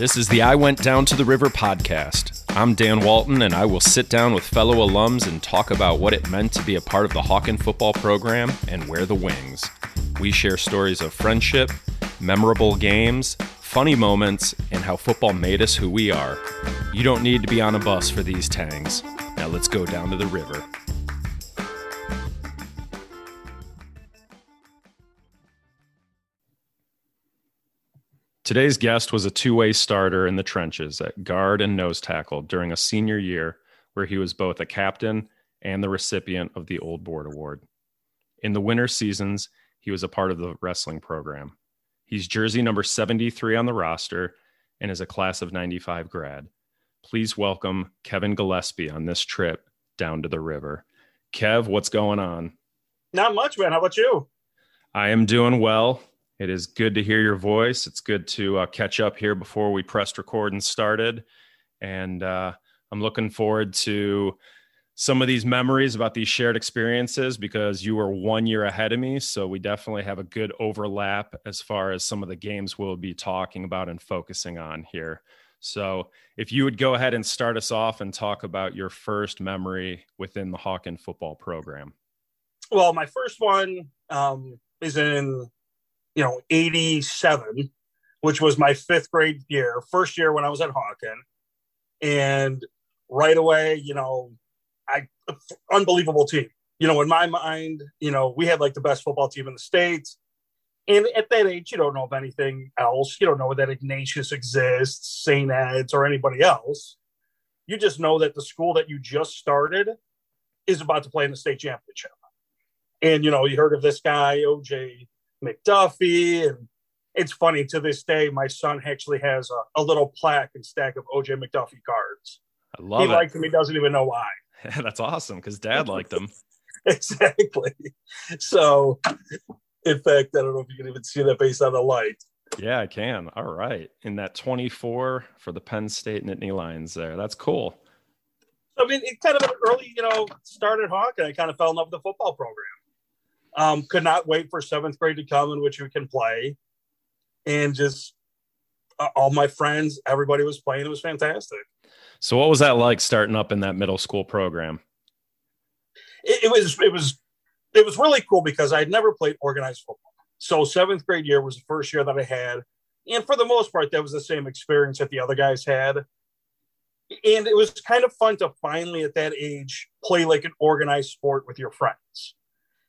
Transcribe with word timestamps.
This 0.00 0.16
is 0.16 0.28
the 0.28 0.40
I 0.40 0.54
Went 0.54 0.82
Down 0.82 1.04
to 1.04 1.14
the 1.14 1.26
River 1.26 1.50
podcast. 1.50 2.42
I'm 2.56 2.74
Dan 2.74 3.00
Walton, 3.00 3.42
and 3.42 3.52
I 3.52 3.66
will 3.66 3.80
sit 3.80 4.08
down 4.08 4.32
with 4.32 4.44
fellow 4.44 4.76
alums 4.76 5.28
and 5.28 5.42
talk 5.42 5.70
about 5.70 5.98
what 5.98 6.14
it 6.14 6.30
meant 6.30 6.54
to 6.54 6.62
be 6.62 6.74
a 6.74 6.80
part 6.80 7.04
of 7.04 7.12
the 7.12 7.20
Hawken 7.20 7.62
football 7.62 7.92
program 7.92 8.50
and 8.66 8.88
wear 8.88 9.04
the 9.04 9.14
wings. 9.14 9.62
We 10.18 10.32
share 10.32 10.56
stories 10.56 11.02
of 11.02 11.12
friendship, 11.12 11.70
memorable 12.18 12.76
games, 12.76 13.34
funny 13.60 13.94
moments, 13.94 14.54
and 14.70 14.82
how 14.82 14.96
football 14.96 15.34
made 15.34 15.60
us 15.60 15.74
who 15.74 15.90
we 15.90 16.10
are. 16.10 16.38
You 16.94 17.02
don't 17.02 17.22
need 17.22 17.42
to 17.42 17.48
be 17.48 17.60
on 17.60 17.74
a 17.74 17.78
bus 17.78 18.08
for 18.08 18.22
these 18.22 18.48
tangs. 18.48 19.02
Now 19.36 19.48
let's 19.48 19.68
go 19.68 19.84
down 19.84 20.08
to 20.12 20.16
the 20.16 20.28
river. 20.28 20.64
Today's 28.50 28.78
guest 28.78 29.12
was 29.12 29.24
a 29.24 29.30
two 29.30 29.54
way 29.54 29.72
starter 29.72 30.26
in 30.26 30.34
the 30.34 30.42
trenches 30.42 31.00
at 31.00 31.22
guard 31.22 31.60
and 31.60 31.76
nose 31.76 32.00
tackle 32.00 32.42
during 32.42 32.72
a 32.72 32.76
senior 32.76 33.16
year 33.16 33.58
where 33.94 34.06
he 34.06 34.18
was 34.18 34.34
both 34.34 34.58
a 34.58 34.66
captain 34.66 35.28
and 35.62 35.84
the 35.84 35.88
recipient 35.88 36.50
of 36.56 36.66
the 36.66 36.80
Old 36.80 37.04
Board 37.04 37.28
Award. 37.28 37.62
In 38.42 38.52
the 38.52 38.60
winter 38.60 38.88
seasons, 38.88 39.50
he 39.78 39.92
was 39.92 40.02
a 40.02 40.08
part 40.08 40.32
of 40.32 40.38
the 40.38 40.56
wrestling 40.60 40.98
program. 40.98 41.58
He's 42.06 42.26
jersey 42.26 42.60
number 42.60 42.82
73 42.82 43.54
on 43.54 43.66
the 43.66 43.72
roster 43.72 44.34
and 44.80 44.90
is 44.90 45.00
a 45.00 45.06
class 45.06 45.42
of 45.42 45.52
95 45.52 46.10
grad. 46.10 46.48
Please 47.04 47.38
welcome 47.38 47.92
Kevin 48.02 48.34
Gillespie 48.34 48.90
on 48.90 49.04
this 49.04 49.20
trip 49.20 49.70
down 49.96 50.22
to 50.22 50.28
the 50.28 50.40
river. 50.40 50.84
Kev, 51.32 51.68
what's 51.68 51.88
going 51.88 52.18
on? 52.18 52.54
Not 53.12 53.32
much, 53.32 53.60
man. 53.60 53.70
How 53.70 53.78
about 53.78 53.96
you? 53.96 54.26
I 54.92 55.10
am 55.10 55.24
doing 55.24 55.60
well. 55.60 56.02
It 56.40 56.48
is 56.48 56.66
good 56.66 56.94
to 56.94 57.02
hear 57.02 57.20
your 57.20 57.36
voice. 57.36 57.86
It's 57.86 58.00
good 58.00 58.26
to 58.28 58.60
uh, 58.60 58.66
catch 58.66 58.98
up 58.98 59.18
here 59.18 59.34
before 59.34 59.74
we 59.74 59.82
pressed 59.82 60.16
record 60.16 60.54
and 60.54 60.64
started. 60.64 61.24
And 61.82 62.22
uh, 62.22 62.52
I'm 62.90 63.02
looking 63.02 63.28
forward 63.28 63.74
to 63.74 64.38
some 64.94 65.20
of 65.20 65.28
these 65.28 65.44
memories 65.44 65.94
about 65.94 66.14
these 66.14 66.28
shared 66.28 66.56
experiences 66.56 67.36
because 67.36 67.84
you 67.84 67.94
were 67.94 68.10
one 68.10 68.46
year 68.46 68.64
ahead 68.64 68.94
of 68.94 68.98
me. 68.98 69.20
So 69.20 69.46
we 69.46 69.58
definitely 69.58 70.02
have 70.04 70.18
a 70.18 70.24
good 70.24 70.50
overlap 70.58 71.34
as 71.44 71.60
far 71.60 71.92
as 71.92 72.06
some 72.06 72.22
of 72.22 72.30
the 72.30 72.36
games 72.36 72.78
we'll 72.78 72.96
be 72.96 73.12
talking 73.12 73.64
about 73.64 73.90
and 73.90 74.00
focusing 74.00 74.56
on 74.56 74.86
here. 74.90 75.20
So 75.60 76.08
if 76.38 76.52
you 76.52 76.64
would 76.64 76.78
go 76.78 76.94
ahead 76.94 77.12
and 77.12 77.24
start 77.24 77.58
us 77.58 77.70
off 77.70 78.00
and 78.00 78.14
talk 78.14 78.44
about 78.44 78.74
your 78.74 78.88
first 78.88 79.42
memory 79.42 80.06
within 80.16 80.52
the 80.52 80.58
Hawken 80.58 80.98
football 80.98 81.34
program. 81.34 81.92
Well, 82.70 82.94
my 82.94 83.04
first 83.04 83.40
one 83.40 83.90
um, 84.08 84.58
is 84.80 84.96
in 84.96 85.50
you 86.14 86.24
know, 86.24 86.40
87, 86.50 87.70
which 88.20 88.40
was 88.40 88.58
my 88.58 88.74
fifth 88.74 89.10
grade 89.10 89.42
year, 89.48 89.82
first 89.90 90.18
year 90.18 90.32
when 90.32 90.44
I 90.44 90.50
was 90.50 90.60
at 90.60 90.70
Hawken. 90.70 91.16
And 92.02 92.64
right 93.08 93.36
away, 93.36 93.76
you 93.76 93.94
know, 93.94 94.32
I 94.88 95.08
unbelievable 95.72 96.26
team. 96.26 96.48
You 96.78 96.88
know, 96.88 97.00
in 97.02 97.08
my 97.08 97.26
mind, 97.26 97.82
you 98.00 98.10
know, 98.10 98.32
we 98.36 98.46
had 98.46 98.60
like 98.60 98.74
the 98.74 98.80
best 98.80 99.02
football 99.02 99.28
team 99.28 99.46
in 99.46 99.52
the 99.52 99.58
States. 99.58 100.18
And 100.88 101.06
at 101.14 101.28
that 101.28 101.46
age, 101.46 101.70
you 101.70 101.78
don't 101.78 101.94
know 101.94 102.04
of 102.04 102.12
anything 102.12 102.72
else. 102.78 103.16
You 103.20 103.26
don't 103.26 103.38
know 103.38 103.52
that 103.54 103.68
Ignatius 103.68 104.32
exists, 104.32 105.22
St. 105.24 105.50
Ed's, 105.50 105.92
or 105.92 106.06
anybody 106.06 106.40
else. 106.40 106.96
You 107.66 107.76
just 107.76 108.00
know 108.00 108.18
that 108.18 108.34
the 108.34 108.42
school 108.42 108.74
that 108.74 108.88
you 108.88 108.98
just 108.98 109.36
started 109.36 109.90
is 110.66 110.80
about 110.80 111.04
to 111.04 111.10
play 111.10 111.26
in 111.26 111.30
the 111.30 111.36
state 111.36 111.60
championship. 111.60 112.10
And, 113.02 113.24
you 113.24 113.30
know, 113.30 113.44
you 113.44 113.56
heard 113.56 113.74
of 113.74 113.82
this 113.82 114.00
guy, 114.00 114.38
OJ 114.38 115.06
McDuffie. 115.44 116.48
And 116.48 116.68
it's 117.14 117.32
funny 117.32 117.64
to 117.66 117.80
this 117.80 118.02
day, 118.02 118.30
my 118.30 118.46
son 118.46 118.80
actually 118.84 119.18
has 119.20 119.50
a, 119.50 119.80
a 119.80 119.82
little 119.82 120.12
plaque 120.16 120.50
and 120.54 120.64
stack 120.64 120.96
of 120.96 121.04
OJ 121.14 121.36
McDuffie 121.36 121.82
cards. 121.84 122.40
I 122.78 122.82
love 122.82 123.02
he 123.02 123.06
it. 123.06 123.14
liked 123.14 123.34
him. 123.34 123.42
He 123.42 123.50
doesn't 123.50 123.76
even 123.76 123.92
know 123.92 124.04
why. 124.04 124.26
That's 124.82 125.00
awesome 125.00 125.36
because 125.36 125.58
dad 125.58 125.88
liked 125.88 126.12
him. 126.12 126.28
exactly. 126.86 127.72
So, 128.38 129.00
in 129.84 129.98
fact, 129.98 130.30
I 130.34 130.42
don't 130.42 130.54
know 130.54 130.60
if 130.60 130.68
you 130.68 130.76
can 130.76 130.88
even 130.88 131.04
see 131.04 131.22
that 131.22 131.38
based 131.38 131.62
on 131.62 131.72
the 131.72 131.82
light. 131.82 132.22
Yeah, 132.58 132.80
I 132.80 132.86
can. 132.86 133.28
All 133.36 133.44
right. 133.44 133.90
In 134.02 134.16
that 134.16 134.34
24 134.34 135.24
for 135.38 135.52
the 135.52 135.60
Penn 135.60 135.88
State 135.88 136.24
Nittany 136.24 136.54
Lions 136.54 136.94
there. 136.94 137.16
That's 137.16 137.34
cool. 137.34 137.76
I 138.78 138.86
mean, 138.86 139.00
it 139.04 139.20
kind 139.20 139.36
of 139.36 139.42
an 139.42 139.56
early, 139.68 139.92
you 139.94 140.02
know, 140.02 140.26
started 140.42 140.90
Hawken. 140.90 141.26
I 141.26 141.32
kind 141.32 141.50
of 141.50 141.56
fell 141.56 141.70
in 141.70 141.76
love 141.76 141.88
with 141.88 142.00
the 142.00 142.08
football 142.08 142.34
program. 142.34 142.66
Um, 143.56 143.84
could 143.88 144.04
not 144.04 144.28
wait 144.28 144.48
for 144.50 144.60
seventh 144.60 144.98
grade 144.98 145.16
to 145.16 145.24
come 145.24 145.52
in 145.52 145.60
which 145.60 145.80
we 145.80 145.90
can 145.90 146.06
play. 146.06 146.56
And 147.46 147.74
just 147.74 148.14
uh, 148.98 149.08
all 149.16 149.30
my 149.30 149.48
friends, 149.48 150.00
everybody 150.06 150.44
was 150.44 150.60
playing. 150.60 150.86
It 150.86 150.88
was 150.88 151.00
fantastic. 151.00 151.58
So, 152.20 152.36
what 152.36 152.48
was 152.48 152.58
that 152.60 152.76
like 152.76 153.00
starting 153.00 153.34
up 153.34 153.50
in 153.50 153.60
that 153.60 153.74
middle 153.74 153.98
school 153.98 154.24
program? 154.24 154.80
It, 156.22 156.44
it 156.44 156.50
was, 156.50 156.78
it 156.80 156.92
was, 156.92 157.18
it 157.74 157.84
was 157.84 157.96
really 157.98 158.20
cool 158.28 158.42
because 158.42 158.72
I 158.72 158.78
had 158.78 158.90
never 158.90 159.12
played 159.14 159.36
organized 159.40 159.80
football. 159.80 160.12
So, 160.38 160.64
seventh 160.64 161.06
grade 161.06 161.26
year 161.26 161.40
was 161.40 161.56
the 161.56 161.62
first 161.66 161.92
year 161.92 162.04
that 162.04 162.18
I 162.18 162.22
had. 162.22 162.60
And 163.10 163.24
for 163.24 163.36
the 163.36 163.46
most 163.46 163.72
part, 163.72 163.90
that 163.90 164.02
was 164.02 164.12
the 164.12 164.20
same 164.20 164.46
experience 164.46 164.98
that 164.98 165.10
the 165.10 165.18
other 165.18 165.34
guys 165.34 165.64
had. 165.64 165.96
And 165.96 167.46
it 167.46 167.56
was 167.56 167.70
kind 167.72 168.04
of 168.04 168.12
fun 168.12 168.36
to 168.36 168.50
finally, 168.62 169.02
at 169.02 169.14
that 169.14 169.34
age, 169.34 169.88
play 170.04 170.24
like 170.24 170.44
an 170.44 170.52
organized 170.60 171.10
sport 171.10 171.44
with 171.46 171.58
your 171.58 171.72
friends 171.72 172.34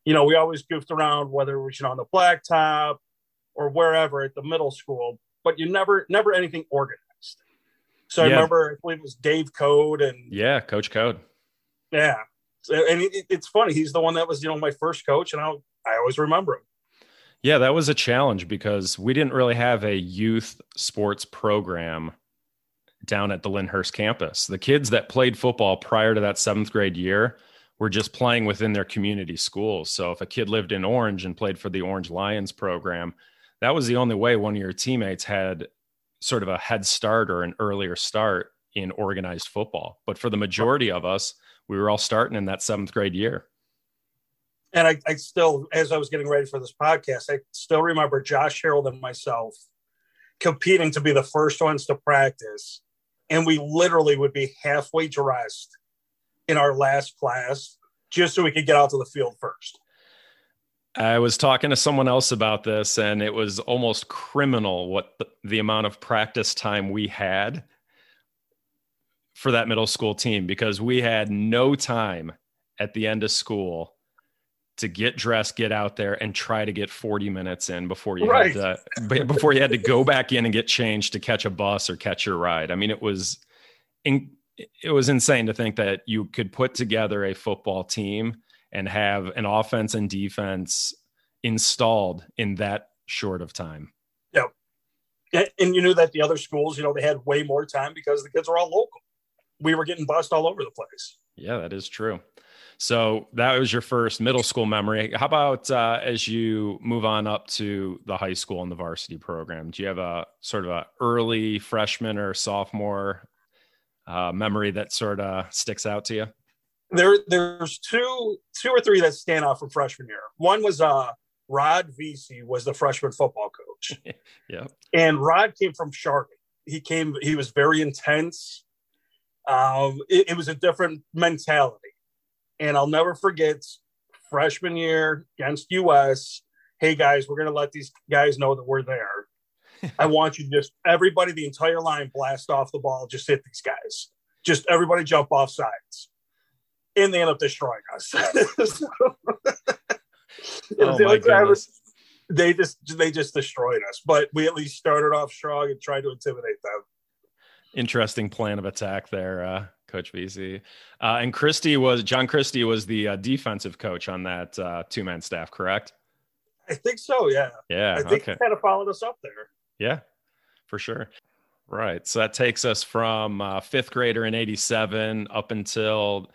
you 0.06 0.14
know, 0.14 0.24
we 0.24 0.36
always 0.36 0.64
goofed 0.64 0.92
around 0.92 1.32
whether 1.32 1.56
it 1.56 1.64
was 1.64 1.80
you 1.80 1.86
know 1.86 1.92
on 1.92 1.98
the 1.98 2.06
blacktop 2.06 2.98
or 3.56 3.70
wherever 3.70 4.22
at 4.22 4.36
the 4.36 4.44
middle 4.44 4.72
school, 4.72 5.20
but 5.44 5.60
you 5.60 5.70
never 5.70 6.06
never 6.10 6.34
anything 6.34 6.66
organized. 6.70 7.02
So 8.08 8.24
yeah. 8.24 8.30
I 8.30 8.32
remember 8.34 8.72
I 8.72 8.76
believe 8.82 8.98
it 9.00 9.04
was 9.04 9.16
Dave 9.16 9.54
Code 9.54 10.02
and 10.02 10.32
yeah, 10.32 10.60
Coach 10.60 10.92
Code. 10.92 11.20
Yeah, 11.92 12.18
and 12.70 13.02
it, 13.02 13.26
it's 13.30 13.48
funny. 13.48 13.74
He's 13.74 13.94
the 13.94 14.02
one 14.02 14.16
that 14.16 14.28
was 14.28 14.42
you 14.44 14.50
know 14.50 14.58
my 14.58 14.72
first 14.72 15.06
coach, 15.06 15.34
and 15.34 15.42
I 15.42 15.52
I 15.86 15.98
always 15.98 16.18
remember 16.18 16.56
him. 16.56 16.62
Yeah, 17.44 17.58
that 17.58 17.74
was 17.74 17.90
a 17.90 17.96
challenge 17.96 18.48
because 18.48 19.00
we 19.00 19.14
didn't 19.14 19.34
really 19.34 19.56
have 19.56 19.84
a 19.84 19.96
youth 19.96 20.62
sports 20.76 21.26
program 21.26 22.12
down 23.04 23.32
at 23.32 23.42
the 23.42 23.50
Lyndhurst 23.50 23.94
campus. 23.94 24.46
The 24.46 24.60
kids 24.60 24.92
that 24.92 25.10
played 25.10 25.38
football 25.38 25.78
prior 25.78 26.14
to 26.14 26.22
that 26.22 26.38
seventh 26.38 26.72
grade 26.72 26.96
year 26.96 27.38
were 27.82 27.90
just 27.90 28.14
playing 28.14 28.46
within 28.46 28.74
their 28.74 28.86
community 28.86 29.36
schools. 29.36 29.90
So 29.90 30.12
if 30.12 30.22
a 30.22 30.26
kid 30.28 30.50
lived 30.50 30.72
in 30.72 30.86
Orange 30.86 31.26
and 31.26 31.36
played 31.36 31.58
for 31.58 31.68
the 31.68 31.82
Orange 31.82 32.12
Lions 32.12 32.52
program, 32.52 33.16
that 33.60 33.74
was 33.74 33.88
the 33.88 33.96
only 33.96 34.14
way 34.14 34.36
one 34.36 34.54
of 34.54 34.62
your 34.62 34.72
teammates 34.72 35.24
had 35.24 35.68
sort 36.20 36.44
of 36.44 36.50
a 36.50 36.60
head 36.60 36.86
start 36.86 37.32
or 37.32 37.42
an 37.42 37.56
earlier 37.58 37.96
start 37.96 38.54
in 38.76 38.92
organized 38.92 39.48
football. 39.48 40.00
But 40.06 40.20
for 40.20 40.30
the 40.30 40.38
majority 40.38 40.92
of 40.92 41.06
us, 41.06 41.34
we 41.68 41.76
were 41.76 41.90
all 41.90 41.98
starting 41.98 42.38
in 42.38 42.46
that 42.46 42.62
seventh 42.62 42.94
grade 42.94 43.16
year. 43.16 43.48
And 44.74 44.88
I, 44.88 45.00
I 45.08 45.16
still, 45.16 45.66
as 45.74 45.92
I 45.92 45.98
was 45.98 46.10
getting 46.10 46.30
ready 46.30 46.46
for 46.46 46.60
this 46.60 46.76
podcast, 46.80 47.32
I 47.32 47.40
still 47.52 47.82
remember 47.82 48.22
Josh 48.22 48.62
Harold 48.62 48.86
and 48.86 49.02
myself 49.02 49.56
competing 50.40 50.92
to 50.92 51.02
be 51.02 51.14
the 51.14 51.24
first 51.24 51.60
ones 51.60 51.88
to 51.88 51.96
practice. 51.96 52.82
And 53.32 53.44
we 53.44 53.58
literally 53.58 54.18
would 54.18 54.34
be 54.34 54.54
halfway 54.62 55.08
dressed 55.08 55.80
in 56.52 56.58
our 56.58 56.76
last 56.76 57.18
class 57.18 57.78
just 58.12 58.36
so 58.36 58.44
we 58.44 58.52
could 58.52 58.66
get 58.68 58.76
out 58.76 58.92
to 58.92 58.98
the 58.98 59.06
field 59.06 59.36
first. 59.40 59.80
I 60.96 61.20
was 61.20 61.38
talking 61.38 61.70
to 61.70 61.78
someone 61.78 62.10
else 62.10 62.34
about 62.34 62.64
this, 62.64 62.98
and 62.98 63.24
it 63.24 63.34
was 63.34 63.60
almost 63.60 64.10
criminal 64.10 64.90
what 64.90 65.14
the, 65.20 65.28
the, 65.46 65.60
amount 65.60 65.88
of 65.88 66.02
practice 66.02 66.54
time 66.54 66.90
we 66.90 67.08
had 67.08 67.64
for 69.34 69.52
that 69.52 69.70
middle 69.70 69.88
school 69.88 70.14
team 70.14 70.46
because 70.46 70.82
we 70.82 71.02
had 71.02 71.32
no 71.32 71.76
time 71.76 72.34
at 72.78 72.94
the 72.94 73.08
end 73.08 73.24
of 73.24 73.32
school 73.32 73.96
to 74.78 74.90
get 74.90 75.16
dressed, 75.16 75.56
get 75.56 75.72
out 75.72 75.96
there, 75.96 76.22
and 76.22 76.36
try 76.36 76.66
to 76.66 76.74
get 76.74 76.90
40 76.90 77.30
minutes 77.30 77.70
in 77.70 77.88
before 77.88 78.18
you 78.18 78.30
right. 78.30 78.54
had 78.54 78.80
to 79.08 79.26
before 79.26 79.54
you 79.54 79.62
had 79.62 79.72
to 79.72 79.78
go 79.78 80.04
back 80.04 80.34
in 80.34 80.44
and 80.46 80.52
get 80.52 80.68
changed 80.68 81.14
to 81.14 81.20
catch 81.20 81.46
a 81.46 81.50
bus 81.50 81.90
or 81.90 81.96
catch 81.96 82.26
your 82.26 82.36
ride. 82.36 82.70
I 82.70 82.76
mean, 82.76 82.92
it 82.92 83.02
was 83.02 83.38
in, 84.04 84.32
it 84.84 84.92
was 84.92 85.10
insane 85.10 85.46
to 85.48 85.54
think 85.54 85.76
that 85.76 86.02
you 86.06 86.26
could 86.26 86.52
put 86.52 86.74
together 86.74 87.26
a 87.26 87.34
football 87.34 87.84
team 87.84 88.38
and 88.72 88.88
have 88.88 89.28
an 89.36 89.46
offense 89.46 89.94
and 89.96 90.10
defense 90.10 90.94
installed 91.44 92.26
in 92.38 92.56
that 92.56 92.90
short 93.06 93.42
of 93.42 93.54
time. 93.54 93.92
Yeah. 94.34 94.46
And 95.60 95.76
you 95.76 95.82
knew 95.82 95.94
that 95.94 96.12
the 96.12 96.22
other 96.22 96.38
schools, 96.38 96.78
you 96.78 96.84
know, 96.84 96.94
they 96.94 97.02
had 97.02 97.26
way 97.26 97.44
more 97.44 97.66
time 97.66 97.94
because 97.94 98.24
the 98.24 98.30
kids 98.30 98.48
were 98.48 98.58
all 98.58 98.70
local. 98.70 99.02
We 99.60 99.76
were 99.76 99.86
getting 99.86 100.06
bussed 100.06 100.34
all 100.34 100.48
over 100.48 100.64
the 100.64 100.72
place. 100.72 101.18
Yeah, 101.36 101.58
that 101.60 101.74
is 101.74 101.88
true. 101.88 102.20
So 102.78 103.28
that 103.34 103.60
was 103.60 103.72
your 103.72 103.84
first 103.84 104.22
middle 104.22 104.42
school 104.42 104.66
memory. 104.66 105.14
How 105.16 105.28
about 105.28 105.70
uh, 105.70 106.00
as 106.04 106.28
you 106.28 106.80
move 106.82 107.06
on 107.06 107.28
up 107.28 107.46
to 107.50 108.00
the 108.08 108.18
high 108.18 108.34
school 108.34 108.64
and 108.64 108.72
the 108.72 108.76
varsity 108.76 109.18
program? 109.18 109.70
Do 109.70 109.84
you 109.84 109.88
have 109.88 110.00
a 110.00 110.26
sort 110.40 110.66
of 110.66 110.72
a 110.72 110.88
early 111.00 111.60
freshman 111.60 112.18
or 112.18 112.34
sophomore 112.34 113.30
uh, 114.12 114.32
memory 114.34 114.72
that 114.72 114.92
sort 114.92 115.20
of 115.20 115.54
sticks 115.54 115.86
out 115.86 116.06
to 116.06 116.16
you? 116.16 116.26
There, 116.92 117.18
there's 117.28 117.80
two, 117.80 118.38
two 118.54 118.70
or 118.70 118.82
three 118.82 119.00
that 119.02 119.14
stand 119.14 119.46
out 119.46 119.60
from 119.60 119.70
freshman 119.70 120.10
year. 120.10 120.20
One 120.38 120.62
was 120.62 120.82
uh, 120.82 121.12
Rod 121.48 121.92
Vesey 121.98 122.44
was 122.44 122.66
the 122.66 122.74
freshman 122.74 123.12
football 123.12 123.50
coach. 123.50 124.00
yeah, 124.50 124.68
and 124.94 125.22
Rod 125.22 125.54
came 125.60 125.74
from 125.74 125.92
Charlotte. 125.92 126.30
he 126.66 126.80
came. 126.80 127.16
He 127.22 127.36
was 127.36 127.52
very 127.52 127.82
intense. 127.82 128.66
Um, 129.48 130.00
it, 130.10 130.30
it 130.32 130.38
was 130.38 130.48
a 130.48 130.56
different 130.56 131.04
mentality, 131.14 131.90
and 132.60 132.78
I'll 132.78 132.88
never 132.88 133.16
forget 133.16 133.64
freshman 134.30 134.78
year 134.78 135.26
against 135.38 135.72
US. 135.72 136.42
Hey 136.80 136.96
guys, 136.96 137.28
we're 137.28 137.38
gonna 137.38 137.52
let 137.52 137.74
these 137.74 137.92
guys 138.10 138.38
know 138.38 138.56
that 138.56 138.68
we're 138.68 138.84
there. 138.84 139.21
I 140.00 140.06
want 140.06 140.38
you 140.38 140.50
to 140.50 140.52
just 140.52 140.72
everybody, 140.86 141.32
the 141.32 141.46
entire 141.46 141.82
line, 141.82 142.12
blast 142.14 142.50
off 142.50 142.72
the 142.72 142.80
ball, 142.80 143.08
just 143.08 143.28
hit 143.28 143.42
these 143.46 143.62
guys. 143.62 144.10
Just 144.44 144.66
everybody 144.70 145.04
jump 145.04 145.32
off 145.32 145.52
sides. 145.52 146.10
And 146.96 147.14
they 147.14 147.22
end 147.22 147.30
up 147.30 147.40
destroying 147.40 147.82
us. 147.96 148.14
oh 150.80 151.00
my 151.00 151.18
goodness. 151.18 151.82
They 152.30 152.54
just 152.54 152.78
they 152.98 153.12
just 153.12 153.34
destroyed 153.34 153.82
us. 153.90 154.02
But 154.06 154.30
we 154.34 154.48
at 154.48 154.56
least 154.56 154.78
started 154.78 155.16
off 155.16 155.32
strong 155.32 155.70
and 155.70 155.82
tried 155.82 156.02
to 156.02 156.12
intimidate 156.12 156.62
them. 156.64 156.82
Interesting 157.74 158.30
plan 158.30 158.60
of 158.60 158.66
attack 158.66 159.10
there, 159.10 159.46
uh, 159.46 159.66
Coach 159.88 160.12
Vesey. 160.12 160.62
Uh, 161.00 161.20
and 161.22 161.32
Christie 161.32 161.78
was 161.78 162.04
John 162.04 162.28
Christie 162.28 162.66
was 162.66 162.86
the 162.86 163.10
uh, 163.10 163.16
defensive 163.16 163.78
coach 163.78 164.10
on 164.10 164.24
that 164.24 164.58
uh, 164.60 164.84
two 164.90 165.04
man 165.04 165.22
staff, 165.22 165.52
correct? 165.52 165.94
I 166.70 166.76
think 166.76 167.00
so. 167.00 167.30
Yeah. 167.30 167.50
Yeah. 167.70 167.96
I 167.98 168.04
think 168.04 168.24
okay. 168.24 168.34
he 168.34 168.38
kind 168.38 168.54
of 168.54 168.60
followed 168.62 168.90
us 168.90 169.04
up 169.04 169.18
there. 169.24 169.50
Yeah, 169.82 170.02
for 170.68 170.78
sure. 170.78 171.10
Right. 171.68 172.06
So 172.06 172.20
that 172.20 172.34
takes 172.34 172.66
us 172.66 172.84
from 172.84 173.42
uh, 173.42 173.62
fifth 173.62 173.90
grader 173.90 174.26
in 174.26 174.36
87 174.36 175.28
up 175.32 175.50
until 175.50 176.30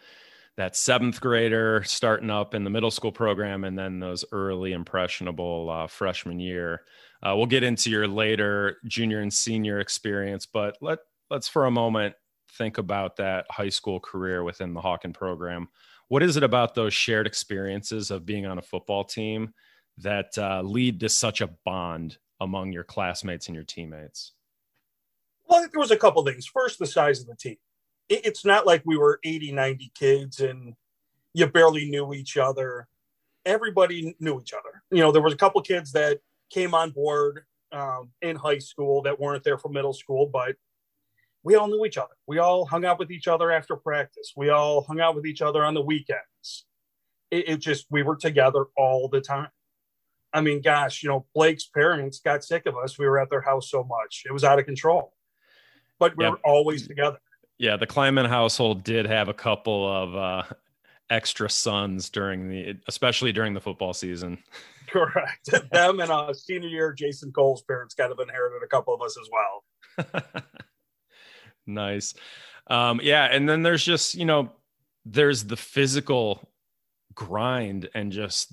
that 0.56 0.74
seventh 0.74 1.20
grader 1.20 1.84
starting 1.84 2.28
up 2.30 2.54
in 2.54 2.64
the 2.64 2.70
middle 2.70 2.90
school 2.90 3.12
program 3.12 3.62
and 3.62 3.78
then 3.78 4.00
those 4.00 4.24
early 4.32 4.72
impressionable 4.72 5.70
uh, 5.70 5.86
freshman 5.86 6.40
year. 6.40 6.82
Uh, 7.22 7.34
we'll 7.36 7.46
get 7.46 7.62
into 7.62 7.88
your 7.88 8.08
later 8.08 8.78
junior 8.86 9.20
and 9.20 9.32
senior 9.32 9.78
experience, 9.78 10.44
but 10.44 10.76
let, 10.80 10.98
let's 11.30 11.46
for 11.46 11.66
a 11.66 11.70
moment 11.70 12.16
think 12.54 12.78
about 12.78 13.14
that 13.16 13.46
high 13.48 13.68
school 13.68 14.00
career 14.00 14.42
within 14.42 14.74
the 14.74 14.80
Hawken 14.80 15.14
program. 15.14 15.68
What 16.08 16.24
is 16.24 16.36
it 16.36 16.42
about 16.42 16.74
those 16.74 16.94
shared 16.94 17.28
experiences 17.28 18.10
of 18.10 18.26
being 18.26 18.44
on 18.44 18.58
a 18.58 18.62
football 18.62 19.04
team 19.04 19.54
that 19.98 20.36
uh, 20.36 20.62
lead 20.62 20.98
to 21.00 21.08
such 21.08 21.42
a 21.42 21.50
bond 21.64 22.18
among 22.40 22.72
your 22.72 22.84
classmates 22.84 23.46
and 23.46 23.54
your 23.54 23.64
teammates? 23.64 24.32
Well, 25.48 25.60
there 25.60 25.80
was 25.80 25.90
a 25.90 25.96
couple 25.96 26.24
things. 26.24 26.46
First, 26.46 26.78
the 26.78 26.86
size 26.86 27.20
of 27.20 27.26
the 27.26 27.36
team. 27.36 27.56
It's 28.08 28.44
not 28.44 28.66
like 28.66 28.82
we 28.84 28.96
were 28.96 29.18
80, 29.24 29.52
90 29.52 29.92
kids 29.94 30.40
and 30.40 30.74
you 31.34 31.46
barely 31.46 31.90
knew 31.90 32.12
each 32.14 32.36
other. 32.36 32.88
Everybody 33.44 34.14
knew 34.20 34.40
each 34.40 34.52
other. 34.52 34.82
You 34.90 34.98
know, 34.98 35.12
there 35.12 35.22
was 35.22 35.32
a 35.32 35.36
couple 35.36 35.60
kids 35.60 35.92
that 35.92 36.20
came 36.50 36.72
on 36.72 36.90
board 36.90 37.42
um, 37.72 38.10
in 38.22 38.36
high 38.36 38.58
school 38.58 39.02
that 39.02 39.18
weren't 39.18 39.44
there 39.44 39.58
for 39.58 39.68
middle 39.68 39.92
school, 39.92 40.30
but 40.32 40.56
we 41.42 41.54
all 41.54 41.68
knew 41.68 41.84
each 41.84 41.98
other. 41.98 42.14
We 42.26 42.38
all 42.38 42.64
hung 42.64 42.84
out 42.84 42.98
with 42.98 43.10
each 43.10 43.28
other 43.28 43.50
after 43.50 43.76
practice. 43.76 44.32
We 44.36 44.50
all 44.50 44.82
hung 44.82 45.00
out 45.00 45.14
with 45.14 45.26
each 45.26 45.42
other 45.42 45.64
on 45.64 45.74
the 45.74 45.82
weekends. 45.82 46.66
It, 47.30 47.48
it 47.48 47.56
just, 47.58 47.86
we 47.90 48.02
were 48.02 48.16
together 48.16 48.66
all 48.76 49.08
the 49.08 49.20
time. 49.20 49.48
I 50.36 50.42
mean, 50.42 50.60
gosh, 50.60 51.02
you 51.02 51.08
know, 51.08 51.24
Blake's 51.34 51.64
parents 51.64 52.20
got 52.20 52.44
sick 52.44 52.66
of 52.66 52.76
us. 52.76 52.98
We 52.98 53.06
were 53.06 53.18
at 53.18 53.30
their 53.30 53.40
house 53.40 53.70
so 53.70 53.82
much. 53.82 54.24
It 54.26 54.32
was 54.32 54.44
out 54.44 54.58
of 54.58 54.66
control. 54.66 55.14
But 55.98 56.14
we 56.18 56.24
yep. 56.24 56.32
were 56.32 56.40
always 56.44 56.86
together. 56.86 57.16
Yeah, 57.56 57.78
the 57.78 57.86
Kleinman 57.86 58.28
household 58.28 58.84
did 58.84 59.06
have 59.06 59.30
a 59.30 59.34
couple 59.34 59.90
of 59.90 60.14
uh, 60.14 60.42
extra 61.08 61.48
sons 61.48 62.10
during 62.10 62.50
the, 62.50 62.76
especially 62.86 63.32
during 63.32 63.54
the 63.54 63.62
football 63.62 63.94
season. 63.94 64.36
Correct. 64.90 65.48
Them 65.72 66.00
and 66.00 66.10
uh, 66.10 66.34
senior 66.34 66.68
year, 66.68 66.92
Jason 66.92 67.32
Cole's 67.32 67.62
parents 67.62 67.94
kind 67.94 68.12
of 68.12 68.20
inherited 68.20 68.62
a 68.62 68.68
couple 68.68 68.92
of 68.92 69.00
us 69.00 69.16
as 69.18 69.30
well. 69.32 70.42
nice. 71.66 72.12
Um, 72.66 73.00
yeah, 73.02 73.24
and 73.24 73.48
then 73.48 73.62
there's 73.62 73.82
just 73.82 74.14
you 74.14 74.26
know, 74.26 74.52
there's 75.06 75.44
the 75.44 75.56
physical 75.56 76.46
grind 77.14 77.88
and 77.94 78.12
just 78.12 78.52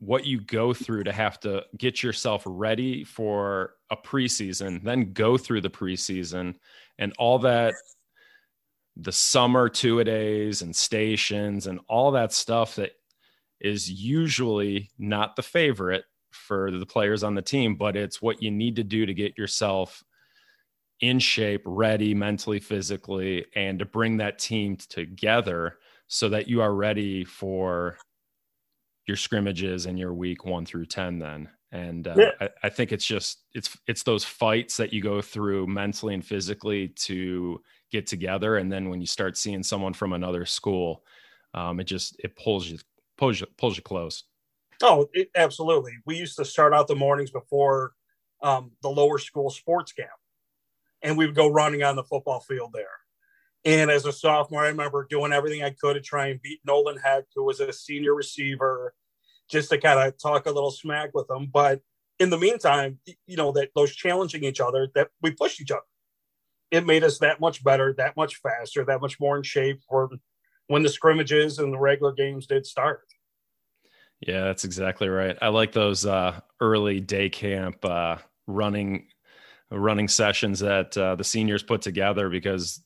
what 0.00 0.24
you 0.24 0.40
go 0.40 0.72
through 0.72 1.04
to 1.04 1.12
have 1.12 1.40
to 1.40 1.64
get 1.76 2.02
yourself 2.02 2.42
ready 2.46 3.04
for 3.04 3.74
a 3.90 3.96
preseason, 3.96 4.82
then 4.82 5.12
go 5.12 5.36
through 5.36 5.60
the 5.60 5.70
preseason 5.70 6.54
and 6.98 7.12
all 7.18 7.38
that 7.38 7.74
the 8.96 9.12
summer 9.12 9.68
two 9.68 10.00
a 10.00 10.04
days 10.04 10.62
and 10.62 10.74
stations 10.74 11.66
and 11.66 11.80
all 11.88 12.10
that 12.10 12.32
stuff 12.32 12.76
that 12.76 12.92
is 13.60 13.90
usually 13.90 14.90
not 14.98 15.36
the 15.36 15.42
favorite 15.42 16.04
for 16.30 16.70
the 16.70 16.86
players 16.86 17.22
on 17.22 17.34
the 17.34 17.42
team, 17.42 17.74
but 17.76 17.96
it's 17.96 18.22
what 18.22 18.42
you 18.42 18.50
need 18.50 18.76
to 18.76 18.84
do 18.84 19.06
to 19.06 19.14
get 19.14 19.38
yourself 19.38 20.02
in 21.00 21.18
shape, 21.18 21.62
ready 21.64 22.12
mentally, 22.14 22.60
physically, 22.60 23.44
and 23.54 23.78
to 23.78 23.84
bring 23.84 24.16
that 24.16 24.38
team 24.38 24.76
together 24.76 25.78
so 26.08 26.28
that 26.28 26.48
you 26.48 26.60
are 26.60 26.74
ready 26.74 27.24
for 27.24 27.96
your 29.08 29.16
scrimmages 29.16 29.86
and 29.86 29.98
your 29.98 30.14
week 30.14 30.44
one 30.44 30.64
through 30.64 30.86
10 30.86 31.18
then. 31.18 31.48
And 31.72 32.06
uh, 32.06 32.14
yeah. 32.16 32.30
I, 32.40 32.48
I, 32.64 32.68
think 32.68 32.92
it's 32.92 33.04
just 33.04 33.42
it's 33.52 33.76
it's 33.86 34.02
those 34.02 34.24
fights 34.24 34.78
that 34.78 34.92
you 34.92 35.02
go 35.02 35.20
through 35.20 35.66
mentally 35.66 36.14
and 36.14 36.24
physically 36.24 36.88
to 36.88 37.60
get 37.90 38.06
together. 38.06 38.56
And 38.56 38.72
then 38.72 38.88
when 38.88 39.00
you 39.00 39.06
start 39.06 39.36
seeing 39.36 39.62
someone 39.62 39.92
from 39.92 40.14
another 40.14 40.46
school 40.46 41.02
um, 41.54 41.80
it 41.80 41.84
just 41.84 42.16
it 42.22 42.36
pulls 42.36 42.68
you 42.68 42.78
pulls 43.16 43.40
you 43.40 43.46
pulls 43.56 43.76
you 43.76 43.82
close. 43.82 44.24
Oh 44.82 45.08
it, 45.12 45.30
absolutely. 45.34 45.92
We 46.06 46.16
used 46.16 46.36
to 46.36 46.44
start 46.44 46.72
out 46.72 46.88
the 46.88 46.94
mornings 46.94 47.30
before 47.30 47.92
um, 48.42 48.72
the 48.82 48.90
lower 48.90 49.18
school 49.18 49.50
sports 49.50 49.92
camp 49.92 50.10
and 51.02 51.16
we 51.18 51.26
would 51.26 51.34
go 51.34 51.48
running 51.48 51.82
on 51.82 51.96
the 51.96 52.04
football 52.04 52.40
field 52.40 52.70
there 52.72 52.86
and 53.64 53.90
as 53.90 54.06
a 54.06 54.12
sophomore, 54.12 54.64
I 54.64 54.68
remember 54.68 55.06
doing 55.08 55.32
everything 55.32 55.62
I 55.62 55.70
could 55.70 55.94
to 55.94 56.00
try 56.00 56.28
and 56.28 56.40
beat 56.40 56.60
Nolan 56.64 56.96
Heck, 56.96 57.24
who 57.34 57.44
was 57.44 57.60
a 57.60 57.72
senior 57.72 58.14
receiver, 58.14 58.94
just 59.50 59.70
to 59.70 59.78
kind 59.78 59.98
of 59.98 60.18
talk 60.18 60.46
a 60.46 60.50
little 60.50 60.70
smack 60.70 61.10
with 61.14 61.28
him. 61.30 61.48
But 61.52 61.80
in 62.18 62.30
the 62.30 62.38
meantime, 62.38 62.98
you 63.26 63.36
know, 63.36 63.52
that 63.52 63.70
those 63.74 63.94
challenging 63.94 64.44
each 64.44 64.60
other, 64.60 64.88
that 64.94 65.08
we 65.22 65.30
pushed 65.32 65.60
each 65.60 65.70
other. 65.70 65.82
It 66.70 66.86
made 66.86 67.02
us 67.02 67.18
that 67.20 67.40
much 67.40 67.64
better, 67.64 67.94
that 67.96 68.16
much 68.16 68.36
faster, 68.36 68.84
that 68.84 69.00
much 69.00 69.18
more 69.18 69.36
in 69.36 69.42
shape 69.42 69.80
for 69.88 70.10
when 70.66 70.82
the 70.82 70.88
scrimmages 70.88 71.58
and 71.58 71.72
the 71.72 71.78
regular 71.78 72.12
games 72.12 72.46
did 72.46 72.66
start. 72.66 73.00
Yeah, 74.20 74.44
that's 74.44 74.64
exactly 74.64 75.08
right. 75.08 75.38
I 75.40 75.48
like 75.48 75.72
those 75.72 76.04
uh, 76.04 76.40
early 76.60 77.00
day 77.00 77.30
camp 77.30 77.84
uh, 77.84 78.16
running 78.46 79.06
running 79.70 80.08
sessions 80.08 80.60
that 80.60 80.96
uh, 80.96 81.14
the 81.14 81.24
seniors 81.24 81.62
put 81.62 81.82
together 81.82 82.30
because 82.30 82.82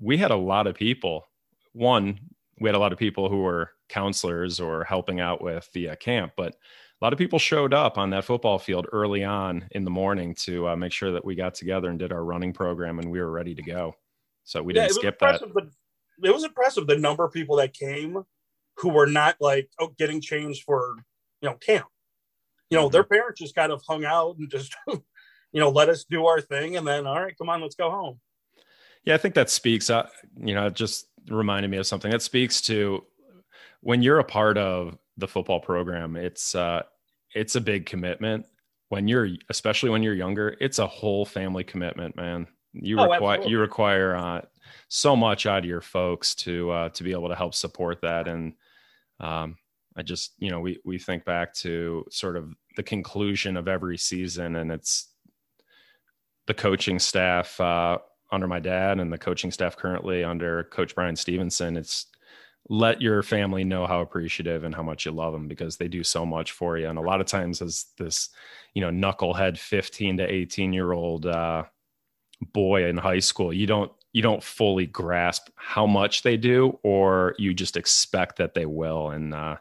we 0.00 0.16
had 0.16 0.30
a 0.30 0.36
lot 0.36 0.66
of 0.66 0.74
people. 0.74 1.26
One, 1.72 2.18
we 2.60 2.68
had 2.68 2.74
a 2.74 2.78
lot 2.80 2.92
of 2.92 2.98
people 2.98 3.28
who 3.28 3.42
were 3.42 3.70
counselors 3.88 4.60
or 4.60 4.84
helping 4.84 5.20
out 5.20 5.42
with 5.42 5.68
the 5.72 5.90
uh, 5.90 5.96
camp, 5.96 6.32
but 6.36 6.54
a 7.00 7.04
lot 7.04 7.12
of 7.12 7.18
people 7.18 7.38
showed 7.38 7.74
up 7.74 7.98
on 7.98 8.10
that 8.10 8.24
football 8.24 8.58
field 8.58 8.86
early 8.90 9.22
on 9.22 9.68
in 9.72 9.84
the 9.84 9.90
morning 9.90 10.34
to 10.34 10.68
uh, 10.68 10.76
make 10.76 10.92
sure 10.92 11.12
that 11.12 11.24
we 11.24 11.34
got 11.34 11.54
together 11.54 11.90
and 11.90 11.98
did 11.98 12.12
our 12.12 12.24
running 12.24 12.52
program 12.52 12.98
and 12.98 13.10
we 13.10 13.20
were 13.20 13.30
ready 13.30 13.54
to 13.54 13.62
go. 13.62 13.94
So 14.44 14.62
we 14.62 14.72
didn't 14.72 14.94
skip 14.94 15.18
that. 15.18 15.40
The, 15.40 15.70
it 16.22 16.32
was 16.32 16.44
impressive 16.44 16.86
the 16.86 16.96
number 16.96 17.24
of 17.24 17.32
people 17.32 17.56
that 17.56 17.74
came 17.74 18.24
who 18.78 18.88
were 18.90 19.06
not 19.06 19.36
like 19.40 19.68
oh, 19.80 19.88
getting 19.98 20.20
changed 20.20 20.62
for 20.64 20.96
you 21.42 21.48
know 21.48 21.56
camp. 21.56 21.86
You 22.70 22.78
know, 22.78 22.86
mm-hmm. 22.86 22.92
their 22.92 23.04
parents 23.04 23.40
just 23.40 23.54
kind 23.54 23.72
of 23.72 23.82
hung 23.86 24.04
out 24.04 24.36
and 24.38 24.50
just 24.50 24.74
you 24.88 25.02
know 25.60 25.68
let 25.68 25.88
us 25.88 26.04
do 26.04 26.26
our 26.26 26.40
thing, 26.40 26.76
and 26.76 26.86
then 26.86 27.06
all 27.06 27.20
right, 27.20 27.36
come 27.36 27.48
on, 27.48 27.60
let's 27.60 27.74
go 27.74 27.90
home. 27.90 28.20
Yeah, 29.06 29.14
I 29.14 29.18
think 29.18 29.34
that 29.34 29.48
speaks. 29.48 29.88
Uh, 29.88 30.08
you 30.38 30.54
know, 30.54 30.66
it 30.66 30.74
just 30.74 31.06
reminded 31.28 31.70
me 31.70 31.78
of 31.78 31.86
something 31.86 32.10
that 32.10 32.22
speaks 32.22 32.60
to 32.62 33.04
when 33.80 34.02
you're 34.02 34.18
a 34.18 34.24
part 34.24 34.58
of 34.58 34.98
the 35.16 35.28
football 35.28 35.60
program. 35.60 36.16
It's 36.16 36.54
uh, 36.54 36.82
it's 37.34 37.54
a 37.54 37.60
big 37.60 37.86
commitment. 37.86 38.46
When 38.88 39.08
you're, 39.08 39.28
especially 39.48 39.90
when 39.90 40.02
you're 40.02 40.14
younger, 40.14 40.56
it's 40.60 40.78
a 40.78 40.86
whole 40.86 41.24
family 41.24 41.64
commitment, 41.64 42.16
man. 42.16 42.46
You 42.72 42.98
oh, 43.00 43.10
require 43.10 43.42
you 43.42 43.58
require 43.58 44.16
uh, 44.16 44.42
so 44.88 45.16
much 45.16 45.46
out 45.46 45.60
of 45.60 45.64
your 45.64 45.80
folks 45.80 46.34
to 46.36 46.70
uh, 46.70 46.88
to 46.90 47.04
be 47.04 47.12
able 47.12 47.28
to 47.28 47.34
help 47.34 47.54
support 47.54 48.00
that. 48.02 48.28
And 48.28 48.54
um, 49.20 49.56
I 49.96 50.02
just, 50.02 50.34
you 50.38 50.50
know, 50.50 50.60
we 50.60 50.78
we 50.84 50.98
think 50.98 51.24
back 51.24 51.54
to 51.54 52.04
sort 52.10 52.36
of 52.36 52.52
the 52.76 52.82
conclusion 52.82 53.56
of 53.56 53.68
every 53.68 53.98
season, 53.98 54.56
and 54.56 54.70
it's 54.70 55.08
the 56.46 56.54
coaching 56.54 56.98
staff 56.98 57.60
uh, 57.60 57.98
under 58.30 58.46
my 58.46 58.60
dad 58.60 58.98
and 58.98 59.12
the 59.12 59.18
coaching 59.18 59.50
staff 59.50 59.76
currently 59.76 60.24
under 60.24 60.64
Coach 60.64 60.94
Brian 60.94 61.16
Stevenson, 61.16 61.76
it's 61.76 62.06
let 62.68 63.00
your 63.00 63.22
family 63.22 63.64
know 63.64 63.86
how 63.86 64.00
appreciative 64.00 64.64
and 64.64 64.74
how 64.74 64.82
much 64.82 65.06
you 65.06 65.12
love 65.12 65.32
them 65.32 65.46
because 65.46 65.76
they 65.76 65.88
do 65.88 66.02
so 66.02 66.26
much 66.26 66.52
for 66.52 66.76
you. 66.76 66.88
And 66.88 66.98
a 66.98 67.02
lot 67.02 67.20
of 67.20 67.26
times, 67.26 67.62
as 67.62 67.86
this, 67.98 68.30
you 68.74 68.82
know, 68.82 68.90
knucklehead 68.90 69.58
15 69.58 70.16
to 70.16 70.24
18 70.24 70.72
year 70.72 70.92
old 70.92 71.26
uh, 71.26 71.64
boy 72.52 72.88
in 72.88 72.96
high 72.96 73.20
school, 73.20 73.52
you 73.52 73.66
don't 73.66 73.92
you 74.12 74.22
don't 74.22 74.42
fully 74.42 74.86
grasp 74.86 75.48
how 75.56 75.86
much 75.86 76.22
they 76.22 76.36
do, 76.36 76.78
or 76.82 77.34
you 77.38 77.52
just 77.52 77.76
expect 77.76 78.36
that 78.36 78.54
they 78.54 78.66
will. 78.66 79.10
And 79.10 79.34
uh, 79.34 79.56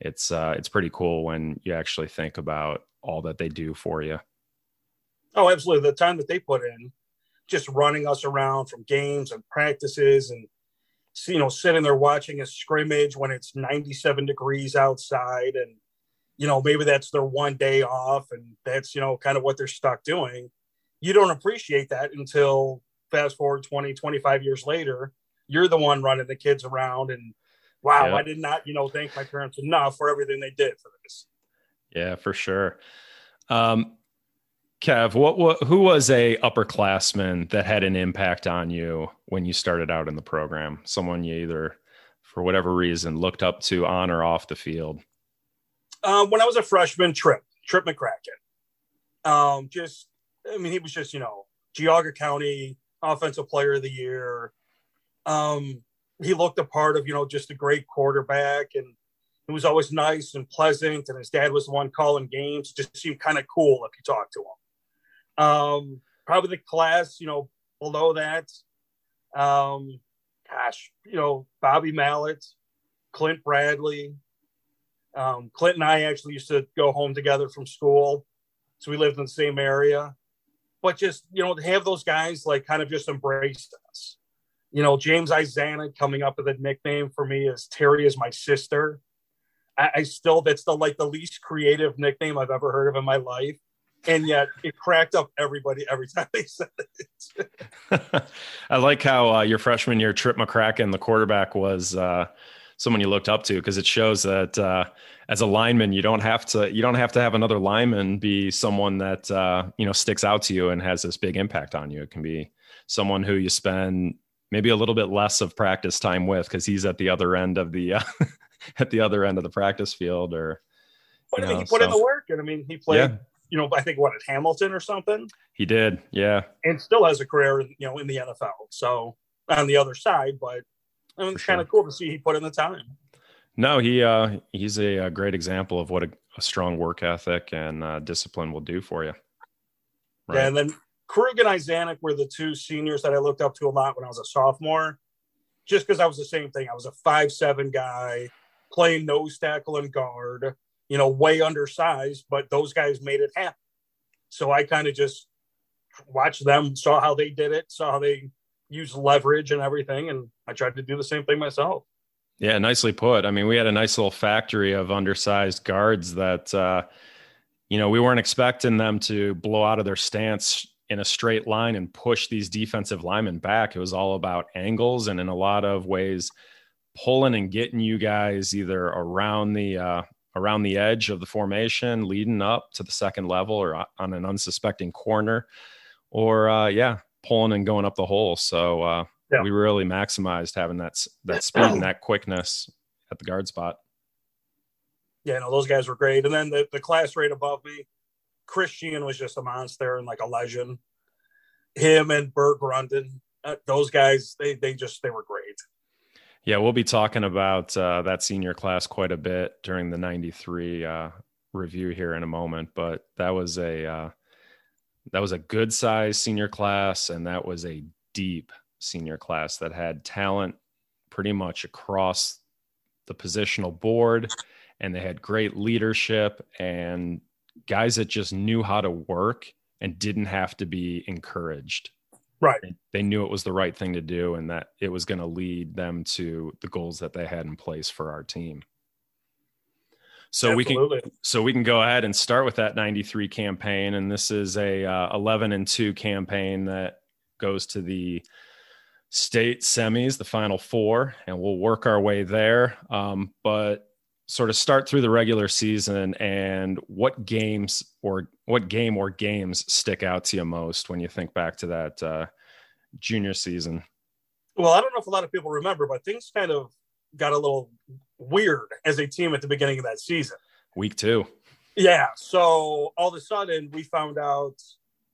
it's 0.00 0.32
uh, 0.32 0.54
it's 0.56 0.68
pretty 0.68 0.90
cool 0.92 1.24
when 1.24 1.60
you 1.62 1.74
actually 1.74 2.08
think 2.08 2.38
about 2.38 2.82
all 3.02 3.22
that 3.22 3.38
they 3.38 3.48
do 3.48 3.74
for 3.74 4.02
you. 4.02 4.18
Oh, 5.34 5.50
absolutely! 5.50 5.88
The 5.88 5.94
time 5.94 6.16
that 6.16 6.26
they 6.26 6.40
put 6.40 6.62
in 6.64 6.92
just 7.50 7.68
running 7.68 8.06
us 8.06 8.24
around 8.24 8.66
from 8.66 8.84
games 8.84 9.32
and 9.32 9.46
practices 9.48 10.30
and 10.30 10.46
you 11.26 11.38
know 11.38 11.48
sitting 11.48 11.82
there 11.82 11.96
watching 11.96 12.40
a 12.40 12.46
scrimmage 12.46 13.16
when 13.16 13.30
it's 13.30 13.56
97 13.56 14.26
degrees 14.26 14.76
outside 14.76 15.54
and 15.54 15.74
you 16.38 16.46
know 16.46 16.62
maybe 16.62 16.84
that's 16.84 17.10
their 17.10 17.24
one 17.24 17.56
day 17.56 17.82
off 17.82 18.28
and 18.30 18.44
that's 18.64 18.94
you 18.94 19.00
know 19.00 19.16
kind 19.16 19.36
of 19.36 19.42
what 19.42 19.56
they're 19.56 19.66
stuck 19.66 20.02
doing. 20.04 20.50
You 21.00 21.12
don't 21.12 21.30
appreciate 21.30 21.88
that 21.90 22.12
until 22.12 22.82
fast 23.10 23.36
forward 23.36 23.64
20 23.64 23.92
25 23.94 24.42
years 24.42 24.66
later 24.66 25.12
you're 25.48 25.66
the 25.66 25.76
one 25.76 26.00
running 26.00 26.28
the 26.28 26.36
kids 26.36 26.64
around 26.64 27.10
and 27.10 27.34
wow 27.82 28.06
yep. 28.06 28.14
i 28.14 28.22
did 28.22 28.38
not 28.38 28.64
you 28.66 28.72
know 28.72 28.88
thank 28.88 29.14
my 29.16 29.24
parents 29.24 29.58
enough 29.58 29.96
for 29.96 30.08
everything 30.08 30.38
they 30.38 30.50
did 30.50 30.78
for 30.78 30.92
this. 31.02 31.26
Yeah 31.94 32.14
for 32.14 32.32
sure. 32.32 32.78
Um 33.48 33.96
Kev, 34.80 35.14
what, 35.14 35.36
what 35.36 35.62
who 35.64 35.80
was 35.80 36.08
a 36.08 36.36
upperclassman 36.38 37.50
that 37.50 37.66
had 37.66 37.84
an 37.84 37.96
impact 37.96 38.46
on 38.46 38.70
you 38.70 39.10
when 39.26 39.44
you 39.44 39.52
started 39.52 39.90
out 39.90 40.08
in 40.08 40.16
the 40.16 40.22
program? 40.22 40.80
Someone 40.84 41.22
you 41.22 41.34
either, 41.42 41.76
for 42.22 42.42
whatever 42.42 42.74
reason, 42.74 43.18
looked 43.18 43.42
up 43.42 43.60
to 43.60 43.84
on 43.84 44.10
or 44.10 44.24
off 44.24 44.48
the 44.48 44.56
field. 44.56 45.00
Um, 46.02 46.30
when 46.30 46.40
I 46.40 46.46
was 46.46 46.56
a 46.56 46.62
freshman, 46.62 47.12
Trip 47.12 47.42
Trip 47.66 47.84
McCracken. 47.84 49.30
Um, 49.30 49.68
just, 49.70 50.08
I 50.50 50.56
mean, 50.56 50.72
he 50.72 50.78
was 50.78 50.92
just 50.92 51.12
you 51.12 51.20
know 51.20 51.44
Geauga 51.76 52.14
County 52.14 52.78
Offensive 53.02 53.48
Player 53.48 53.74
of 53.74 53.82
the 53.82 53.92
Year. 53.92 54.52
Um, 55.26 55.82
he 56.22 56.34
looked 56.34 56.58
a 56.58 56.64
part 56.64 56.96
of 56.96 57.06
you 57.06 57.14
know 57.14 57.26
just 57.26 57.50
a 57.50 57.54
great 57.54 57.86
quarterback 57.86 58.70
and 58.74 58.94
he 59.46 59.52
was 59.52 59.64
always 59.64 59.92
nice 59.92 60.34
and 60.34 60.48
pleasant 60.48 61.08
and 61.08 61.18
his 61.18 61.30
dad 61.30 61.52
was 61.52 61.66
the 61.66 61.72
one 61.72 61.90
calling 61.90 62.28
games 62.30 62.70
it 62.70 62.76
just 62.76 62.96
seemed 62.96 63.20
kind 63.20 63.38
of 63.38 63.46
cool 63.52 63.84
if 63.84 63.96
you 63.98 64.02
talked 64.04 64.32
to 64.32 64.40
him 64.40 64.59
um, 65.40 66.00
probably 66.26 66.50
the 66.50 66.62
class, 66.62 67.18
you 67.18 67.26
know, 67.26 67.48
below 67.80 68.12
that. 68.12 68.50
Um, 69.34 70.00
gosh, 70.48 70.92
you 71.04 71.16
know, 71.16 71.46
Bobby 71.62 71.92
Mallet, 71.92 72.44
Clint 73.12 73.42
Bradley. 73.42 74.14
Um, 75.16 75.50
Clint 75.52 75.76
and 75.76 75.84
I 75.84 76.02
actually 76.02 76.34
used 76.34 76.48
to 76.48 76.66
go 76.76 76.92
home 76.92 77.14
together 77.14 77.48
from 77.48 77.66
school. 77.66 78.26
So 78.78 78.90
we 78.90 78.96
lived 78.96 79.18
in 79.18 79.24
the 79.24 79.30
same 79.30 79.58
area. 79.58 80.14
But 80.82 80.98
just, 80.98 81.24
you 81.32 81.42
know, 81.42 81.54
to 81.54 81.62
have 81.62 81.84
those 81.84 82.04
guys 82.04 82.44
like 82.44 82.66
kind 82.66 82.82
of 82.82 82.90
just 82.90 83.08
embraced 83.08 83.74
us. 83.88 84.18
You 84.72 84.82
know, 84.82 84.96
James 84.96 85.30
Izana 85.30 85.96
coming 85.98 86.22
up 86.22 86.36
with 86.36 86.48
a 86.48 86.54
nickname 86.54 87.10
for 87.10 87.24
me 87.24 87.48
is 87.48 87.66
Terry 87.66 88.06
is 88.06 88.16
my 88.16 88.30
sister. 88.30 89.00
I, 89.76 89.90
I 89.96 90.02
still, 90.04 90.42
that's 90.42 90.64
the 90.64 90.76
like 90.76 90.96
the 90.96 91.08
least 91.08 91.40
creative 91.40 91.98
nickname 91.98 92.38
I've 92.38 92.50
ever 92.50 92.72
heard 92.72 92.88
of 92.88 92.96
in 92.96 93.04
my 93.04 93.16
life 93.16 93.56
and 94.06 94.26
yet 94.26 94.48
it 94.62 94.76
cracked 94.76 95.14
up 95.14 95.30
everybody 95.38 95.84
every 95.90 96.06
time 96.06 96.26
they 96.32 96.44
said 96.44 96.68
it. 96.78 98.24
I 98.70 98.76
like 98.78 99.02
how 99.02 99.34
uh, 99.34 99.42
your 99.42 99.58
freshman 99.58 100.00
year, 100.00 100.12
Trip 100.12 100.36
McCracken, 100.36 100.92
the 100.92 100.98
quarterback, 100.98 101.54
was 101.54 101.94
uh, 101.96 102.26
someone 102.76 103.00
you 103.00 103.08
looked 103.08 103.28
up 103.28 103.42
to 103.44 103.54
because 103.54 103.78
it 103.78 103.86
shows 103.86 104.22
that 104.22 104.58
uh, 104.58 104.84
as 105.28 105.40
a 105.40 105.46
lineman, 105.46 105.92
you 105.92 106.02
don't 106.02 106.22
have 106.22 106.46
to 106.46 106.72
you 106.72 106.82
don't 106.82 106.94
have 106.94 107.12
to 107.12 107.20
have 107.20 107.34
another 107.34 107.58
lineman 107.58 108.18
be 108.18 108.50
someone 108.50 108.98
that 108.98 109.30
uh, 109.30 109.64
you 109.76 109.86
know 109.86 109.92
sticks 109.92 110.24
out 110.24 110.42
to 110.42 110.54
you 110.54 110.70
and 110.70 110.82
has 110.82 111.02
this 111.02 111.16
big 111.16 111.36
impact 111.36 111.74
on 111.74 111.90
you. 111.90 112.02
It 112.02 112.10
can 112.10 112.22
be 112.22 112.50
someone 112.86 113.22
who 113.22 113.34
you 113.34 113.48
spend 113.48 114.14
maybe 114.50 114.70
a 114.70 114.76
little 114.76 114.94
bit 114.94 115.10
less 115.10 115.40
of 115.40 115.54
practice 115.54 116.00
time 116.00 116.26
with 116.26 116.48
because 116.48 116.66
he's 116.66 116.84
at 116.84 116.98
the 116.98 117.08
other 117.08 117.36
end 117.36 117.58
of 117.58 117.70
the 117.72 117.94
uh, 117.94 118.02
at 118.78 118.90
the 118.90 119.00
other 119.00 119.24
end 119.24 119.38
of 119.38 119.44
the 119.44 119.50
practice 119.50 119.94
field 119.94 120.34
or. 120.34 120.60
But 121.30 121.44
I 121.44 121.46
mean, 121.46 121.52
know, 121.52 121.60
he 121.60 121.66
put 121.66 121.80
so. 121.80 121.84
in 121.84 121.90
the 121.90 122.02
work, 122.02 122.24
and 122.30 122.40
I 122.40 122.42
mean, 122.42 122.64
he 122.66 122.76
played. 122.76 122.98
Yeah 122.98 123.16
you 123.50 123.58
know, 123.58 123.68
I 123.72 123.82
think 123.82 123.98
what 123.98 124.14
at 124.14 124.22
Hamilton 124.26 124.72
or 124.72 124.80
something. 124.80 125.28
He 125.52 125.66
did, 125.66 126.00
yeah, 126.10 126.42
and 126.64 126.80
still 126.80 127.04
has 127.04 127.20
a 127.20 127.26
career, 127.26 127.60
you 127.60 127.86
know, 127.86 127.98
in 127.98 128.06
the 128.06 128.16
NFL. 128.16 128.50
So 128.70 129.16
on 129.48 129.66
the 129.66 129.76
other 129.76 129.94
side, 129.94 130.38
but 130.40 130.62
I 131.18 131.24
mean, 131.24 131.34
it's 131.34 131.42
sure. 131.42 131.52
kind 131.52 131.60
of 131.60 131.68
cool 131.68 131.84
to 131.84 131.92
see 131.92 132.10
he 132.10 132.18
put 132.18 132.36
in 132.36 132.42
the 132.42 132.50
time. 132.50 132.96
No, 133.56 133.78
he 133.78 134.02
uh, 134.02 134.38
he's 134.52 134.78
a, 134.78 134.96
a, 134.96 135.10
great 135.10 135.34
example 135.34 135.80
of 135.80 135.90
what 135.90 136.04
a, 136.04 136.10
a 136.38 136.40
strong 136.40 136.78
work 136.78 137.02
ethic 137.02 137.50
and 137.52 137.84
uh, 137.84 137.98
discipline 137.98 138.52
will 138.52 138.60
do 138.60 138.80
for 138.80 139.04
you. 139.04 139.12
Right? 140.28 140.38
Yeah, 140.38 140.46
and 140.46 140.56
then 140.56 140.74
Krug 141.08 141.38
and 141.38 141.48
Izanik 141.48 141.98
were 142.00 142.14
the 142.14 142.30
two 142.32 142.54
seniors 142.54 143.02
that 143.02 143.12
I 143.12 143.18
looked 143.18 143.40
up 143.40 143.54
to 143.56 143.68
a 143.68 143.70
lot 143.70 143.96
when 143.96 144.04
I 144.04 144.08
was 144.08 144.18
a 144.20 144.24
sophomore, 144.24 144.98
just 145.66 145.86
because 145.86 146.00
I 146.00 146.06
was 146.06 146.16
the 146.16 146.24
same 146.24 146.50
thing. 146.52 146.68
I 146.70 146.74
was 146.74 146.86
a 146.86 146.92
five 146.92 147.32
seven 147.32 147.70
guy 147.70 148.28
playing 148.72 149.06
nose 149.06 149.36
tackle 149.36 149.76
and 149.76 149.92
guard 149.92 150.54
you 150.90 150.98
know, 150.98 151.08
way 151.08 151.40
undersized, 151.40 152.26
but 152.28 152.50
those 152.50 152.74
guys 152.74 153.00
made 153.00 153.20
it 153.20 153.30
happen. 153.34 153.54
So 154.28 154.50
I 154.50 154.64
kind 154.64 154.88
of 154.88 154.94
just 154.94 155.28
watched 156.06 156.44
them, 156.44 156.74
saw 156.74 157.00
how 157.00 157.14
they 157.14 157.30
did 157.30 157.52
it, 157.52 157.66
saw 157.68 157.92
how 157.92 158.00
they 158.00 158.28
used 158.68 158.96
leverage 158.96 159.52
and 159.52 159.62
everything, 159.62 160.10
and 160.10 160.28
I 160.48 160.52
tried 160.52 160.74
to 160.76 160.82
do 160.82 160.96
the 160.96 161.04
same 161.04 161.24
thing 161.24 161.38
myself. 161.38 161.84
Yeah, 162.40 162.58
nicely 162.58 162.92
put. 162.92 163.24
I 163.24 163.30
mean, 163.30 163.46
we 163.46 163.56
had 163.56 163.66
a 163.66 163.72
nice 163.72 163.98
little 163.98 164.10
factory 164.10 164.72
of 164.72 164.90
undersized 164.90 165.62
guards 165.64 166.14
that, 166.16 166.52
uh, 166.52 166.82
you 167.68 167.78
know, 167.78 167.88
we 167.88 168.00
weren't 168.00 168.18
expecting 168.18 168.76
them 168.76 168.98
to 169.00 169.34
blow 169.36 169.62
out 169.62 169.78
of 169.78 169.84
their 169.84 169.96
stance 169.96 170.66
in 170.88 170.98
a 170.98 171.04
straight 171.04 171.46
line 171.46 171.76
and 171.76 171.94
push 171.94 172.26
these 172.26 172.48
defensive 172.48 173.04
linemen 173.04 173.38
back. 173.38 173.76
It 173.76 173.78
was 173.78 173.92
all 173.92 174.16
about 174.16 174.46
angles 174.56 175.06
and 175.06 175.20
in 175.20 175.28
a 175.28 175.34
lot 175.34 175.64
of 175.64 175.86
ways 175.86 176.32
pulling 177.04 177.36
and 177.36 177.50
getting 177.50 177.78
you 177.78 177.96
guys 177.96 178.56
either 178.56 178.86
around 178.86 179.52
the 179.52 179.76
uh, 179.78 180.02
around 180.36 180.62
the 180.62 180.76
edge 180.76 181.10
of 181.10 181.20
the 181.20 181.26
formation, 181.26 182.06
leading 182.06 182.42
up 182.42 182.70
to 182.74 182.82
the 182.82 182.92
second 182.92 183.28
level 183.28 183.56
or 183.56 183.86
on 183.98 184.14
an 184.14 184.24
unsuspecting 184.24 184.92
corner, 184.92 185.46
or 186.10 186.48
uh, 186.48 186.66
yeah, 186.66 186.98
pulling 187.26 187.52
and 187.52 187.66
going 187.66 187.84
up 187.84 187.94
the 187.96 188.06
hole. 188.06 188.36
So 188.36 188.82
uh, 188.82 189.04
yeah. 189.30 189.42
we 189.42 189.50
really 189.50 189.84
maximized 189.84 190.54
having 190.54 190.78
that 190.78 190.94
that 191.24 191.44
speed 191.44 191.64
and 191.64 191.82
that 191.82 192.00
quickness 192.00 192.70
at 193.10 193.18
the 193.18 193.24
guard 193.24 193.48
spot. 193.48 193.76
Yeah, 195.24 195.40
no, 195.40 195.50
those 195.50 195.66
guys 195.66 195.86
were 195.86 195.96
great. 195.96 196.24
And 196.24 196.32
then 196.32 196.50
the, 196.50 196.66
the 196.72 196.80
class 196.80 197.14
rate 197.14 197.32
above 197.32 197.62
me, 197.64 197.86
Christian 198.46 199.04
was 199.04 199.18
just 199.18 199.36
a 199.36 199.42
monster 199.42 199.98
and 199.98 200.06
like 200.06 200.20
a 200.22 200.26
legend. 200.26 200.78
Him 201.74 202.10
and 202.10 202.34
Bert 202.34 202.58
Grundon, 202.60 203.20
uh, 203.44 203.56
those 203.66 203.90
guys, 203.90 204.34
they 204.40 204.54
they 204.54 204.74
just 204.74 205.02
they 205.02 205.10
were 205.10 205.22
great. 205.22 205.56
Yeah, 206.50 206.56
we'll 206.56 206.72
be 206.72 206.82
talking 206.82 207.22
about 207.22 207.76
uh, 207.76 208.02
that 208.02 208.24
senior 208.24 208.54
class 208.54 208.84
quite 208.88 209.12
a 209.12 209.16
bit 209.16 209.52
during 209.62 209.88
the 209.88 209.96
93 209.96 210.84
uh, 210.84 211.10
review 211.52 211.90
here 211.90 212.14
in 212.14 212.24
a 212.24 212.26
moment, 212.26 212.70
but 212.74 213.06
that 213.18 213.30
was 213.30 213.56
a 213.56 213.86
uh, 213.86 214.10
that 215.12 215.22
was 215.22 215.30
a 215.30 215.38
good 215.38 215.72
size 215.72 216.20
senior 216.20 216.48
class 216.48 217.08
and 217.08 217.28
that 217.28 217.44
was 217.44 217.64
a 217.64 217.84
deep 218.14 218.50
senior 218.80 219.16
class 219.16 219.58
that 219.58 219.72
had 219.72 220.04
talent 220.04 220.56
pretty 221.08 221.32
much 221.32 221.62
across 221.62 222.40
the 223.06 223.14
positional 223.14 223.78
board 223.78 224.28
and 224.80 224.92
they 224.92 225.00
had 225.00 225.22
great 225.22 225.56
leadership 225.56 226.44
and 226.58 227.20
guys 227.68 227.94
that 227.94 228.08
just 228.08 228.32
knew 228.32 228.60
how 228.60 228.80
to 228.80 228.90
work 228.90 229.46
and 229.80 230.00
didn't 230.00 230.26
have 230.26 230.56
to 230.56 230.66
be 230.66 231.04
encouraged 231.06 231.90
Right. 232.40 232.60
They 232.92 233.02
knew 233.02 233.24
it 233.24 233.30
was 233.30 233.44
the 233.44 233.52
right 233.52 233.76
thing 233.76 233.92
to 233.92 234.00
do 234.00 234.34
and 234.34 234.50
that 234.50 234.68
it 234.80 234.88
was 234.88 235.04
going 235.04 235.18
to 235.18 235.26
lead 235.26 235.74
them 235.74 236.04
to 236.04 236.52
the 236.60 236.68
goals 236.68 236.98
that 237.00 237.12
they 237.12 237.26
had 237.26 237.46
in 237.46 237.56
place 237.56 237.90
for 237.90 238.10
our 238.10 238.22
team. 238.22 238.62
So 240.30 240.52
Absolutely. 240.52 240.96
we 240.96 241.00
can 241.00 241.10
so 241.22 241.42
we 241.42 241.52
can 241.52 241.64
go 241.64 241.82
ahead 241.82 242.04
and 242.04 242.14
start 242.14 242.44
with 242.44 242.54
that 242.56 242.76
93 242.76 243.28
campaign 243.28 243.94
and 243.94 244.10
this 244.10 244.30
is 244.30 244.56
a 244.56 244.84
uh, 244.84 245.14
11 245.14 245.52
and 245.52 245.66
2 245.66 245.92
campaign 245.94 246.66
that 246.66 247.00
goes 247.38 247.66
to 247.66 247.82
the 247.82 248.22
state 249.10 249.62
semis, 249.62 250.18
the 250.18 250.24
final 250.24 250.56
four, 250.56 251.16
and 251.26 251.38
we'll 251.38 251.58
work 251.58 251.84
our 251.84 252.00
way 252.00 252.22
there. 252.22 252.78
Um, 252.88 253.34
but 253.42 253.89
sort 254.30 254.48
of 254.48 254.54
start 254.54 254.88
through 254.88 255.00
the 255.00 255.10
regular 255.10 255.48
season 255.48 256.14
and 256.14 256.78
what 256.86 257.26
games 257.26 257.82
or 258.00 258.30
what 258.44 258.68
game 258.68 258.96
or 258.96 259.10
games 259.10 259.64
stick 259.72 260.04
out 260.04 260.22
to 260.22 260.36
you 260.36 260.44
most 260.44 260.88
when 260.88 261.00
you 261.00 261.08
think 261.08 261.34
back 261.34 261.56
to 261.56 261.66
that 261.66 262.00
uh, 262.00 262.26
junior 263.00 263.34
season? 263.34 263.82
Well, 264.56 264.72
I 264.72 264.80
don't 264.80 264.92
know 264.94 265.00
if 265.00 265.08
a 265.08 265.10
lot 265.10 265.24
of 265.24 265.32
people 265.32 265.50
remember, 265.50 265.88
but 265.88 266.04
things 266.04 266.30
kind 266.32 266.52
of 266.52 266.70
got 267.16 267.32
a 267.32 267.36
little 267.36 267.70
weird 268.18 268.68
as 268.84 269.00
a 269.00 269.06
team 269.08 269.34
at 269.34 269.42
the 269.42 269.48
beginning 269.48 269.80
of 269.80 269.84
that 269.84 269.98
season. 269.98 270.36
Week 270.76 270.94
two. 270.94 271.26
Yeah. 271.76 272.06
So 272.14 272.92
all 272.96 273.08
of 273.08 273.14
a 273.14 273.20
sudden 273.20 273.68
we 273.72 273.82
found 273.82 274.16
out, 274.16 274.54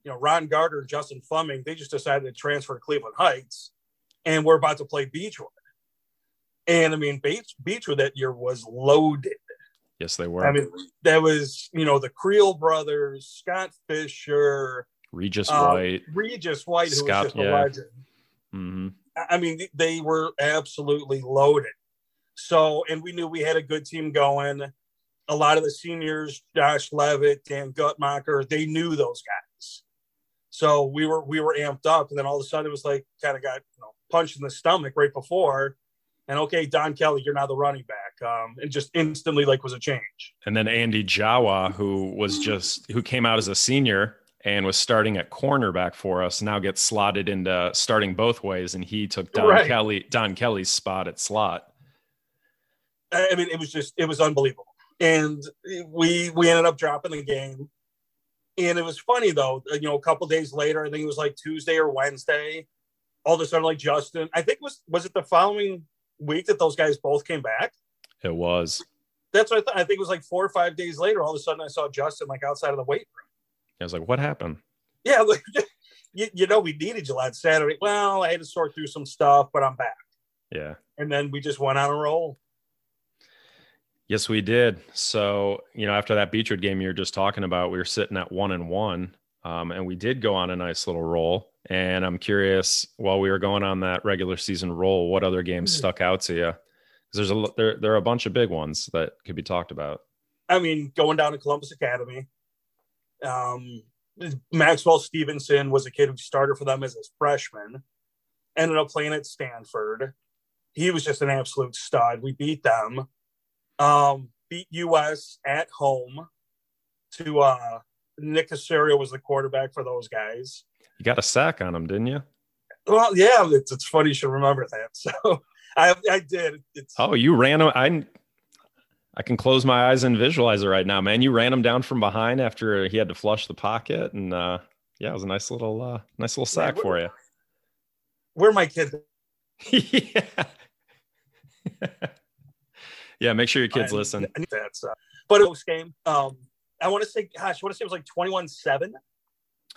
you 0.03 0.11
know, 0.11 0.19
Ron 0.19 0.45
Gardner, 0.45 0.83
Justin 0.83 1.21
Fleming, 1.21 1.63
they 1.65 1.73
just 1.73 1.89
decided 1.89 2.27
to 2.27 2.39
transfer 2.39 2.75
to 2.75 2.79
Cleveland 2.79 3.15
Heights 3.17 3.71
and 4.25 4.45
we're 4.45 4.57
about 4.57 4.77
to 4.77 4.85
play 4.85 5.05
Beechwood. 5.05 5.49
And 6.67 6.93
I 6.93 6.97
mean, 6.97 7.19
Beach, 7.19 7.55
Beechwood 7.63 7.99
that 7.99 8.17
year 8.17 8.31
was 8.31 8.65
loaded. 8.69 9.37
Yes, 9.99 10.15
they 10.17 10.27
were. 10.27 10.45
I 10.45 10.51
mean, 10.51 10.69
that 11.03 11.21
was, 11.21 11.69
you 11.73 11.85
know, 11.85 11.97
the 11.97 12.09
Creel 12.09 12.53
brothers, 12.53 13.27
Scott 13.27 13.71
Fisher, 13.87 14.85
Regis 15.11 15.49
um, 15.49 15.73
White, 15.73 16.03
Regis 16.13 16.67
White, 16.67 16.89
who 16.89 16.95
Scott, 16.95 17.23
was 17.23 17.33
just 17.33 17.35
yeah. 17.43 17.49
a 17.49 17.53
legend. 17.53 17.85
Mm-hmm. 18.53 18.87
I 19.29 19.37
mean, 19.39 19.59
they 19.73 20.01
were 20.01 20.31
absolutely 20.39 21.21
loaded. 21.21 21.71
So, 22.35 22.83
and 22.87 23.01
we 23.01 23.13
knew 23.13 23.27
we 23.27 23.39
had 23.39 23.55
a 23.55 23.63
good 23.63 23.85
team 23.85 24.11
going. 24.11 24.61
A 25.29 25.35
lot 25.35 25.57
of 25.57 25.63
the 25.63 25.71
seniors, 25.71 26.43
Josh 26.55 26.93
Levitt, 26.93 27.43
Dan 27.43 27.73
Gutmacher, 27.73 28.47
they 28.47 28.65
knew 28.65 28.95
those 28.95 29.23
guys. 29.23 29.83
So 30.51 30.85
we 30.85 31.05
were 31.05 31.23
we 31.23 31.39
were 31.39 31.55
amped 31.57 31.85
up, 31.85 32.09
and 32.09 32.17
then 32.17 32.25
all 32.25 32.37
of 32.37 32.41
a 32.41 32.47
sudden 32.47 32.67
it 32.67 32.71
was 32.71 32.85
like 32.85 33.05
kind 33.23 33.35
of 33.35 33.43
got 33.43 33.61
you 33.75 33.81
know 33.81 33.91
punched 34.11 34.37
in 34.37 34.43
the 34.43 34.49
stomach 34.49 34.93
right 34.95 35.13
before, 35.13 35.75
and 36.27 36.39
okay, 36.39 36.65
Don 36.65 36.93
Kelly, 36.93 37.21
you're 37.23 37.33
now 37.33 37.47
the 37.47 37.55
running 37.55 37.83
back, 37.83 38.27
um, 38.27 38.55
and 38.57 38.69
just 38.69 38.89
instantly 38.93 39.45
like 39.45 39.63
was 39.63 39.73
a 39.73 39.79
change. 39.79 40.33
And 40.45 40.55
then 40.55 40.67
Andy 40.67 41.03
Jawa, 41.03 41.73
who 41.73 42.11
was 42.15 42.39
just 42.39 42.89
who 42.91 43.01
came 43.01 43.25
out 43.25 43.37
as 43.37 43.47
a 43.47 43.55
senior 43.55 44.17
and 44.43 44.65
was 44.65 44.77
starting 44.77 45.17
at 45.17 45.29
cornerback 45.29 45.95
for 45.95 46.23
us, 46.23 46.41
now 46.41 46.59
gets 46.59 46.81
slotted 46.81 47.29
into 47.29 47.71
starting 47.73 48.13
both 48.13 48.43
ways, 48.43 48.75
and 48.75 48.83
he 48.83 49.07
took 49.07 49.31
Don 49.31 49.47
right. 49.47 49.67
Kelly 49.67 50.05
Don 50.09 50.35
Kelly's 50.35 50.69
spot 50.69 51.07
at 51.07 51.19
slot. 51.19 51.67
I 53.13 53.35
mean, 53.35 53.47
it 53.49 53.59
was 53.59 53.71
just 53.71 53.93
it 53.97 54.05
was 54.05 54.19
unbelievable, 54.19 54.67
and 54.99 55.41
we 55.87 56.29
we 56.31 56.49
ended 56.49 56.65
up 56.65 56.77
dropping 56.77 57.11
the 57.11 57.23
game. 57.23 57.69
And 58.59 58.79
it 58.79 58.83
was 58.83 58.99
funny 58.99 59.31
though, 59.31 59.63
you 59.71 59.81
know, 59.81 59.95
a 59.95 60.01
couple 60.01 60.25
days 60.25 60.51
later, 60.51 60.83
I 60.83 60.89
think 60.89 61.03
it 61.03 61.07
was 61.07 61.17
like 61.17 61.35
Tuesday 61.35 61.77
or 61.77 61.91
Wednesday. 61.91 62.65
All 63.23 63.35
of 63.35 63.41
a 63.41 63.45
sudden, 63.45 63.63
like 63.63 63.77
Justin, 63.77 64.29
I 64.33 64.41
think 64.41 64.59
was 64.61 64.81
was 64.87 65.05
it 65.05 65.13
the 65.13 65.21
following 65.21 65.83
week 66.19 66.45
that 66.45 66.59
those 66.59 66.75
guys 66.75 66.97
both 66.97 67.25
came 67.25 67.41
back? 67.41 67.73
It 68.23 68.33
was. 68.33 68.83
That's 69.33 69.51
what 69.51 69.59
I 69.59 69.61
thought. 69.61 69.77
I 69.77 69.83
think 69.83 69.97
it 69.97 69.99
was 69.99 70.09
like 70.09 70.23
four 70.23 70.43
or 70.43 70.49
five 70.49 70.75
days 70.75 70.97
later. 70.97 71.21
All 71.21 71.31
of 71.31 71.35
a 71.35 71.39
sudden, 71.39 71.61
I 71.61 71.67
saw 71.67 71.89
Justin 71.89 72.27
like 72.27 72.43
outside 72.43 72.71
of 72.71 72.77
the 72.77 72.83
weight 72.83 73.07
room. 73.15 73.25
I 73.81 73.83
was 73.83 73.93
like, 73.93 74.07
"What 74.07 74.19
happened?" 74.19 74.57
Yeah, 75.03 75.21
like, 75.21 75.43
you, 76.13 76.27
you 76.33 76.47
know, 76.47 76.59
we 76.59 76.73
needed 76.73 77.07
you 77.07 77.15
last 77.15 77.41
Saturday. 77.41 77.77
Well, 77.79 78.23
I 78.23 78.31
had 78.31 78.39
to 78.39 78.45
sort 78.45 78.73
through 78.73 78.87
some 78.87 79.05
stuff, 79.05 79.49
but 79.53 79.63
I'm 79.63 79.75
back. 79.75 79.95
Yeah. 80.51 80.75
And 80.97 81.11
then 81.11 81.31
we 81.31 81.39
just 81.39 81.59
went 81.59 81.77
on 81.77 81.89
a 81.89 81.95
roll. 81.95 82.39
Yes, 84.07 84.29
we 84.29 84.41
did. 84.41 84.79
So, 84.93 85.63
you 85.73 85.85
know, 85.85 85.93
after 85.93 86.15
that 86.15 86.31
Beechwood 86.31 86.61
game 86.61 86.79
you 86.79 86.87
were 86.87 86.93
just 86.93 87.13
talking 87.13 87.43
about, 87.43 87.71
we 87.71 87.77
were 87.77 87.85
sitting 87.85 88.17
at 88.17 88.31
one 88.31 88.51
and 88.51 88.69
one, 88.69 89.15
um, 89.43 89.71
and 89.71 89.85
we 89.85 89.95
did 89.95 90.21
go 90.21 90.33
on 90.33 90.49
a 90.49 90.55
nice 90.55 90.87
little 90.87 91.03
roll. 91.03 91.51
And 91.69 92.05
I'm 92.05 92.17
curious, 92.17 92.87
while 92.97 93.19
we 93.19 93.29
were 93.29 93.39
going 93.39 93.63
on 93.63 93.81
that 93.81 94.05
regular 94.05 94.37
season 94.37 94.71
roll, 94.71 95.09
what 95.11 95.23
other 95.23 95.43
games 95.43 95.71
mm-hmm. 95.71 95.79
stuck 95.79 96.01
out 96.01 96.21
to 96.21 96.33
you? 96.33 96.53
Because 97.11 97.29
there's 97.29 97.31
a 97.31 97.45
there 97.57 97.77
there 97.77 97.93
are 97.93 97.97
a 97.97 98.01
bunch 98.01 98.25
of 98.25 98.33
big 98.33 98.49
ones 98.49 98.89
that 98.93 99.13
could 99.25 99.35
be 99.35 99.43
talked 99.43 99.71
about. 99.71 100.01
I 100.49 100.59
mean, 100.59 100.91
going 100.95 101.17
down 101.17 101.33
to 101.33 101.37
Columbus 101.37 101.71
Academy, 101.71 102.27
um, 103.23 103.83
Maxwell 104.53 104.99
Stevenson 104.99 105.71
was 105.71 105.85
a 105.85 105.91
kid 105.91 106.09
who 106.09 106.17
started 106.17 106.57
for 106.57 106.65
them 106.65 106.83
as 106.83 106.95
a 106.95 107.03
freshman, 107.17 107.83
ended 108.57 108.77
up 108.77 108.89
playing 108.89 109.13
at 109.13 109.25
Stanford. 109.25 110.13
He 110.73 110.91
was 110.91 111.03
just 111.03 111.21
an 111.21 111.29
absolute 111.29 111.75
stud. 111.75 112.21
We 112.21 112.33
beat 112.33 112.63
them 112.63 113.07
um, 113.79 114.29
beat 114.49 114.67
US 114.71 115.39
at 115.45 115.69
home 115.77 116.27
to 117.13 117.39
uh, 117.39 117.79
Nick 118.17 118.49
Caserio 118.49 118.97
was 118.97 119.11
the 119.11 119.19
quarterback 119.19 119.73
for 119.73 119.83
those 119.83 120.07
guys. 120.07 120.63
You 120.99 121.03
got 121.03 121.19
a 121.19 121.21
sack 121.21 121.61
on 121.61 121.75
him, 121.75 121.87
didn't 121.87 122.07
you? 122.07 122.23
Well, 122.85 123.15
yeah, 123.15 123.47
it's, 123.51 123.71
it's 123.71 123.87
funny 123.87 124.09
you 124.09 124.13
should 124.13 124.29
remember 124.29 124.65
that. 124.71 124.89
So 124.93 125.43
I 125.75 125.95
I 126.09 126.19
did. 126.19 126.63
It's, 126.73 126.95
oh, 126.97 127.13
you 127.13 127.35
ran 127.35 127.61
him. 127.61 127.71
I 127.75 128.03
I 129.15 129.23
can 129.23 129.37
close 129.37 129.65
my 129.65 129.91
eyes 129.91 130.03
and 130.03 130.17
visualize 130.17 130.63
it 130.63 130.67
right 130.67 130.87
now, 130.87 131.01
man. 131.01 131.21
You 131.21 131.31
ran 131.31 131.53
him 131.53 131.61
down 131.61 131.83
from 131.83 131.99
behind 131.99 132.41
after 132.41 132.87
he 132.87 132.97
had 132.97 133.09
to 133.09 133.15
flush 133.15 133.47
the 133.47 133.53
pocket, 133.53 134.13
and 134.13 134.33
uh, 134.33 134.59
yeah, 134.99 135.09
it 135.09 135.13
was 135.13 135.23
a 135.23 135.27
nice 135.27 135.51
little 135.51 135.81
uh, 135.81 135.99
nice 136.17 136.35
little 136.37 136.47
sack 136.47 136.77
for 136.77 136.99
you. 136.99 137.09
Where 138.33 138.51
my 138.51 138.65
kids? 138.65 138.95
yeah. 139.69 140.23
Yeah, 143.19 143.33
make 143.33 143.49
sure 143.49 143.61
your 143.61 143.69
kids 143.69 143.93
I, 143.93 143.95
listen. 143.95 144.27
I 144.35 144.45
that 144.51 144.75
stuff. 144.75 144.97
But 145.27 145.41
it 145.41 145.49
was 145.49 145.63
game. 145.63 145.93
Um, 146.05 146.37
I 146.81 146.87
want 146.89 147.03
to 147.03 147.09
say, 147.09 147.29
gosh, 147.35 147.63
I 147.63 147.65
want 147.65 147.73
to 147.73 147.77
say 147.77 147.83
it 147.83 147.85
was 147.85 147.91
like 147.91 148.05
21 148.05 148.47
7, 148.47 148.93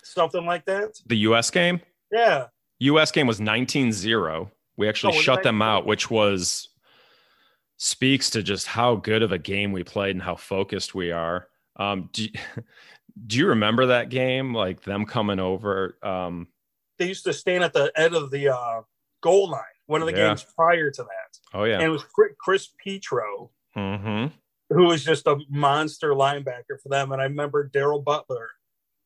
something 0.03 0.45
like 0.45 0.65
that. 0.65 0.99
The 1.05 1.17
US 1.17 1.49
game? 1.49 1.81
Yeah. 2.11 2.47
US 2.79 3.11
game 3.11 3.27
was 3.27 3.39
19 3.39 3.91
0. 3.91 4.51
We 4.77 4.89
actually 4.89 5.17
oh, 5.17 5.21
shut 5.21 5.43
them 5.43 5.61
out, 5.61 5.85
which 5.85 6.09
was 6.09 6.69
speaks 7.77 8.29
to 8.31 8.43
just 8.43 8.67
how 8.67 8.95
good 8.95 9.23
of 9.23 9.31
a 9.31 9.37
game 9.37 9.71
we 9.71 9.83
played 9.83 10.15
and 10.15 10.21
how 10.21 10.35
focused 10.35 10.93
we 10.95 11.11
are. 11.11 11.47
Um, 11.77 12.09
do, 12.13 12.27
do 13.27 13.37
you 13.37 13.47
remember 13.47 13.87
that 13.87 14.09
game? 14.09 14.53
Like 14.53 14.81
them 14.81 15.05
coming 15.05 15.39
over? 15.39 15.97
Um, 16.03 16.47
they 16.97 17.07
used 17.07 17.25
to 17.25 17.33
stand 17.33 17.63
at 17.63 17.73
the 17.73 17.91
end 17.95 18.15
of 18.15 18.31
the 18.31 18.55
uh, 18.55 18.81
goal 19.21 19.49
line 19.49 19.63
one 19.91 20.01
of 20.01 20.07
the 20.07 20.17
yeah. 20.17 20.29
games 20.29 20.45
prior 20.55 20.89
to 20.89 21.03
that. 21.03 21.39
Oh 21.53 21.65
yeah, 21.65 21.75
and 21.75 21.83
it 21.83 21.89
was 21.89 22.05
Chris 22.39 22.69
Petro, 22.83 23.51
mm-hmm. 23.75 24.27
who 24.69 24.85
was 24.85 25.03
just 25.03 25.27
a 25.27 25.37
monster 25.49 26.11
linebacker 26.13 26.79
for 26.81 26.89
them. 26.89 27.11
And 27.11 27.21
I 27.21 27.25
remember 27.25 27.69
Daryl 27.69 28.03
Butler 28.03 28.49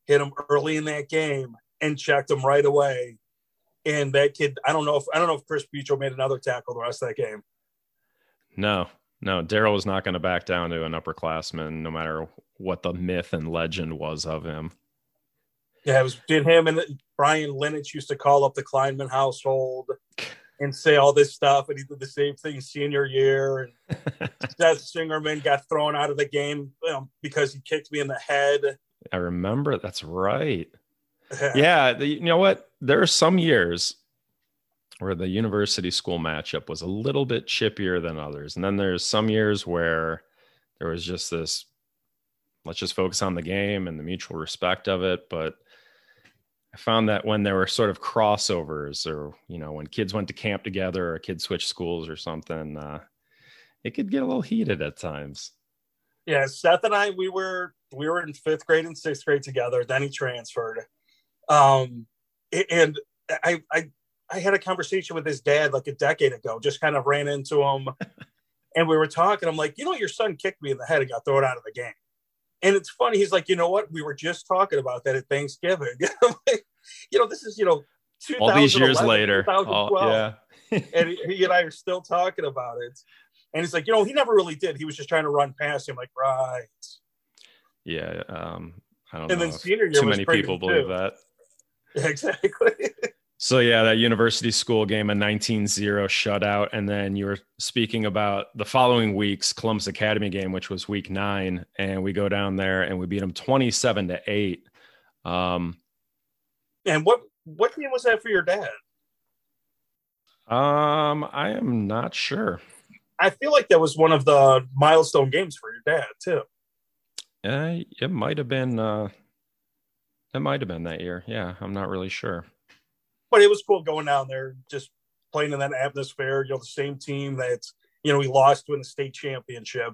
hit 0.06 0.22
him 0.22 0.32
early 0.50 0.78
in 0.78 0.86
that 0.86 1.10
game 1.10 1.56
and 1.82 1.98
checked 1.98 2.32
him 2.32 2.41
right 2.41 2.65
away. 2.65 3.18
And 3.86 4.13
that 4.13 4.34
kid, 4.34 4.58
I 4.65 4.74
don't 4.74 4.86
know 4.86 4.96
if 4.96 5.04
I 5.13 5.20
don't 5.20 5.28
know 5.28 5.36
if 5.36 5.46
Chris 5.46 5.65
Petro 5.65 5.98
made 5.98 6.12
another 6.13 6.39
tackle 6.39 6.74
the 6.74 6.82
rest 6.82 7.04
of 7.04 7.10
that 7.10 7.18
game. 7.18 7.44
No, 8.58 8.88
no, 9.22 9.44
Daryl 9.44 9.74
was 9.74 9.86
not 9.86 10.04
going 10.04 10.13
to 10.13 10.20
back 10.20 10.46
down 10.46 10.70
to 10.72 10.86
an 10.86 10.94
upperclassman, 10.94 11.82
no 11.82 11.91
matter 11.91 12.28
what 12.58 12.82
the 12.84 12.94
myth 12.94 13.34
and 13.34 13.52
legend 13.52 13.98
was 13.98 14.26
of 14.26 14.44
him. 14.44 14.72
Yeah, 15.84 16.00
it 16.00 16.04
was 16.04 16.18
did 16.28 16.48
him 16.48 16.68
and 16.68 16.82
Brian 17.15 17.52
Linich 17.52 17.94
used 17.94 18.08
to 18.08 18.15
call 18.15 18.44
up 18.44 18.56
the 18.56 18.63
Kleinman 18.63 19.10
household 19.12 19.89
and 20.60 20.76
say 20.76 20.96
all 20.96 21.13
this 21.13 21.34
stuff. 21.34 21.70
And 21.70 21.78
he 21.78 21.86
did 21.86 22.00
the 22.00 22.08
same 22.08 22.36
thing 22.36 22.62
senior 22.62 23.06
year. 23.06 23.70
And 23.89 24.00
Seth 24.58 24.80
Singerman 24.80 25.44
got 25.44 25.68
thrown 25.70 25.96
out 25.96 26.10
of 26.10 26.18
the 26.18 26.28
game 26.28 26.72
you 26.84 26.91
know, 26.91 27.10
because 27.22 27.54
he 27.54 27.62
kicked 27.62 27.91
me 27.91 28.00
in 28.00 28.08
the 28.08 28.20
head. 28.20 28.62
I 29.12 29.18
remember. 29.18 29.78
That's 29.78 30.04
right. 30.04 30.68
yeah. 31.56 31.94
The, 31.94 32.06
you 32.06 32.22
know 32.22 32.38
what? 32.38 32.70
There 32.82 33.02
are 33.02 33.08
some 33.08 33.38
years 33.38 33.96
where 35.00 35.15
the 35.15 35.28
university 35.28 35.91
school 35.91 36.20
matchup 36.20 36.70
was 36.70 36.82
a 36.82 36.88
little 36.88 37.26
bit 37.26 37.48
chippier 37.48 38.02
than 38.02 38.18
others. 38.18 38.56
And 38.56 38.63
then 38.63 38.78
there's 38.78 39.06
some 39.06 39.30
years 39.30 39.68
where 39.68 40.24
there 40.80 40.89
was 40.89 41.06
just 41.06 41.32
this 41.32 41.65
let's 42.65 42.80
just 42.80 42.96
focus 42.96 43.22
on 43.22 43.36
the 43.36 43.41
game 43.41 43.88
and 43.88 43.98
the 43.98 44.04
mutual 44.04 44.38
respect 44.38 44.88
of 44.88 45.04
it. 45.04 45.30
But 45.30 45.56
I 46.74 46.78
found 46.78 47.08
that 47.10 47.24
when 47.24 47.44
there 47.44 47.56
were 47.56 47.68
sort 47.68 47.89
of 47.89 48.02
crossovers 48.02 49.08
or, 49.08 49.34
you 49.48 49.60
know, 49.60 49.72
when 49.72 49.88
kids 49.88 50.13
went 50.13 50.28
to 50.28 50.34
camp 50.34 50.63
together 50.63 51.13
or 51.13 51.20
kids 51.20 51.44
switched 51.44 51.70
schools 51.70 52.10
or 52.10 52.18
something, 52.18 52.76
uh, 52.78 53.00
it 53.84 53.91
could 53.91 54.10
get 54.10 54.24
a 54.24 54.26
little 54.26 54.41
heated 54.41 54.82
at 54.82 54.98
times. 54.98 55.52
Yeah, 56.26 56.46
Seth 56.48 56.84
and 56.84 56.96
I, 56.96 57.12
we 57.12 57.30
were 57.30 57.74
we 57.94 58.10
were 58.10 58.22
in 58.22 58.34
fifth 58.34 58.66
grade 58.66 58.86
and 58.86 58.98
sixth 58.98 59.26
grade 59.26 59.44
together. 59.44 59.84
Then 59.84 60.02
he 60.02 60.10
transferred, 60.10 60.82
um, 61.50 62.08
and 62.70 63.00
I 63.44 63.62
I 63.72 63.92
I 64.32 64.40
had 64.40 64.54
a 64.54 64.60
conversation 64.60 65.16
with 65.16 65.26
his 65.26 65.42
dad 65.42 65.74
like 65.74 65.88
a 65.88 65.94
decade 65.94 66.34
ago. 66.34 66.60
Just 66.60 66.82
kind 66.82 66.96
of 66.96 67.06
ran 67.06 67.28
into 67.28 67.62
him, 67.62 67.90
and 68.76 68.88
we 68.88 68.98
were 68.98 69.08
talking. 69.08 69.48
I'm 69.48 69.56
like, 69.56 69.76
you 69.78 69.86
know, 69.86 69.94
your 69.94 70.08
son 70.08 70.36
kicked 70.36 70.62
me 70.62 70.72
in 70.72 70.78
the 70.78 70.86
head 70.86 71.02
and 71.02 71.10
got 71.10 71.26
thrown 71.26 71.44
out 71.44 71.58
of 71.58 71.64
the 71.64 71.72
game. 71.72 71.94
And 72.62 72.76
it's 72.76 72.90
funny. 72.90 73.18
He's 73.18 73.32
like, 73.32 73.48
you 73.48 73.56
know 73.56 73.70
what? 73.70 73.92
We 73.92 74.02
were 74.02 74.14
just 74.14 74.48
talking 74.48 74.80
about 74.80 75.04
that 75.04 75.16
at 75.16 75.28
Thanksgiving. 75.28 75.96
you 77.12 77.20
know, 77.20 77.28
this 77.28 77.44
is, 77.44 77.60
you 77.60 77.66
know, 77.66 77.84
all 78.40 78.56
these 78.56 78.76
years 78.76 79.02
later. 79.02 79.46
All, 79.48 79.92
yeah. 80.10 80.34
and 80.72 81.10
he, 81.10 81.20
he, 81.28 81.44
and 81.44 81.54
I 81.54 81.62
are 81.62 81.72
still 81.72 82.02
talking 82.02 82.46
about 82.46 82.78
it. 82.82 83.00
And 83.56 83.63
he's 83.63 83.74
like, 83.74 83.88
you 83.88 83.94
know, 83.94 84.04
he 84.04 84.12
never 84.12 84.36
really 84.36 84.56
did. 84.56 84.78
He 84.78 84.84
was 84.84 84.98
just 84.98 85.08
trying 85.08 85.24
to 85.24 85.30
run 85.30 85.56
past 85.58 85.88
him. 85.88 85.96
Like, 85.96 86.12
right. 86.15 86.68
Yeah. 87.86 88.22
Um, 88.28 88.74
I 89.13 89.20
don't 89.20 89.32
and 89.32 89.39
know. 89.39 89.46
then 89.48 89.58
senior 89.58 89.86
year 89.86 90.02
too 90.02 90.08
many 90.08 90.26
people 90.26 90.60
believe 90.60 90.88
that. 90.89 91.13
Exactly. 91.98 92.89
So 93.38 93.60
yeah, 93.60 93.84
that 93.84 93.96
university 93.98 94.52
school 94.52 94.86
game, 94.86 95.10
a 95.10 95.13
19-0 95.13 95.63
shutout, 96.08 96.68
and 96.74 96.89
then 96.89 97.15
you 97.15 97.26
were 97.26 97.38
speaking 97.58 98.04
about 98.04 98.48
the 98.58 98.65
following 98.65 99.15
week's 99.15 99.54
Columbus 99.54 99.88
Academy 99.88 100.30
game, 100.30 100.52
which 100.52 100.70
was 100.70 100.89
week 100.89 101.10
nine, 101.10 101.65
and 101.78 102.04
we 102.04 102.12
go 102.12 102.28
down 102.28 102.58
there 102.58 102.84
and 102.84 103.00
we 103.00 103.06
beat 103.06 103.20
them 103.20 103.32
27 103.32 104.10
to 104.10 104.22
eight. 104.28 104.68
Um, 105.24 105.78
and 106.86 107.06
what 107.06 107.22
what 107.46 107.74
game 107.78 107.91
was 107.91 108.04
that 108.04 108.22
for 108.22 108.28
your 108.28 108.41
dad? 108.41 108.68
Um, 110.48 111.26
I 111.32 111.52
am 111.52 111.88
not 111.88 112.13
sure. 112.13 112.60
I 113.19 113.30
feel 113.30 113.51
like 113.51 113.69
that 113.69 113.80
was 113.80 113.97
one 113.97 114.12
of 114.12 114.25
the 114.25 114.67
milestone 114.75 115.30
games 115.30 115.56
for 115.56 115.71
your 115.71 115.97
dad 115.97 116.08
too. 116.23 116.41
Uh, 117.43 117.84
it 118.01 118.12
might 118.12 118.38
have 118.38 118.47
been. 118.47 118.80
Uh, 118.80 119.10
it 120.34 120.39
might 120.39 120.62
have 120.62 120.67
been 120.67 120.84
that 120.84 120.99
year. 120.99 121.23
Yeah, 121.28 121.56
I'm 121.62 121.73
not 121.73 121.89
really 121.89 122.10
sure 122.10 122.45
but 123.36 123.41
it 123.41 123.49
was 123.49 123.63
cool 123.67 123.84
going 123.84 124.06
down 124.06 124.30
there, 124.30 124.56
just 124.71 124.91
playing 125.34 125.51
in 125.51 125.60
that 125.60 125.73
atmosphere. 125.73 126.43
You 126.43 126.51
know, 126.51 126.60
the 126.60 126.65
same 126.65 126.97
team 126.97 127.36
that 127.36 127.60
you 128.01 128.13
know 128.13 128.19
we 128.19 128.28
lost 128.28 128.65
to 128.67 128.73
in 128.73 128.80
the 128.80 128.86
state 128.86 129.13
championship. 129.13 129.93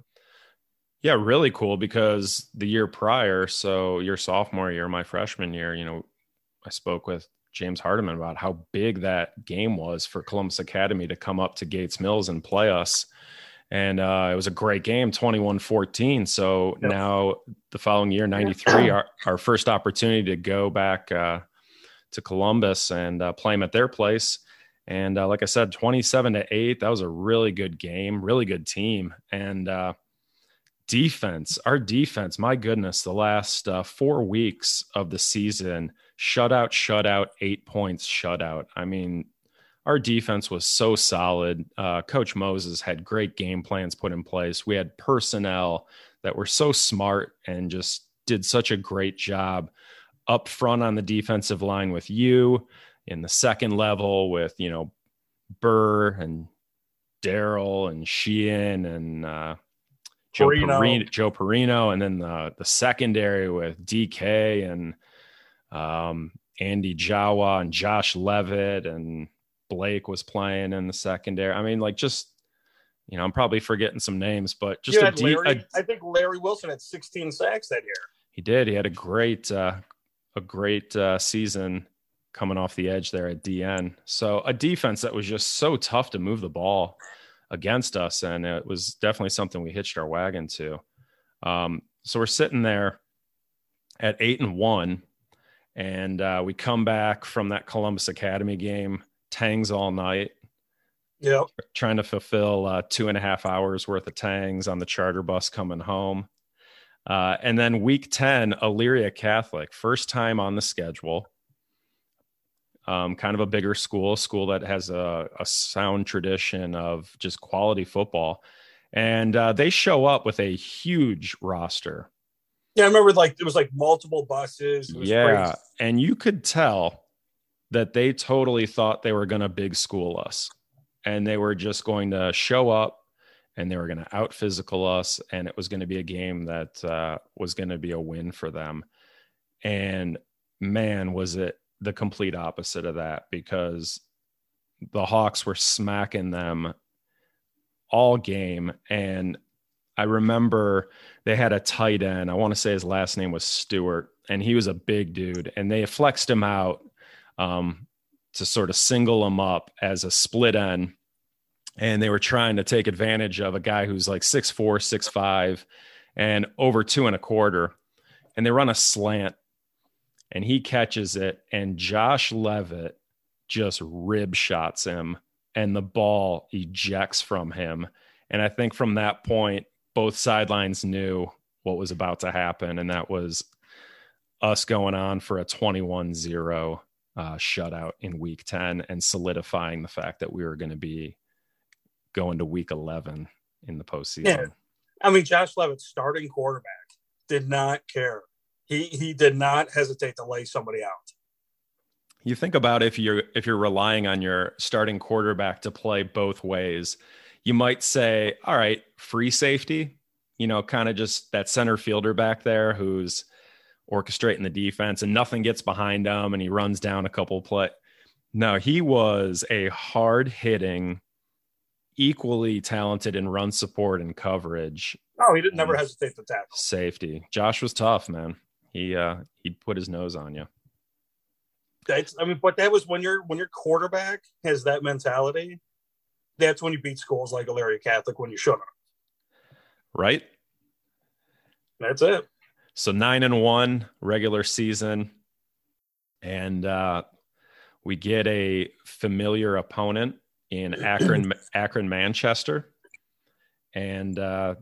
Yeah, 1.02 1.14
really 1.14 1.50
cool 1.50 1.76
because 1.76 2.50
the 2.54 2.68
year 2.68 2.86
prior, 2.86 3.48
so 3.48 3.98
your 3.98 4.18
sophomore 4.18 4.72
year, 4.72 4.88
my 4.88 5.02
freshman 5.02 5.56
year, 5.56 5.74
you 5.74 5.84
know, 5.84 6.06
I 6.64 6.70
spoke 6.70 7.08
with 7.08 7.28
James 7.52 7.80
Hardiman 7.80 8.16
about 8.16 8.38
how 8.38 8.64
big 8.72 9.02
that 9.02 9.44
game 9.44 9.76
was 9.76 10.06
for 10.06 10.22
Columbus 10.22 10.60
Academy 10.60 11.08
to 11.08 11.16
come 11.16 11.40
up 11.40 11.56
to 11.56 11.66
Gates 11.66 12.00
Mills 12.00 12.30
and 12.30 12.44
play 12.44 12.70
us. 12.70 13.08
And 13.72 14.02
uh, 14.02 14.30
it 14.32 14.36
was 14.36 14.48
a 14.48 14.52
great 14.52 14.84
game, 14.84 15.12
21 15.12 15.60
14. 15.60 16.26
So 16.26 16.78
yep. 16.82 16.92
now, 16.92 17.36
the 17.72 17.80
following 17.80 18.12
year, 18.12 18.28
93, 18.28 18.90
our, 18.92 19.06
our 19.26 19.38
first 19.38 19.70
opportunity 19.70 20.24
to 20.24 20.36
go 20.36 20.70
back 20.70 21.12
uh, 21.12 21.40
to 22.12 22.22
Columbus 22.22 22.92
and 22.92 23.22
uh, 23.22 23.34
play 23.34 23.54
them 23.54 23.64
at 23.64 23.72
their 23.72 23.88
place. 23.88 24.40
And 24.88 25.18
uh, 25.18 25.28
like 25.28 25.42
I 25.42 25.46
said, 25.46 25.72
27 25.72 26.34
to 26.34 26.46
8, 26.54 26.80
that 26.82 26.90
was 26.90 27.02
a 27.02 27.08
really 27.08 27.52
good 27.52 27.80
game, 27.80 28.24
really 28.24 28.46
good 28.46 28.68
team. 28.68 29.14
And 29.32 29.70
uh, 29.70 29.94
defense, 30.88 31.58
our 31.66 31.80
defense, 31.80 32.38
my 32.38 32.58
goodness, 32.58 33.04
the 33.04 33.14
last 33.14 33.70
uh, 33.70 33.84
four 33.84 34.24
weeks 34.24 34.84
of 34.96 35.10
the 35.10 35.20
season, 35.20 35.94
shutout, 36.20 36.72
shutout, 36.72 37.28
eight 37.40 37.66
points, 37.66 38.06
shutout. 38.06 38.66
I 38.76 38.84
mean, 38.84 39.26
our 39.86 40.00
defense 40.00 40.52
was 40.52 40.66
so 40.66 40.96
solid. 40.96 41.66
Uh, 41.78 42.02
Coach 42.04 42.36
Moses 42.36 42.82
had 42.82 43.04
great 43.04 43.36
game 43.36 43.64
plans 43.64 43.96
put 43.96 44.12
in 44.12 44.24
place. 44.24 44.66
We 44.66 44.76
had 44.76 44.98
personnel 44.98 45.88
that 46.24 46.36
were 46.36 46.46
so 46.46 46.72
smart 46.72 47.36
and 47.48 47.72
just 47.72 48.06
did 48.28 48.46
such 48.46 48.72
a 48.72 48.78
great 48.78 49.18
job 49.18 49.72
up 50.28 50.48
front 50.48 50.84
on 50.84 50.96
the 50.96 51.02
defensive 51.02 51.62
line 51.62 51.92
with 51.92 52.10
you 52.10 52.68
in 53.08 53.22
the 53.22 53.30
second 53.30 53.76
level 53.76 54.30
with, 54.30 54.54
you 54.58 54.70
know, 54.70 54.92
Burr 55.60 56.10
and 56.10 56.48
Daryl 57.24 57.90
and 57.90 58.08
Sheehan 58.08 58.86
and 58.86 59.26
uh, 59.26 59.56
Joe 60.34 60.48
Perino. 60.48 60.80
Perino, 60.80 61.10
Joe 61.10 61.32
Perino, 61.32 61.94
and 61.94 62.02
then 62.02 62.20
the 62.20 62.54
the 62.58 62.66
secondary 62.66 63.50
with 63.50 63.86
DK 63.86 64.72
and 64.72 64.94
um, 65.72 66.32
Andy 66.60 66.96
Jawa 66.96 67.62
and 67.62 67.74
Josh 67.74 68.16
Levitt 68.16 68.86
and 68.86 69.28
Blake 69.72 70.10
was 70.10 70.22
playing 70.22 70.74
in 70.74 70.86
the 70.86 70.94
secondary. 70.94 71.54
I 71.54 71.62
mean, 71.62 71.80
like 71.80 71.96
just 71.96 72.28
you 73.08 73.18
know, 73.18 73.24
I'm 73.24 73.32
probably 73.32 73.60
forgetting 73.62 74.00
some 74.00 74.20
names, 74.20 74.54
but 74.54 74.84
just 74.84 74.98
a, 74.98 75.24
Larry, 75.24 75.50
a, 75.50 75.78
I 75.78 75.82
think 75.82 76.02
Larry 76.04 76.38
Wilson 76.38 76.70
had 76.70 76.82
16 76.82 77.32
sacks 77.32 77.68
that 77.70 77.84
year. 77.84 77.94
He 78.32 78.42
did. 78.42 78.68
He 78.68 78.74
had 78.74 78.86
a 78.86 78.90
great 78.90 79.52
uh, 79.52 79.76
a 80.36 80.42
great 80.42 80.96
uh, 80.96 81.18
season 81.18 81.88
coming 82.34 82.58
off 82.58 82.76
the 82.76 82.90
edge 82.90 83.12
there 83.12 83.28
at 83.28 83.44
DN. 83.44 83.96
So 84.06 84.42
a 84.42 84.54
defense 84.54 85.02
that 85.02 85.14
was 85.14 85.26
just 85.26 85.56
so 85.56 85.76
tough 85.76 86.10
to 86.12 86.20
move 86.20 86.42
the 86.42 86.50
ball 86.50 86.98
against 87.50 87.98
us, 87.98 88.24
and 88.24 88.46
it 88.46 88.66
was 88.66 88.96
definitely 88.96 89.30
something 89.30 89.62
we 89.62 89.72
hitched 89.72 89.98
our 89.98 90.08
wagon 90.08 90.48
to. 90.48 90.80
Um, 91.44 91.82
so 92.04 92.20
we're 92.20 92.26
sitting 92.26 92.62
there 92.62 93.02
at 94.00 94.18
eight 94.20 94.40
and 94.40 94.56
one, 94.56 95.04
and 95.76 96.22
uh, 96.22 96.42
we 96.46 96.54
come 96.54 96.86
back 96.86 97.26
from 97.26 97.50
that 97.50 97.66
Columbus 97.66 98.08
Academy 98.08 98.56
game, 98.56 99.04
tangs 99.32 99.72
all 99.72 99.92
night. 99.92 100.32
Yeah, 101.20 101.44
trying 101.74 101.98
to 101.98 102.04
fulfill 102.04 102.66
uh, 102.66 102.82
two 102.90 103.08
and 103.08 103.18
a 103.18 103.22
half 103.22 103.46
hours 103.46 103.88
worth 103.88 104.08
of 104.08 104.16
tangs 104.16 104.68
on 104.68 104.80
the 104.80 104.86
charter 104.86 105.24
bus 105.24 105.50
coming 105.50 105.80
home. 105.80 106.28
Uh, 107.08 107.38
and 107.42 107.58
then 107.58 107.82
week 107.82 108.10
10, 108.12 108.54
Elyria 108.62 109.14
Catholic, 109.14 109.74
first 109.74 110.08
time 110.10 110.40
on 110.40 110.56
the 110.56 110.62
schedule 110.62 111.28
um, 112.88 113.16
kind 113.16 113.36
of 113.36 113.42
a 113.42 113.46
bigger 113.46 113.76
school, 113.76 114.16
school 114.16 114.48
that 114.48 114.64
has 114.64 114.90
a, 114.90 115.30
a 115.40 115.46
sound 115.46 116.08
tradition 116.08 116.76
of 116.76 117.16
just 117.20 117.40
quality 117.40 117.86
football. 117.86 118.44
And 118.94 119.36
uh, 119.36 119.54
they 119.54 119.70
show 119.70 120.06
up 120.06 120.26
with 120.26 120.40
a 120.40 120.56
huge 120.56 121.36
roster. 121.42 122.10
Yeah, 122.76 122.86
I 122.86 122.88
remember 122.88 123.14
like 123.14 123.36
it 123.40 123.44
was 123.44 123.56
like 123.56 123.70
multiple 123.74 124.26
buses. 124.26 124.94
yeah. 124.96 125.26
Crazy. 125.26 125.58
And 125.80 126.02
you 126.02 126.16
could 126.16 126.44
tell 126.44 127.01
that 127.72 127.94
they 127.94 128.14
totally 128.14 128.68
thought 128.68 129.02
they 129.02 129.14
were 129.14 129.26
going 129.26 129.42
to 129.42 129.50
big 129.50 129.76
school 129.76 130.22
us 130.26 130.50
and 131.06 131.26
they 131.26 131.38
were 131.38 131.56
just 131.56 131.84
going 131.84 132.12
to 132.12 132.32
show 132.34 132.70
up 132.70 133.00
and 133.58 133.72
they 133.72 133.78
were 133.78 133.88
going 133.88 133.98
to 133.98 134.16
out 134.16 134.34
physical 134.34 134.86
us. 134.86 135.20
And 135.32 135.48
it 135.48 135.58
was 135.58 135.68
going 135.68 135.80
to 135.80 135.88
be 135.88 135.98
a 135.98 136.04
game 136.04 136.46
that 136.46 136.84
uh, 136.84 137.18
was 137.38 137.54
going 137.54 137.70
to 137.70 137.78
be 137.78 137.92
a 137.92 138.00
win 138.00 138.32
for 138.32 138.52
them. 138.52 138.84
And 139.64 140.18
man, 140.60 141.14
was 141.14 141.36
it 141.36 141.56
the 141.80 141.94
complete 141.94 142.36
opposite 142.36 142.86
of 142.86 142.96
that 142.96 143.24
because 143.32 144.00
the 144.94 145.06
Hawks 145.06 145.46
were 145.46 145.56
smacking 145.56 146.32
them 146.32 146.74
all 147.90 148.18
game. 148.18 148.72
And 148.90 149.38
I 149.98 150.04
remember 150.04 150.90
they 151.26 151.36
had 151.36 151.54
a 151.54 151.60
tight 151.60 152.04
end. 152.04 152.32
I 152.32 152.36
want 152.36 152.54
to 152.54 152.60
say 152.60 152.72
his 152.72 152.84
last 152.84 153.18
name 153.18 153.32
was 153.32 153.44
Stewart, 153.44 154.10
and 154.30 154.42
he 154.42 154.56
was 154.56 154.68
a 154.68 154.74
big 154.74 155.14
dude. 155.14 155.52
And 155.56 155.72
they 155.72 155.86
flexed 155.86 156.30
him 156.30 156.44
out 156.44 156.82
um, 157.38 157.88
to 158.34 158.46
sort 158.46 158.70
of 158.70 158.76
single 158.76 159.26
him 159.26 159.40
up 159.40 159.72
as 159.82 160.04
a 160.04 160.12
split 160.12 160.56
end. 160.56 160.94
And 161.78 162.02
they 162.02 162.10
were 162.10 162.20
trying 162.20 162.58
to 162.58 162.64
take 162.64 162.88
advantage 162.88 163.40
of 163.40 163.56
a 163.56 163.60
guy 163.60 163.86
who's 163.86 164.08
like 164.08 164.24
six 164.24 164.52
four, 164.52 164.80
six 164.80 165.08
five, 165.08 165.66
and 166.16 166.48
over 166.58 166.84
two 166.84 167.08
and 167.08 167.16
a 167.16 167.20
quarter. 167.20 167.74
And 168.36 168.46
they 168.46 168.52
run 168.52 168.70
a 168.70 168.76
slant 168.76 169.36
and 170.32 170.46
he 170.46 170.62
catches 170.62 171.16
it, 171.16 171.42
and 171.52 171.78
Josh 171.78 172.32
Levitt 172.32 172.98
just 173.48 173.82
rib 173.84 174.34
shots 174.34 174.86
him, 174.86 175.18
and 175.56 175.76
the 175.76 175.82
ball 175.82 176.48
ejects 176.52 177.22
from 177.22 177.52
him. 177.52 177.88
And 178.30 178.42
I 178.42 178.48
think 178.48 178.74
from 178.74 178.96
that 178.96 179.26
point, 179.26 179.66
both 179.94 180.16
sidelines 180.16 180.86
knew 180.86 181.28
what 181.64 181.78
was 181.78 181.92
about 181.92 182.22
to 182.22 182.32
happen, 182.32 182.80
and 182.80 182.90
that 182.90 183.10
was 183.10 183.44
us 184.42 184.64
going 184.64 184.96
on 184.96 185.20
for 185.20 185.38
a 185.38 185.46
21 185.46 186.16
0 186.16 186.82
uh, 187.16 187.36
shutout 187.36 187.92
in 188.00 188.20
week 188.20 188.44
10 188.46 188.86
and 188.90 189.04
solidifying 189.04 189.82
the 189.82 189.88
fact 189.88 190.20
that 190.20 190.32
we 190.32 190.44
were 190.44 190.56
going 190.56 190.72
to 190.72 190.78
be 190.78 191.18
going 192.14 192.38
to 192.38 192.46
week 192.46 192.72
11 192.72 193.28
in 193.68 193.78
the 193.78 193.84
postseason. 193.84 194.26
Yeah. 194.26 194.46
I 195.04 195.10
mean, 195.10 195.26
Josh 195.26 195.58
Levitt, 195.58 195.82
starting 195.82 196.30
quarterback, 196.30 196.70
did 197.28 197.50
not 197.50 197.82
care 197.88 198.22
he 198.72 198.86
he 198.86 199.14
did 199.14 199.36
not 199.36 199.70
hesitate 199.72 200.16
to 200.16 200.26
lay 200.26 200.46
somebody 200.46 200.82
out. 200.82 201.12
You 202.24 202.36
think 202.36 202.56
about 202.56 202.82
if 202.82 202.98
you're 202.98 203.24
if 203.36 203.46
you're 203.46 203.58
relying 203.58 204.08
on 204.08 204.22
your 204.22 204.54
starting 204.58 204.98
quarterback 204.98 205.62
to 205.64 205.72
play 205.72 206.04
both 206.04 206.44
ways, 206.44 206.98
you 207.44 207.54
might 207.54 207.84
say, 207.84 208.36
all 208.46 208.56
right, 208.56 208.82
free 208.96 209.30
safety, 209.30 210.00
you 210.38 210.48
know, 210.48 210.64
kind 210.64 210.88
of 210.88 210.96
just 210.96 211.34
that 211.34 211.50
center 211.50 211.76
fielder 211.76 212.14
back 212.14 212.44
there 212.44 212.74
who's 212.74 213.26
orchestrating 213.92 214.44
the 214.44 214.50
defense 214.50 215.04
and 215.04 215.14
nothing 215.14 215.42
gets 215.42 215.62
behind 215.62 216.08
him 216.08 216.34
and 216.34 216.42
he 216.42 216.50
runs 216.50 216.80
down 216.80 217.06
a 217.06 217.10
couple 217.10 217.42
play. 217.42 217.70
No, 218.34 218.58
he 218.58 218.82
was 218.82 219.44
a 219.50 219.68
hard 219.70 220.30
hitting, 220.30 221.02
equally 221.98 222.62
talented 222.62 223.16
in 223.16 223.28
run 223.28 223.52
support 223.52 224.02
and 224.02 224.16
coverage. 224.16 224.98
Oh, 225.20 225.34
he 225.34 225.42
didn't 225.42 225.58
never 225.58 225.76
hesitate 225.76 226.16
to 226.16 226.24
tackle. 226.24 226.48
Safety. 226.54 227.28
Josh 227.32 227.62
was 227.62 227.74
tough, 227.74 228.08
man 228.08 228.38
he 228.74 228.96
uh 228.96 229.18
he'd 229.44 229.60
put 229.60 229.78
his 229.78 229.90
nose 229.90 230.16
on 230.16 230.36
you. 230.36 230.48
That's 231.88 232.16
I 232.20 232.26
mean, 232.26 232.40
but 232.42 232.58
that 232.58 232.72
was 232.72 232.88
when 232.88 233.02
your 233.02 233.24
when 233.24 233.38
your 233.38 233.48
quarterback 233.48 234.24
has 234.44 234.64
that 234.64 234.84
mentality. 234.84 235.60
That's 236.38 236.62
when 236.62 236.74
you 236.74 236.82
beat 236.82 236.98
schools 236.98 237.32
like 237.32 237.48
Elyria 237.48 237.82
Catholic 237.84 238.18
when 238.18 238.32
you 238.32 238.38
shouldn't. 238.38 238.64
Right. 239.94 240.24
That's 241.80 242.02
it. 242.02 242.28
So 242.74 242.92
nine 242.92 243.24
and 243.24 243.42
one 243.42 243.88
regular 244.00 244.44
season, 244.44 245.12
and 246.22 246.66
uh, 246.66 247.04
we 247.84 247.96
get 247.96 248.28
a 248.28 248.70
familiar 248.86 249.58
opponent 249.58 250.16
in 250.50 250.74
Akron, 250.84 251.34
Akron, 251.54 251.90
Manchester, 251.90 252.72
and 253.74 254.18
uh, 254.18 254.56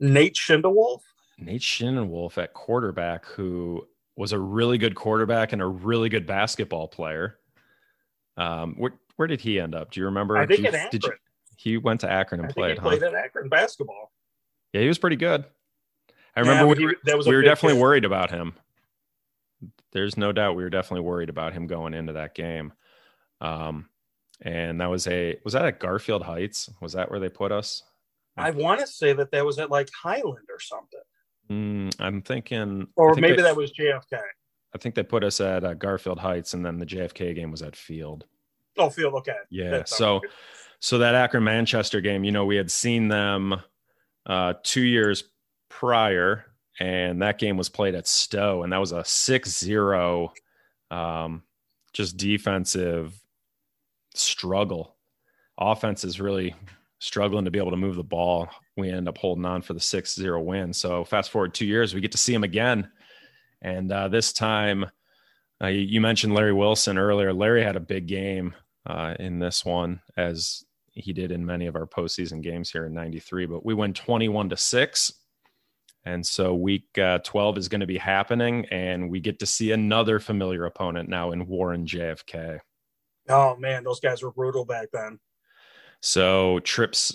Nate 0.00 0.34
Schindewolf. 0.34 1.00
Nate 1.38 1.60
Schindewolf 1.60 2.38
at 2.38 2.52
quarterback, 2.52 3.26
who 3.26 3.86
was 4.16 4.32
a 4.32 4.38
really 4.38 4.78
good 4.78 4.94
quarterback 4.94 5.52
and 5.52 5.62
a 5.62 5.66
really 5.66 6.08
good 6.08 6.26
basketball 6.26 6.88
player. 6.88 7.38
Um, 8.36 8.74
where, 8.76 8.92
where 9.16 9.28
did 9.28 9.40
he 9.40 9.60
end 9.60 9.74
up? 9.74 9.90
Do 9.90 10.00
you 10.00 10.06
remember? 10.06 10.36
I 10.36 10.46
think 10.46 10.60
you, 10.60 10.66
at 10.66 10.74
Akron. 10.74 10.90
Did 10.90 11.04
you, 11.04 11.12
he 11.56 11.76
went 11.76 12.00
to 12.00 12.10
Akron 12.10 12.40
and 12.40 12.50
I 12.50 12.52
played. 12.52 12.74
he 12.74 12.80
played 12.80 13.02
huh? 13.02 13.08
at 13.08 13.14
Akron 13.14 13.48
basketball. 13.48 14.12
Yeah, 14.72 14.82
he 14.82 14.88
was 14.88 14.98
pretty 14.98 15.16
good. 15.16 15.44
I 16.38 16.42
remember 16.42 16.80
yeah, 16.80 16.86
we, 16.86 16.94
he, 17.04 17.28
we 17.28 17.34
were 17.34 17.42
definitely 17.42 17.78
kid. 17.78 17.82
worried 17.82 18.04
about 18.04 18.30
him. 18.30 18.54
There's 19.90 20.16
no 20.16 20.30
doubt 20.30 20.54
we 20.54 20.62
were 20.62 20.70
definitely 20.70 21.04
worried 21.04 21.30
about 21.30 21.52
him 21.52 21.66
going 21.66 21.94
into 21.94 22.12
that 22.12 22.36
game. 22.36 22.72
Um, 23.40 23.88
and 24.40 24.80
that 24.80 24.86
was 24.86 25.08
a 25.08 25.36
was 25.44 25.54
that 25.54 25.64
at 25.64 25.80
Garfield 25.80 26.22
Heights? 26.22 26.70
Was 26.80 26.92
that 26.92 27.10
where 27.10 27.18
they 27.18 27.28
put 27.28 27.50
us? 27.50 27.82
I 28.36 28.52
want 28.52 28.78
to 28.78 28.86
say 28.86 29.12
that 29.14 29.32
that 29.32 29.44
was 29.44 29.58
at 29.58 29.68
like 29.68 29.88
Highland 30.00 30.46
or 30.48 30.60
something. 30.60 31.00
Mm, 31.50 31.96
I'm 31.98 32.22
thinking, 32.22 32.86
or 32.94 33.14
think 33.14 33.22
maybe 33.22 33.36
they, 33.38 33.42
that 33.42 33.56
was 33.56 33.72
JFK. 33.72 34.20
I 34.72 34.78
think 34.78 34.94
they 34.94 35.02
put 35.02 35.24
us 35.24 35.40
at 35.40 35.64
uh, 35.64 35.74
Garfield 35.74 36.20
Heights, 36.20 36.54
and 36.54 36.64
then 36.64 36.78
the 36.78 36.86
JFK 36.86 37.34
game 37.34 37.50
was 37.50 37.62
at 37.62 37.74
Field. 37.74 38.26
Oh, 38.76 38.90
Field, 38.90 39.14
okay. 39.14 39.34
Yeah, 39.50 39.70
That's 39.70 39.96
so 39.96 40.20
so 40.78 40.98
that 40.98 41.16
Akron 41.16 41.42
Manchester 41.42 42.00
game, 42.00 42.22
you 42.22 42.30
know, 42.30 42.44
we 42.44 42.54
had 42.54 42.70
seen 42.70 43.08
them 43.08 43.60
uh, 44.26 44.54
two 44.62 44.82
years 44.82 45.24
prior, 45.68 46.44
and 46.80 47.22
that 47.22 47.38
game 47.38 47.56
was 47.56 47.68
played 47.68 47.94
at 47.94 48.06
Stow, 48.06 48.62
and 48.62 48.72
that 48.72 48.78
was 48.78 48.92
a 48.92 49.02
6-0 49.02 50.30
um, 50.90 51.42
just 51.92 52.16
defensive 52.16 53.20
struggle. 54.14 54.96
Offense 55.58 56.04
is 56.04 56.20
really 56.20 56.54
struggling 57.00 57.44
to 57.44 57.50
be 57.50 57.58
able 57.58 57.70
to 57.72 57.76
move 57.76 57.96
the 57.96 58.04
ball. 58.04 58.48
We 58.76 58.90
end 58.90 59.08
up 59.08 59.18
holding 59.18 59.44
on 59.44 59.62
for 59.62 59.74
the 59.74 59.80
6 59.80 60.14
0 60.14 60.40
win. 60.42 60.72
So, 60.72 61.04
fast 61.04 61.30
forward 61.30 61.54
two 61.54 61.66
years, 61.66 61.94
we 61.94 62.00
get 62.00 62.12
to 62.12 62.18
see 62.18 62.34
him 62.34 62.44
again. 62.44 62.90
And 63.62 63.90
uh, 63.90 64.08
this 64.08 64.32
time, 64.32 64.86
Uh, 65.60 65.66
you 65.66 66.00
mentioned 66.00 66.34
Larry 66.34 66.52
Wilson 66.52 66.96
earlier. 66.98 67.32
Larry 67.32 67.64
had 67.64 67.74
a 67.74 67.80
big 67.80 68.06
game 68.06 68.54
uh, 68.86 69.14
in 69.18 69.40
this 69.40 69.64
one, 69.64 70.00
as 70.16 70.64
he 70.92 71.12
did 71.12 71.32
in 71.32 71.44
many 71.44 71.66
of 71.66 71.74
our 71.74 71.86
postseason 71.86 72.40
games 72.42 72.70
here 72.70 72.86
in 72.86 72.94
'93. 72.94 73.46
But 73.46 73.64
we 73.66 73.74
went 73.74 73.96
21 73.96 74.50
to 74.50 74.56
six, 74.56 75.12
and 76.04 76.24
so 76.24 76.54
week 76.54 76.86
uh, 76.98 77.18
12 77.18 77.58
is 77.58 77.68
going 77.68 77.80
to 77.80 77.86
be 77.86 77.98
happening, 77.98 78.66
and 78.70 79.10
we 79.10 79.20
get 79.20 79.38
to 79.40 79.46
see 79.46 79.72
another 79.72 80.18
familiar 80.18 80.64
opponent 80.64 81.08
now 81.08 81.32
in 81.32 81.46
Warren 81.46 81.86
JFK. 81.86 82.60
Oh 83.28 83.56
man, 83.56 83.84
those 83.84 84.00
guys 84.00 84.22
were 84.22 84.32
brutal 84.32 84.64
back 84.64 84.88
then. 84.92 85.18
So 86.00 86.60
trips, 86.60 87.14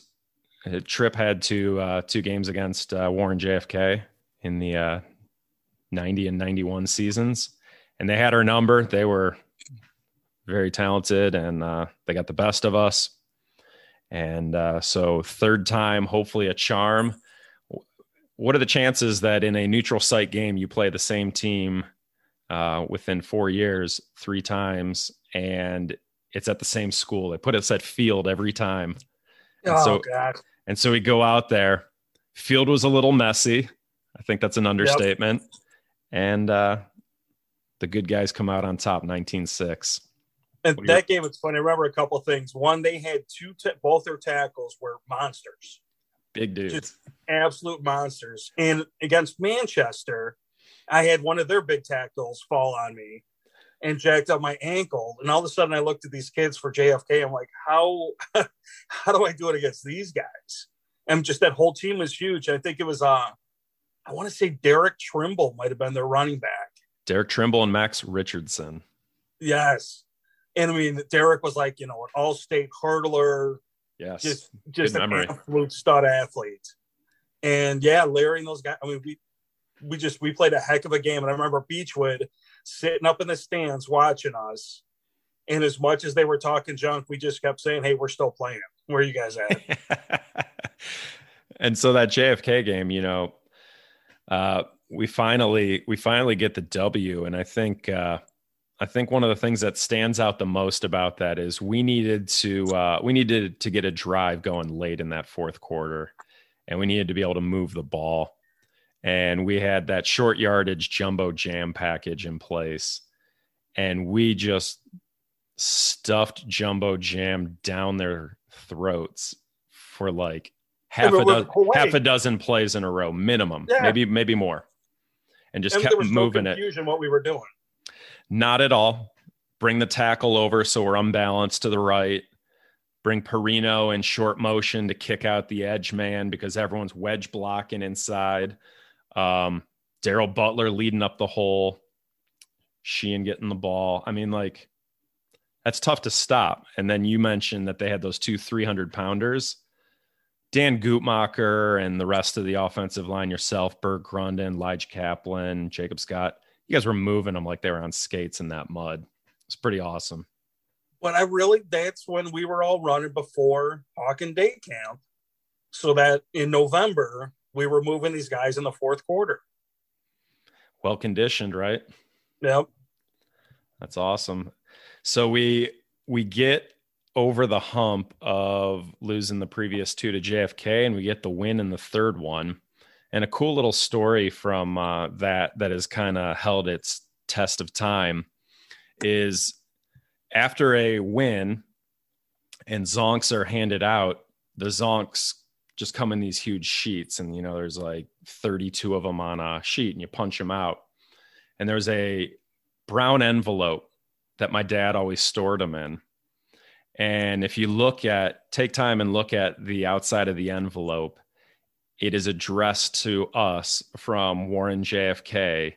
uh, 0.66 0.80
Trip 0.84 1.16
had 1.16 1.42
two 1.42 1.80
uh, 1.80 2.02
two 2.02 2.22
games 2.22 2.50
against 2.50 2.94
uh, 2.94 3.10
Warren 3.12 3.40
JFK 3.40 4.04
in 4.42 4.60
the 4.60 4.76
uh, 4.76 5.00
90 5.92 6.28
and 6.28 6.38
91 6.38 6.88
seasons, 6.88 7.50
and 8.00 8.10
they 8.10 8.18
had 8.18 8.34
our 8.34 8.44
number. 8.44 8.84
They 8.84 9.06
were 9.06 9.38
very 10.46 10.72
talented, 10.72 11.36
and 11.36 11.64
uh, 11.64 11.86
they 12.06 12.14
got 12.14 12.28
the 12.28 12.34
best 12.34 12.66
of 12.66 12.76
us. 12.76 13.10
And 14.12 14.56
uh, 14.56 14.82
so, 14.82 15.24
third 15.24 15.66
time, 15.66 16.06
hopefully 16.06 16.48
a 16.48 16.54
charm. 16.54 17.16
What 18.44 18.56
are 18.58 18.60
the 18.60 18.66
chances 18.66 19.22
that 19.22 19.42
in 19.46 19.56
a 19.56 19.66
neutral 19.70 20.02
site 20.02 20.30
game 20.30 20.58
you 20.58 20.68
play 20.68 20.90
the 20.90 21.00
same 21.00 21.32
team 21.32 21.86
uh, 22.50 22.86
within 22.90 23.22
four 23.22 23.50
years 23.50 24.02
three 24.20 24.42
times 24.42 25.12
and 25.34 25.96
it's 26.34 26.50
at 26.50 26.60
the 26.60 26.66
same 26.66 26.92
school? 26.92 27.30
They 27.30 27.38
put 27.38 27.56
us 27.56 27.72
at 27.72 27.82
field 27.82 28.28
every 28.28 28.52
time. 28.52 28.98
And 29.64 29.76
oh 29.76 29.86
so, 29.86 30.00
god. 30.00 30.36
And 30.68 30.78
so 30.78 30.92
we 30.92 31.00
go 31.00 31.24
out 31.24 31.48
there. 31.48 31.86
Field 32.34 32.68
was 32.68 32.84
a 32.84 32.90
little 32.90 33.14
messy. 33.14 33.70
I 34.20 34.24
think 34.24 34.42
that's 34.42 34.58
an 34.58 34.68
understatement. 34.68 35.42
Yep. 35.42 35.52
And 36.12 36.50
uh, 36.50 36.78
the 37.80 37.88
good 37.88 38.10
guys 38.10 38.34
come 38.34 38.50
out 38.50 38.66
on 38.66 38.76
top, 38.76 39.06
19-6. 39.06 40.02
And 40.66 40.78
that 40.88 41.08
game 41.08 41.24
was 41.24 41.38
funny. 41.38 41.56
I 41.56 41.60
remember 41.60 41.86
a 41.86 41.94
couple 41.94 42.20
things. 42.20 42.54
One, 42.54 42.82
they 42.82 42.98
had 43.00 43.24
two, 43.30 43.54
t- 43.58 43.72
both 43.82 44.04
their 44.04 44.18
tackles 44.18 44.76
were 44.82 44.98
monsters, 45.10 45.80
big 46.34 46.54
dudes, 46.54 46.74
Just 46.74 46.98
absolute 47.28 47.84
monsters. 47.84 48.52
And 48.58 48.86
against 49.02 49.40
Manchester, 49.40 50.38
I 50.90 51.06
had 51.06 51.22
one 51.22 51.40
of 51.40 51.48
their 51.48 51.62
big 51.62 51.84
tackles 51.84 52.44
fall 52.48 52.76
on 52.76 52.96
me 52.96 53.24
and 53.82 54.00
jacked 54.00 54.30
up 54.30 54.42
my 54.42 54.58
ankle. 54.62 55.18
And 55.22 55.30
all 55.30 55.40
of 55.40 55.46
a 55.46 55.50
sudden, 55.50 55.74
I 55.74 55.80
looked 55.80 56.06
at 56.06 56.12
these 56.12 56.30
kids 56.30 56.58
for 56.58 56.72
JFK. 56.72 57.24
I'm 57.26 57.32
like, 57.32 57.50
how 57.68 58.12
how 58.88 59.12
do 59.12 59.26
I 59.26 59.32
do 59.34 59.50
it 59.50 59.56
against 59.56 59.84
these 59.84 60.12
guys? 60.12 60.68
And 61.08 61.26
just 61.26 61.42
that 61.42 61.54
whole 61.54 61.74
team 61.74 61.98
was 61.98 62.20
huge. 62.20 62.50
I 62.50 62.58
think 62.58 62.80
it 62.80 62.86
was 62.86 63.02
uh, 63.02 63.30
I 64.06 64.14
want 64.14 64.30
to 64.30 64.36
say 64.36 64.50
Derek 64.50 65.00
Trimble 65.00 65.56
might 65.58 65.70
have 65.70 65.78
been 65.78 65.94
their 65.94 66.08
running 66.08 66.40
back. 66.40 66.70
Derek 67.06 67.30
Trimble 67.30 67.64
and 67.64 67.72
Max 67.72 68.04
Richardson. 68.04 68.84
Yes. 69.40 70.04
And 70.56 70.72
I 70.72 70.76
mean, 70.76 71.02
Derek 71.10 71.44
was 71.44 71.56
like, 71.56 71.80
you 71.80 71.88
know, 71.88 72.04
an 72.04 72.10
all 72.16 72.34
state 72.34 72.70
hurdler. 72.82 73.58
Yes. 74.00 74.22
Just, 74.22 74.50
just 74.72 74.96
an 74.96 75.14
absolute 75.14 75.72
stud 75.72 76.06
athlete. 76.06 76.74
And 77.42 77.84
yeah, 77.84 78.04
Larry 78.04 78.40
and 78.40 78.48
those 78.48 78.62
guys, 78.62 78.78
I 78.84 78.88
mean, 78.88 79.02
we, 79.04 79.20
we 79.82 79.98
just, 79.98 80.22
we 80.22 80.32
played 80.32 80.54
a 80.54 80.60
heck 80.60 80.86
of 80.86 80.92
a 80.92 81.00
game. 81.00 81.24
And 81.24 81.30
I 81.30 81.34
remember 81.34 81.66
Beechwood 81.68 82.28
sitting 82.64 83.06
up 83.06 83.22
in 83.22 83.28
the 83.28 83.36
stands 83.36 83.90
watching 83.90 84.34
us. 84.36 84.82
And 85.48 85.64
as 85.64 85.80
much 85.80 86.06
as 86.06 86.14
they 86.14 86.26
were 86.26 86.38
talking 86.38 86.78
junk, 86.78 87.06
we 87.10 87.18
just 87.18 87.42
kept 87.42 87.60
saying, 87.60 87.84
Hey, 87.84 87.96
we're 87.96 88.08
still 88.08 88.32
playing. 88.32 88.62
Where 88.88 89.00
are 89.00 89.04
you 89.04 89.14
guys 89.14 89.38
at? 89.38 90.26
and 91.60 91.78
so 91.78 91.94
that 91.94 92.10
JFK 92.10 92.64
game, 92.66 92.92
you 92.92 93.02
know, 93.02 93.34
uh, 94.30 94.64
we 94.90 95.08
finally 95.08 95.84
we 95.88 95.98
finally 95.98 96.36
get 96.36 96.54
the 96.54 96.62
W, 96.62 97.26
and 97.26 97.36
I 97.36 97.44
think 97.44 97.90
uh, 97.90 98.20
I 98.84 98.86
think 98.86 99.12
one 99.12 99.24
of 99.24 99.30
the 99.30 99.36
things 99.38 99.62
that 99.62 99.78
stands 99.78 100.20
out 100.20 100.40
the 100.40 100.46
most 100.46 100.84
about 100.84 101.16
that 101.20 101.40
is 101.40 101.62
we 101.62 101.84
needed 101.84 102.28
to 102.28 102.66
uh, 102.76 103.00
we 103.02 103.14
needed 103.14 103.62
to 103.62 103.70
get 103.70 103.86
a 103.86 103.92
drive 103.92 104.42
going 104.42 104.78
late 104.78 105.00
in 105.00 105.08
that 105.12 105.26
fourth 105.26 105.62
quarter, 105.62 106.12
and 106.68 106.78
we 106.78 106.86
needed 106.86 107.08
to 107.08 107.14
be 107.14 107.22
able 107.22 107.36
to 107.36 107.40
move 107.40 107.74
the 107.74 107.82
ball, 107.82 108.36
and 109.02 109.46
we 109.46 109.58
had 109.58 109.88
that 109.88 110.06
short 110.06 110.38
yardage 110.38 110.90
jumbo 110.90 111.32
jam 111.32 111.72
package 111.74 112.26
in 112.26 112.40
place, 112.40 113.00
and 113.78 114.06
we 114.06 114.36
just 114.36 114.82
stuffed 115.56 116.46
jumbo 116.46 116.98
jam 116.98 117.58
down 117.64 117.96
their 117.96 118.38
throats 118.52 119.34
for 119.70 120.12
like 120.12 120.52
half 120.90 121.14
a 121.14 121.24
dozen 121.24 121.48
half 121.74 121.94
a 121.94 122.02
dozen 122.02 122.38
plays 122.38 122.76
in 122.76 122.84
a 122.84 122.92
row 122.92 123.14
minimum 123.14 123.66
yeah. 123.70 123.82
maybe 123.82 124.04
maybe 124.04 124.36
more 124.36 124.68
and 125.54 125.64
just 125.64 125.78
and 125.78 125.86
kept 125.86 126.04
moving 126.04 126.44
no 126.44 126.52
it. 126.52 126.86
what 126.86 127.00
we 127.00 127.08
were 127.08 127.22
doing 127.22 127.40
not 128.30 128.62
at 128.62 128.72
all. 128.72 129.14
Bring 129.60 129.80
the 129.80 129.86
tackle 129.86 130.36
over 130.36 130.64
so 130.64 130.84
we're 130.84 130.96
unbalanced 130.96 131.62
to 131.62 131.70
the 131.70 131.80
right. 131.80 132.24
Bring 133.04 133.22
Perino 133.22 133.94
in 133.94 134.02
short 134.02 134.40
motion 134.40 134.88
to 134.88 134.94
kick 134.94 135.26
out 135.26 135.50
the 135.50 135.66
edge 135.66 135.94
man 135.94 136.30
because 136.30 136.58
everyone's 136.58 136.96
wedge 136.96 137.32
blocking 137.32 137.82
inside. 137.82 138.58
Um, 139.16 139.64
Darrell 140.02 140.28
Butler 140.28 140.70
leading 140.70 141.02
up 141.02 141.18
the 141.18 141.28
hole. 141.28 141.80
Sheehan 142.82 143.24
getting 143.24 143.50
the 143.50 143.56
ball. 143.56 144.04
I 144.06 144.12
mean 144.12 144.32
like 144.32 144.68
that's 145.64 145.80
tough 145.80 146.02
to 146.02 146.10
stop. 146.10 146.66
And 146.78 146.90
then 146.90 147.06
you 147.06 147.20
mentioned 147.20 147.68
that 147.68 147.80
they 147.80 147.90
had 147.90 148.02
those 148.02 148.20
two 148.20 148.38
300 148.38 148.92
pounders. 148.92 149.58
Dan 150.52 150.80
Gutmacher 150.80 151.84
and 151.84 152.00
the 152.00 152.06
rest 152.06 152.38
of 152.38 152.46
the 152.46 152.56
offensive 152.56 153.08
line, 153.08 153.32
yourself, 153.32 153.82
Berg 153.82 154.04
Grundon, 154.04 154.58
Lige 154.58 154.88
Kaplan, 154.90 155.70
Jacob 155.70 156.00
Scott, 156.00 156.36
you 156.74 156.80
guys 156.80 156.88
were 156.88 156.94
moving 156.94 157.36
them 157.36 157.46
like 157.46 157.62
they 157.62 157.70
were 157.70 157.84
on 157.84 157.92
skates 157.92 158.40
in 158.40 158.48
that 158.48 158.68
mud. 158.68 159.06
It's 159.46 159.56
pretty 159.56 159.80
awesome. 159.80 160.26
But 161.00 161.14
I 161.14 161.22
really, 161.22 161.62
that's 161.70 162.08
when 162.08 162.32
we 162.32 162.46
were 162.46 162.64
all 162.64 162.82
running 162.82 163.12
before 163.14 163.84
Hawken 163.96 164.36
Day 164.36 164.58
camp. 164.68 165.00
So 165.70 165.94
that 165.94 166.24
in 166.34 166.50
November, 166.50 167.32
we 167.54 167.68
were 167.68 167.84
moving 167.84 168.12
these 168.12 168.28
guys 168.28 168.58
in 168.58 168.64
the 168.64 168.72
fourth 168.72 169.06
quarter. 169.06 169.42
Well 170.84 170.98
conditioned, 170.98 171.54
right? 171.54 171.84
Yep. 172.42 172.70
That's 173.80 173.98
awesome. 173.98 174.52
So 175.04 175.30
we 175.30 175.70
we 176.08 176.24
get 176.24 176.74
over 177.16 177.46
the 177.46 177.60
hump 177.60 178.16
of 178.20 178.96
losing 179.00 179.38
the 179.38 179.46
previous 179.46 179.94
two 179.94 180.12
to 180.12 180.20
JFK, 180.20 180.88
and 180.88 180.96
we 180.96 181.04
get 181.04 181.22
the 181.22 181.30
win 181.30 181.60
in 181.60 181.70
the 181.70 181.78
third 181.78 182.18
one. 182.18 182.62
And 183.14 183.24
a 183.24 183.28
cool 183.28 183.56
little 183.56 183.72
story 183.72 184.30
from 184.30 184.78
uh, 184.78 185.08
that 185.18 185.58
that 185.58 185.72
has 185.72 185.88
kind 185.88 186.18
of 186.18 186.36
held 186.36 186.68
its 186.68 187.02
test 187.28 187.62
of 187.62 187.72
time 187.72 188.26
is 189.02 189.54
after 190.34 190.76
a 190.76 191.00
win 191.00 191.64
and 192.68 192.86
zonks 192.86 193.32
are 193.32 193.46
handed 193.46 193.84
out, 193.84 194.26
the 194.58 194.66
zonks 194.66 195.36
just 195.78 195.94
come 195.94 196.12
in 196.12 196.20
these 196.20 196.40
huge 196.40 196.66
sheets, 196.66 197.20
and 197.20 197.36
you 197.36 197.42
know 197.42 197.56
there's 197.56 197.78
like 197.78 198.08
32 198.26 198.96
of 198.96 199.04
them 199.04 199.22
on 199.22 199.40
a 199.40 199.62
sheet, 199.64 199.94
and 199.94 200.02
you 200.02 200.08
punch 200.08 200.38
them 200.38 200.52
out. 200.52 200.80
And 201.60 201.70
there's 201.70 201.90
a 201.90 202.32
brown 202.88 203.22
envelope 203.22 203.90
that 204.40 204.52
my 204.52 204.64
dad 204.64 204.96
always 204.96 205.22
stored 205.22 205.62
them 205.62 205.76
in 205.76 206.02
and 206.96 207.44
if 207.44 207.58
you 207.58 207.68
look 207.68 208.06
at, 208.06 208.52
take 208.52 208.72
time 208.72 209.02
and 209.02 209.14
look 209.14 209.34
at 209.34 209.64
the 209.64 209.86
outside 209.86 210.28
of 210.28 210.36
the 210.36 210.52
envelope, 210.52 211.20
it 212.00 212.14
is 212.14 212.28
addressed 212.28 213.02
to 213.04 213.28
us 213.28 213.84
from 213.98 214.50
Warren 214.50 214.84
JFK. 214.84 215.74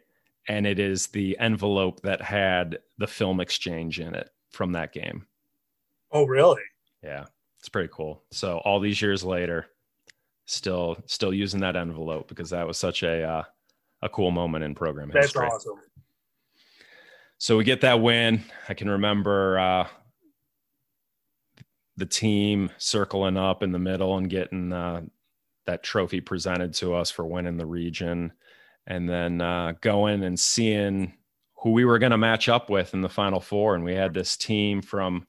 And 0.48 0.66
it 0.66 0.78
is 0.78 1.08
the 1.08 1.36
envelope 1.38 2.02
that 2.02 2.22
had 2.22 2.78
the 2.98 3.06
film 3.06 3.40
exchange 3.40 3.98
in 3.98 4.14
it 4.14 4.30
from 4.50 4.72
that 4.72 4.92
game. 4.92 5.26
Oh, 6.12 6.24
really? 6.24 6.62
Yeah. 7.02 7.24
It's 7.58 7.68
pretty 7.68 7.90
cool. 7.92 8.22
So 8.30 8.58
all 8.58 8.78
these 8.78 9.02
years 9.02 9.24
later, 9.24 9.66
still 10.46 10.96
still 11.06 11.34
using 11.34 11.60
that 11.60 11.74
envelope 11.74 12.28
because 12.28 12.50
that 12.50 12.66
was 12.66 12.78
such 12.78 13.02
a 13.02 13.22
uh, 13.22 13.42
a 14.02 14.08
cool 14.08 14.30
moment 14.30 14.64
in 14.64 14.74
program 14.74 15.10
That's 15.12 15.26
history. 15.26 15.48
That's 15.50 15.66
awesome. 15.66 15.80
So 17.38 17.56
we 17.56 17.64
get 17.64 17.82
that 17.82 18.00
win. 18.00 18.44
I 18.68 18.74
can 18.74 18.88
remember 18.88 19.58
uh, 19.58 19.88
the 21.96 22.06
team 22.06 22.70
circling 22.78 23.36
up 23.36 23.62
in 23.62 23.72
the 23.72 23.78
middle 23.78 24.16
and 24.16 24.30
getting 24.30 24.72
uh, 24.72 25.02
that 25.66 25.82
trophy 25.82 26.20
presented 26.20 26.74
to 26.74 26.94
us 26.94 27.10
for 27.10 27.26
winning 27.26 27.56
the 27.56 27.66
region, 27.66 28.32
and 28.86 29.08
then 29.08 29.40
uh, 29.40 29.74
going 29.80 30.24
and 30.24 30.38
seeing 30.38 31.14
who 31.62 31.72
we 31.72 31.84
were 31.84 31.98
going 31.98 32.12
to 32.12 32.18
match 32.18 32.48
up 32.48 32.70
with 32.70 32.94
in 32.94 33.00
the 33.00 33.08
final 33.08 33.40
four. 33.40 33.74
And 33.74 33.84
we 33.84 33.94
had 33.94 34.14
this 34.14 34.36
team 34.36 34.82
from 34.82 35.26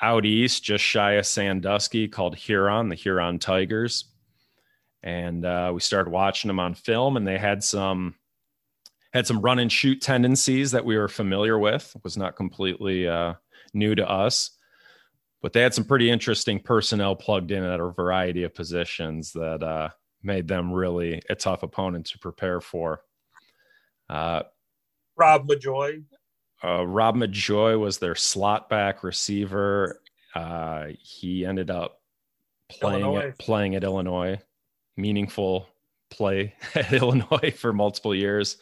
out 0.00 0.24
east, 0.24 0.62
just 0.64 0.84
shy 0.84 1.12
of 1.12 1.26
Sandusky, 1.26 2.08
called 2.08 2.36
Huron, 2.36 2.88
the 2.88 2.94
Huron 2.94 3.38
Tigers. 3.38 4.06
And 5.02 5.44
uh, 5.44 5.70
we 5.74 5.80
started 5.80 6.10
watching 6.10 6.48
them 6.48 6.60
on 6.60 6.74
film, 6.74 7.16
and 7.16 7.26
they 7.26 7.38
had 7.38 7.62
some 7.62 8.14
had 9.12 9.26
some 9.26 9.40
run 9.40 9.58
and 9.58 9.72
shoot 9.72 10.02
tendencies 10.02 10.72
that 10.72 10.84
we 10.84 10.96
were 10.96 11.08
familiar 11.08 11.58
with. 11.58 11.92
It 11.94 12.04
was 12.04 12.16
not 12.16 12.36
completely 12.36 13.08
uh, 13.08 13.34
new 13.72 13.94
to 13.94 14.08
us 14.08 14.55
but 15.46 15.52
they 15.52 15.60
had 15.60 15.72
some 15.72 15.84
pretty 15.84 16.10
interesting 16.10 16.58
personnel 16.58 17.14
plugged 17.14 17.52
in 17.52 17.62
at 17.62 17.78
a 17.78 17.90
variety 17.90 18.42
of 18.42 18.52
positions 18.52 19.30
that 19.30 19.62
uh, 19.62 19.88
made 20.20 20.48
them 20.48 20.72
really 20.72 21.22
a 21.30 21.36
tough 21.36 21.62
opponent 21.62 22.04
to 22.04 22.18
prepare 22.18 22.60
for. 22.60 23.02
Uh, 24.10 24.42
Rob 25.16 25.46
LaJoy. 25.46 26.02
uh, 26.64 26.84
Rob 26.84 27.14
Majoy 27.14 27.78
was 27.78 27.98
their 27.98 28.16
slot 28.16 28.68
back 28.68 29.04
receiver. 29.04 30.02
Uh, 30.34 30.86
he 30.98 31.46
ended 31.46 31.70
up 31.70 32.00
playing 32.68 33.14
at, 33.14 33.38
playing 33.38 33.76
at 33.76 33.84
Illinois, 33.84 34.40
meaningful 34.96 35.68
play 36.10 36.54
at 36.74 36.92
Illinois 36.92 37.54
for 37.56 37.72
multiple 37.72 38.16
years. 38.16 38.56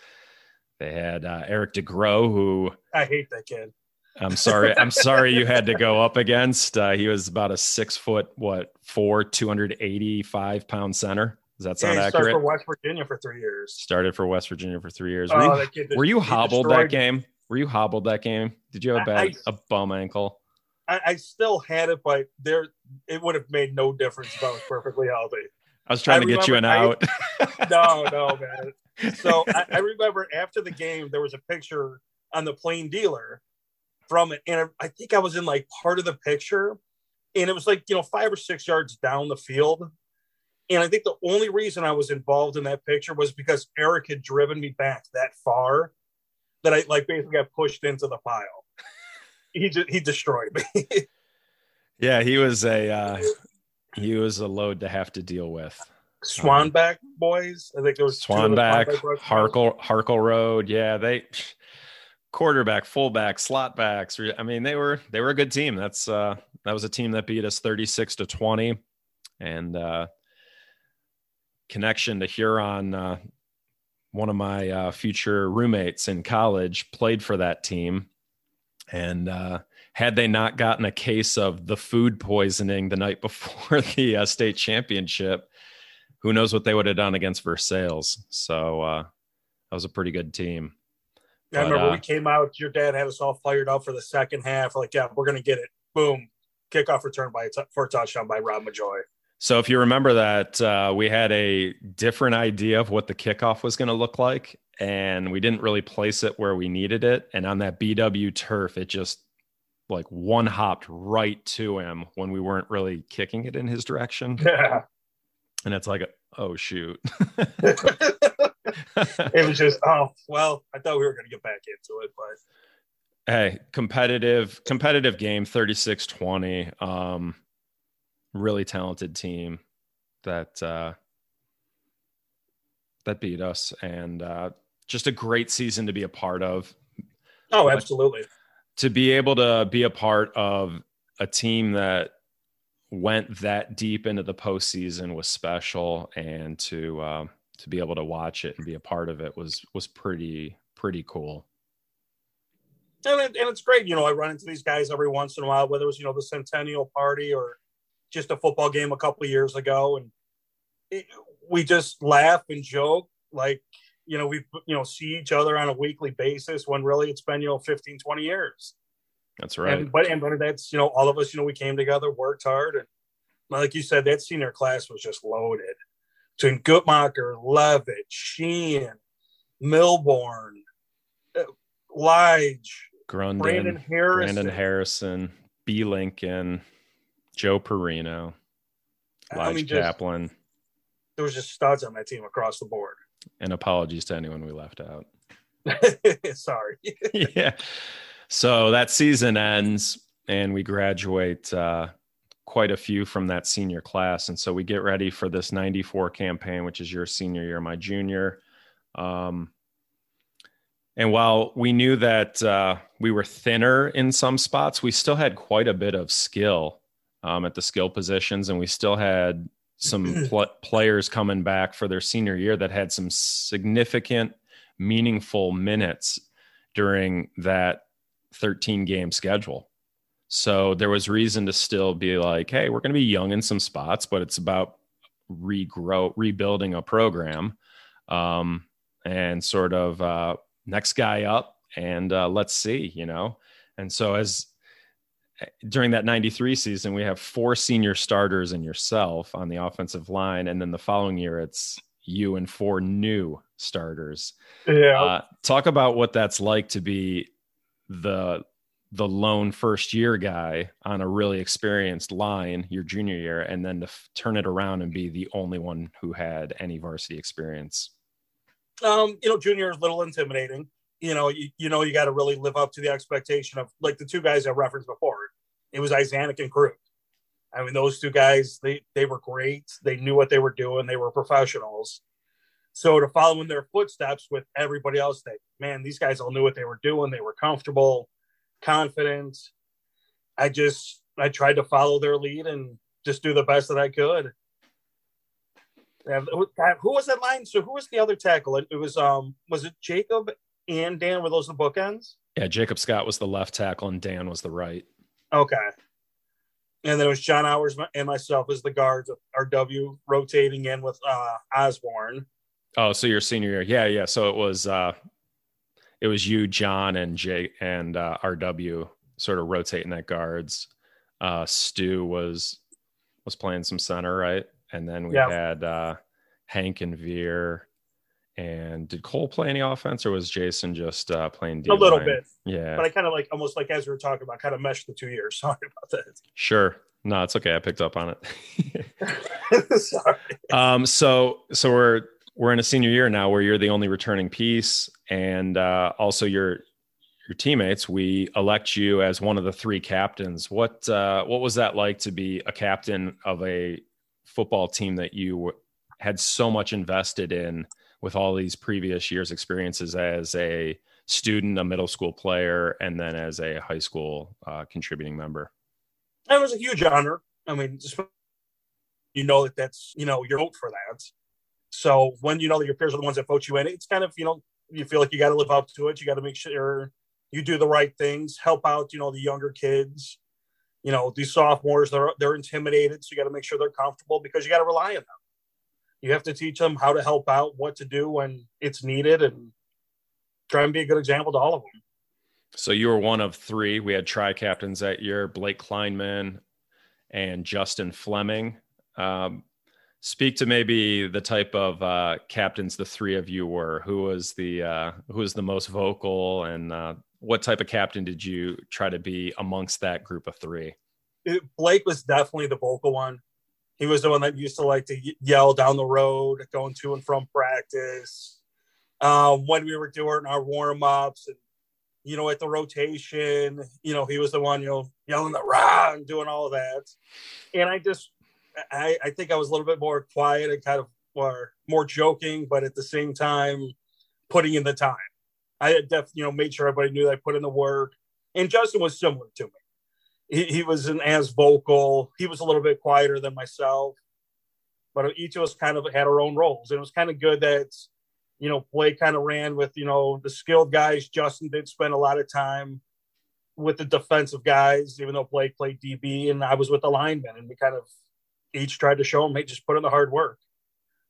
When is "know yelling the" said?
424.69-425.43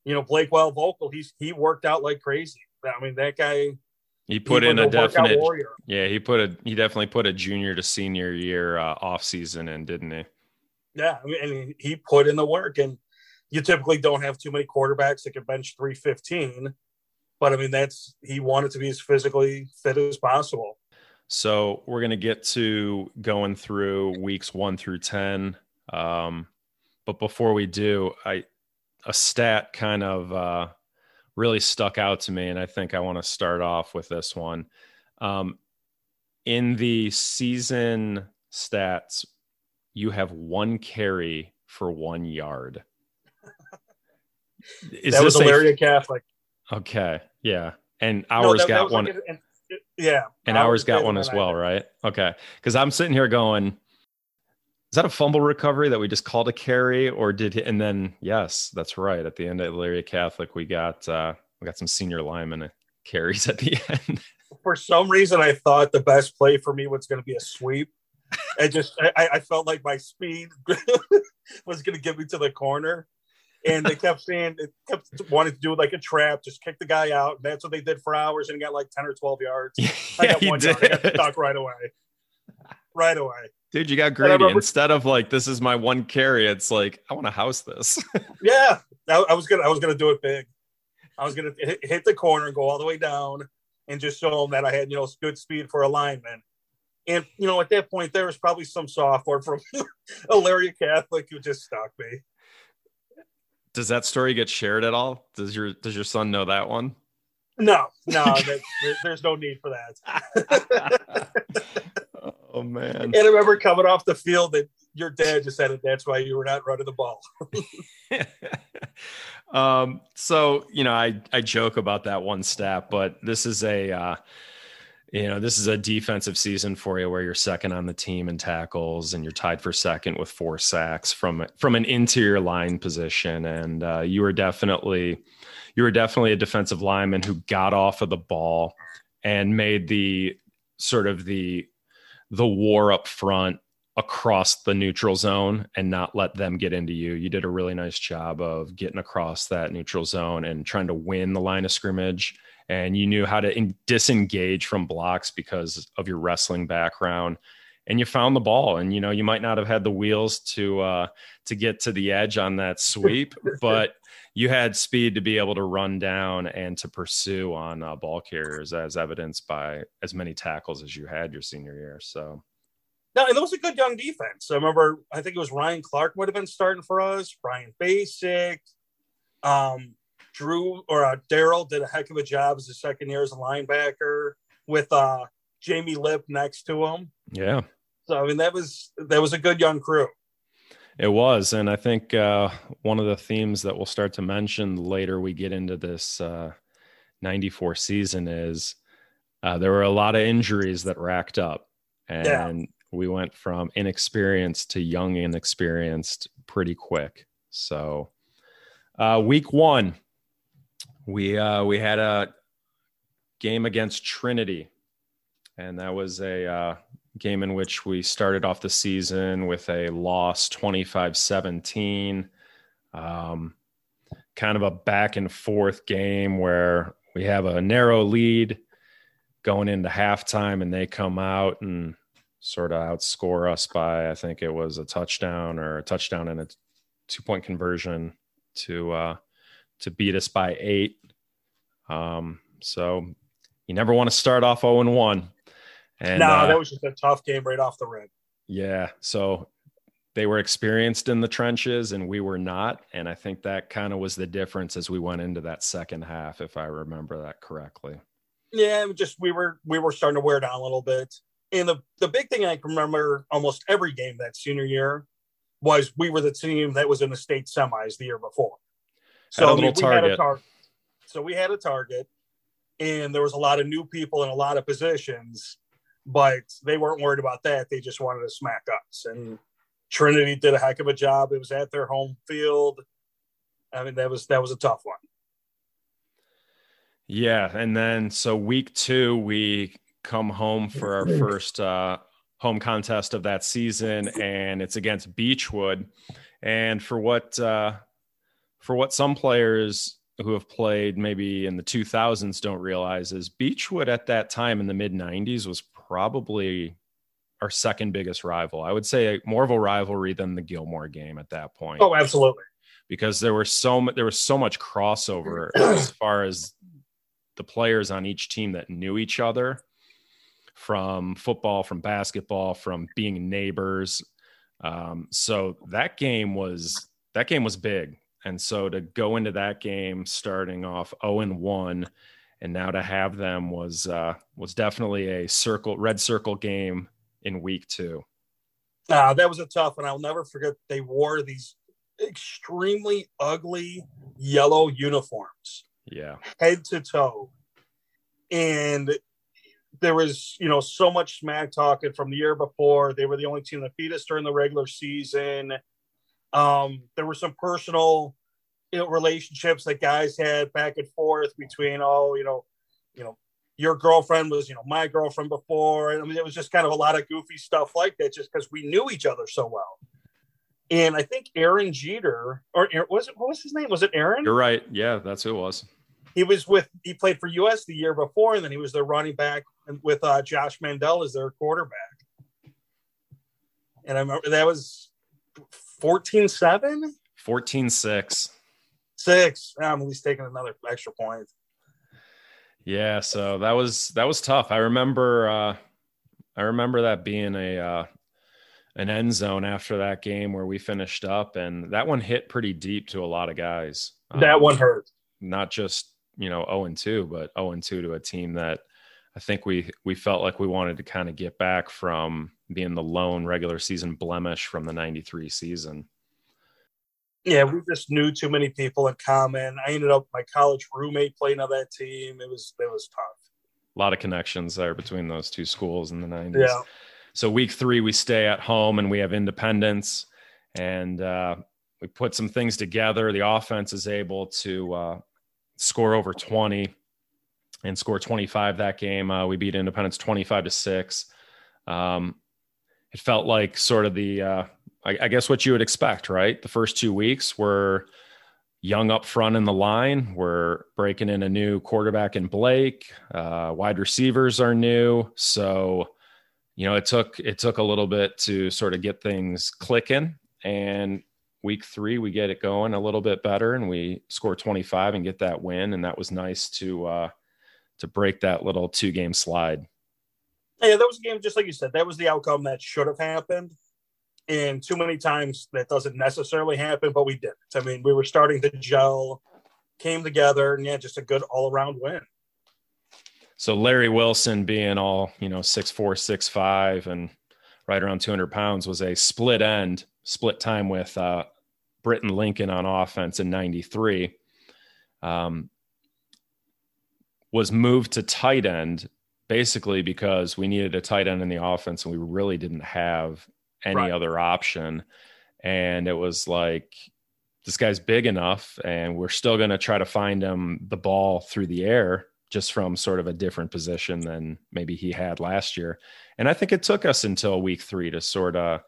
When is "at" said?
59.27-59.35, 63.49-63.59, 97.61-97.69, 104.85-104.95, 281.53-281.71, 303.89-304.07, 311.19-311.31, 389.81-389.87, 428.27-428.41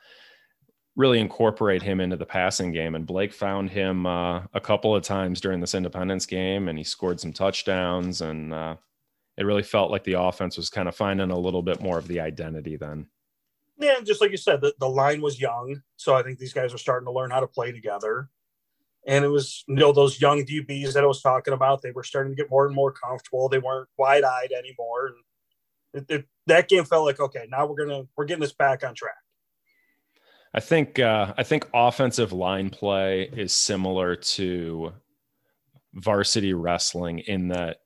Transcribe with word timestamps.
really 0.95 1.21
incorporate 1.21 1.83
him 1.83 2.01
into 2.01 2.17
the 2.17 2.27
passing 2.27 2.73
game. 2.73 2.95
And 2.95 3.07
Blake 3.07 3.33
found 3.33 3.71
him 3.71 4.07
uh, 4.07 4.43
a 4.55 4.61
couple 4.61 4.95
of 4.95 5.03
times 5.03 5.41
during 5.41 5.61
this 5.61 5.75
Independence 5.75 6.27
game, 6.27 6.69
and 6.69 6.79
he 6.79 6.85
scored 6.85 7.21
some 7.21 7.33
touchdowns. 7.33 8.21
And 8.21 8.53
uh, 8.53 8.77
it 9.37 9.45
really 9.45 9.63
felt 9.63 9.91
like 9.91 10.05
the 10.05 10.21
offense 10.21 10.57
was 10.57 10.71
kind 10.71 10.89
of 10.89 10.97
finding 10.97 11.31
a 11.31 11.39
little 11.39 11.63
bit 11.63 11.83
more 11.83 11.99
of 11.99 12.09
the 12.09 12.21
identity 12.21 12.77
then. 12.77 13.07
Yeah, 13.79 14.01
just 14.01 14.21
like 14.21 14.31
you 14.31 14.37
said, 14.37 14.61
the, 14.61 14.75
the 14.79 14.89
line 14.89 15.21
was 15.21 15.41
young, 15.41 15.83
so 15.97 16.15
I 16.15 16.23
think 16.23 16.39
these 16.39 16.55
guys 16.55 16.73
are 16.73 16.79
starting 16.79 17.07
to 17.07 17.13
learn 17.13 17.31
how 17.31 17.41
to 17.41 17.47
play 17.47 17.73
together. 17.73 18.31
And 19.07 19.25
it 19.25 19.29
was, 19.29 19.65
you 19.69 19.77
know, 19.77 19.93
those 19.93 20.21
young 20.21 20.45
DBs 20.45 20.95
that 20.95 21.05
I 21.05 21.07
was 21.07 21.23
talking 21.23 21.55
about. 21.55 21.83
They 21.83 21.93
were 21.93 22.03
starting 22.03 22.33
to 22.33 22.37
get 22.37 22.51
more 22.51 22.67
and 22.67 22.75
more 22.75 22.93
comfortable. 22.93 23.49
They 23.49 23.59
weren't 23.59 23.89
wide 23.99 24.25
eyed 24.25 24.51
anymore, 24.51 25.07
and 25.07 25.17
it, 25.97 26.15
it, 26.15 26.27
that 26.47 26.69
game 26.69 26.85
felt 26.85 27.05
like 27.05 27.21
okay, 27.21 27.47
now 27.49 27.67
we're 27.67 27.87
gonna 27.87 28.05
we're 28.17 28.25
getting 28.25 28.41
this 28.41 28.53
back 28.53 28.83
on 28.83 28.95
track. 28.95 29.15
I 30.55 30.61
think 30.61 30.99
uh, 30.99 31.35
I 31.37 31.43
think 31.43 31.69
offensive 31.75 32.33
line 32.33 32.71
play 32.71 33.31
is 33.33 33.55
similar 33.55 34.17
to 34.17 34.93
varsity 35.95 36.55
wrestling 36.55 37.21
in 37.21 37.49
that 37.49 37.79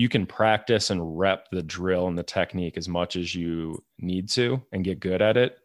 you 0.00 0.08
can 0.08 0.24
practice 0.24 0.88
and 0.88 1.18
rep 1.18 1.50
the 1.50 1.62
drill 1.62 2.08
and 2.08 2.16
the 2.16 2.22
technique 2.22 2.78
as 2.78 2.88
much 2.88 3.16
as 3.16 3.34
you 3.34 3.84
need 3.98 4.30
to 4.30 4.58
and 4.72 4.82
get 4.82 4.98
good 4.98 5.20
at 5.20 5.36
it. 5.36 5.58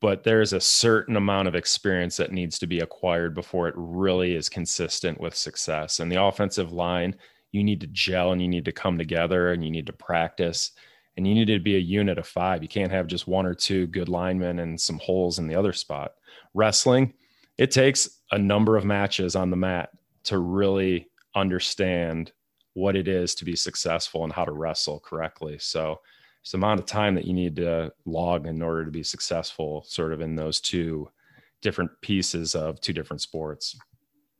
But 0.00 0.24
there's 0.24 0.52
a 0.52 0.60
certain 0.60 1.14
amount 1.14 1.46
of 1.46 1.54
experience 1.54 2.16
that 2.16 2.32
needs 2.32 2.58
to 2.58 2.66
be 2.66 2.80
acquired 2.80 3.36
before 3.36 3.68
it 3.68 3.74
really 3.76 4.34
is 4.34 4.48
consistent 4.48 5.20
with 5.20 5.36
success. 5.36 6.00
And 6.00 6.10
the 6.10 6.20
offensive 6.20 6.72
line, 6.72 7.14
you 7.52 7.62
need 7.62 7.80
to 7.82 7.86
gel 7.86 8.32
and 8.32 8.42
you 8.42 8.48
need 8.48 8.64
to 8.64 8.72
come 8.72 8.98
together 8.98 9.52
and 9.52 9.62
you 9.62 9.70
need 9.70 9.86
to 9.86 9.92
practice 9.92 10.72
and 11.16 11.24
you 11.24 11.32
need 11.32 11.46
to 11.46 11.60
be 11.60 11.76
a 11.76 11.78
unit 11.78 12.18
of 12.18 12.26
five. 12.26 12.64
You 12.64 12.68
can't 12.68 12.90
have 12.90 13.06
just 13.06 13.28
one 13.28 13.46
or 13.46 13.54
two 13.54 13.86
good 13.86 14.08
linemen 14.08 14.58
and 14.58 14.80
some 14.80 14.98
holes 14.98 15.38
in 15.38 15.46
the 15.46 15.54
other 15.54 15.72
spot. 15.72 16.14
Wrestling, 16.52 17.14
it 17.58 17.70
takes 17.70 18.08
a 18.32 18.38
number 18.38 18.76
of 18.76 18.84
matches 18.84 19.36
on 19.36 19.50
the 19.50 19.56
mat 19.56 19.90
to 20.24 20.40
really 20.40 21.10
understand 21.36 22.32
what 22.76 22.94
it 22.94 23.08
is 23.08 23.34
to 23.34 23.46
be 23.46 23.56
successful 23.56 24.22
and 24.22 24.32
how 24.32 24.44
to 24.44 24.52
wrestle 24.52 25.00
correctly. 25.00 25.56
So 25.58 25.98
it's 26.42 26.52
the 26.52 26.58
amount 26.58 26.78
of 26.78 26.84
time 26.84 27.14
that 27.14 27.24
you 27.24 27.32
need 27.32 27.56
to 27.56 27.90
log 28.04 28.46
in 28.46 28.60
order 28.60 28.84
to 28.84 28.90
be 28.90 29.02
successful, 29.02 29.82
sort 29.88 30.12
of 30.12 30.20
in 30.20 30.36
those 30.36 30.60
two 30.60 31.08
different 31.62 31.90
pieces 32.02 32.54
of 32.54 32.78
two 32.82 32.92
different 32.92 33.22
sports. 33.22 33.78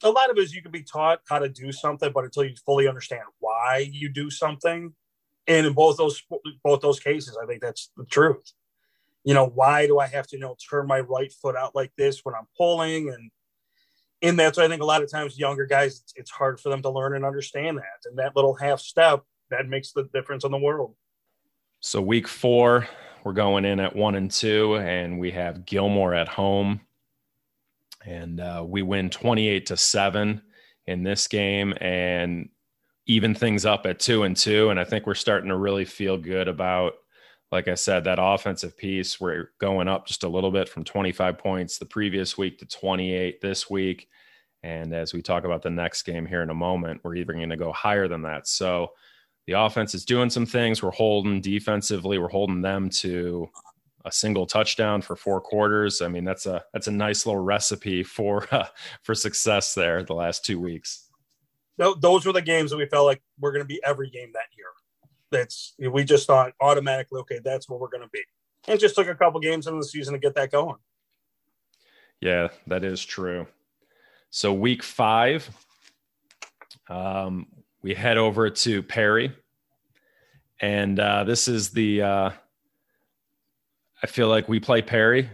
A 0.02 0.10
lot 0.10 0.28
of 0.28 0.36
it 0.36 0.42
is 0.42 0.54
you 0.54 0.60
can 0.60 0.70
be 0.70 0.82
taught 0.82 1.20
how 1.26 1.38
to 1.38 1.48
do 1.48 1.72
something, 1.72 2.12
but 2.12 2.24
until 2.24 2.44
you 2.44 2.54
fully 2.66 2.86
understand 2.86 3.22
why 3.38 3.88
you 3.90 4.10
do 4.10 4.28
something, 4.28 4.92
and 5.46 5.66
in 5.66 5.72
both 5.72 5.96
those 5.96 6.22
both 6.62 6.82
those 6.82 7.00
cases, 7.00 7.38
I 7.42 7.46
think 7.46 7.62
that's 7.62 7.90
the 7.96 8.04
truth. 8.04 8.52
You 9.24 9.32
know, 9.32 9.46
why 9.46 9.86
do 9.86 9.98
I 9.98 10.08
have 10.08 10.26
to 10.26 10.36
you 10.36 10.40
know 10.40 10.56
turn 10.68 10.86
my 10.86 11.00
right 11.00 11.32
foot 11.32 11.56
out 11.56 11.74
like 11.74 11.92
this 11.96 12.20
when 12.22 12.34
I'm 12.34 12.48
pulling 12.58 13.08
and 13.08 13.30
in 14.20 14.36
that? 14.36 14.54
So 14.54 14.64
I 14.64 14.68
think 14.68 14.82
a 14.82 14.86
lot 14.86 15.02
of 15.02 15.10
times 15.10 15.38
younger 15.38 15.66
guys, 15.66 16.02
it's, 16.16 16.30
hard 16.30 16.60
for 16.60 16.68
them 16.68 16.82
to 16.82 16.90
learn 16.90 17.14
and 17.14 17.24
understand 17.24 17.78
that, 17.78 18.08
and 18.08 18.18
that 18.18 18.36
little 18.36 18.54
half 18.54 18.80
step 18.80 19.22
that 19.50 19.68
makes 19.68 19.92
the 19.92 20.08
difference 20.12 20.44
in 20.44 20.50
the 20.50 20.58
world. 20.58 20.94
So 21.80 22.00
week 22.00 22.26
four, 22.26 22.88
we're 23.24 23.32
going 23.32 23.64
in 23.64 23.80
at 23.80 23.94
one 23.94 24.14
and 24.14 24.30
two, 24.30 24.76
and 24.76 25.18
we 25.18 25.30
have 25.32 25.64
Gilmour 25.66 26.14
at 26.14 26.28
home, 26.28 26.80
and 28.04 28.40
uh, 28.40 28.64
we 28.66 28.82
win 28.82 29.10
twenty 29.10 29.48
eight 29.48 29.66
to 29.66 29.76
seven 29.76 30.42
in 30.86 31.02
this 31.02 31.28
game, 31.28 31.74
and 31.80 32.48
even 33.06 33.34
things 33.34 33.64
up 33.64 33.86
at 33.86 34.00
two 34.00 34.24
and 34.24 34.36
two. 34.36 34.70
And 34.70 34.80
I 34.80 34.84
think 34.84 35.06
we're 35.06 35.14
starting 35.14 35.50
to 35.50 35.56
really 35.56 35.84
feel 35.84 36.16
good 36.16 36.48
about, 36.48 36.94
like 37.52 37.68
I 37.68 37.74
said, 37.74 38.04
that 38.04 38.18
offensive 38.20 38.76
piece. 38.76 39.20
We're 39.20 39.50
going 39.58 39.88
up 39.88 40.06
just 40.06 40.24
a 40.24 40.28
little 40.28 40.50
bit 40.50 40.68
from 40.68 40.84
25 40.84 41.38
points 41.38 41.78
the 41.78 41.86
previous 41.86 42.36
week 42.36 42.58
to 42.58 42.66
28 42.66 43.40
this 43.40 43.70
week. 43.70 44.08
And 44.62 44.92
as 44.92 45.14
we 45.14 45.22
talk 45.22 45.44
about 45.44 45.62
the 45.62 45.70
next 45.70 46.02
game 46.02 46.26
here 46.26 46.42
in 46.42 46.50
a 46.50 46.54
moment, 46.54 47.02
we're 47.04 47.14
even 47.16 47.36
going 47.36 47.50
to 47.50 47.56
go 47.56 47.72
higher 47.72 48.08
than 48.08 48.22
that. 48.22 48.48
So 48.48 48.92
the 49.46 49.52
offense 49.52 49.94
is 49.94 50.04
doing 50.04 50.28
some 50.28 50.46
things. 50.46 50.82
We're 50.82 50.90
holding 50.90 51.40
defensively, 51.40 52.18
we're 52.18 52.28
holding 52.28 52.62
them 52.62 52.90
to 52.90 53.48
a 54.04 54.10
single 54.10 54.46
touchdown 54.46 55.02
for 55.02 55.14
four 55.14 55.40
quarters. 55.40 56.02
I 56.02 56.08
mean, 56.08 56.24
that's 56.24 56.46
a 56.46 56.64
that's 56.72 56.88
a 56.88 56.92
nice 56.92 57.26
little 57.26 57.42
recipe 57.42 58.02
for 58.02 58.46
uh, 58.52 58.66
for 59.02 59.14
success 59.14 59.74
there 59.74 60.02
the 60.02 60.14
last 60.14 60.44
two 60.44 60.58
weeks 60.58 61.06
No, 61.78 61.94
those 61.94 62.24
were 62.24 62.32
the 62.32 62.42
games 62.42 62.70
that 62.70 62.78
we 62.78 62.86
felt 62.86 63.06
like 63.06 63.22
we're 63.38 63.52
going 63.52 63.64
to 63.64 63.68
be 63.68 63.80
every 63.84 64.10
game 64.10 64.30
that. 64.32 64.46
That's 65.30 65.74
we 65.78 66.04
just 66.04 66.26
thought 66.26 66.52
automatically, 66.60 67.20
okay, 67.20 67.40
that's 67.42 67.68
what 67.68 67.80
we're 67.80 67.88
going 67.88 68.02
to 68.02 68.10
be, 68.10 68.22
and 68.68 68.78
just 68.78 68.94
took 68.94 69.08
a 69.08 69.14
couple 69.14 69.40
games 69.40 69.66
in 69.66 69.78
the 69.78 69.84
season 69.84 70.14
to 70.14 70.20
get 70.20 70.34
that 70.34 70.52
going. 70.52 70.76
Yeah, 72.20 72.48
that 72.66 72.84
is 72.84 73.04
true. 73.04 73.46
So 74.30 74.52
week 74.52 74.82
five, 74.82 75.48
um, 76.88 77.46
we 77.82 77.94
head 77.94 78.16
over 78.16 78.50
to 78.50 78.82
Perry, 78.82 79.32
and 80.60 80.98
uh, 80.98 81.24
this 81.24 81.48
is 81.48 81.70
the. 81.70 82.02
Uh, 82.02 82.30
I 84.02 84.06
feel 84.06 84.28
like 84.28 84.48
we 84.48 84.60
play 84.60 84.82
Perry. 84.82 85.30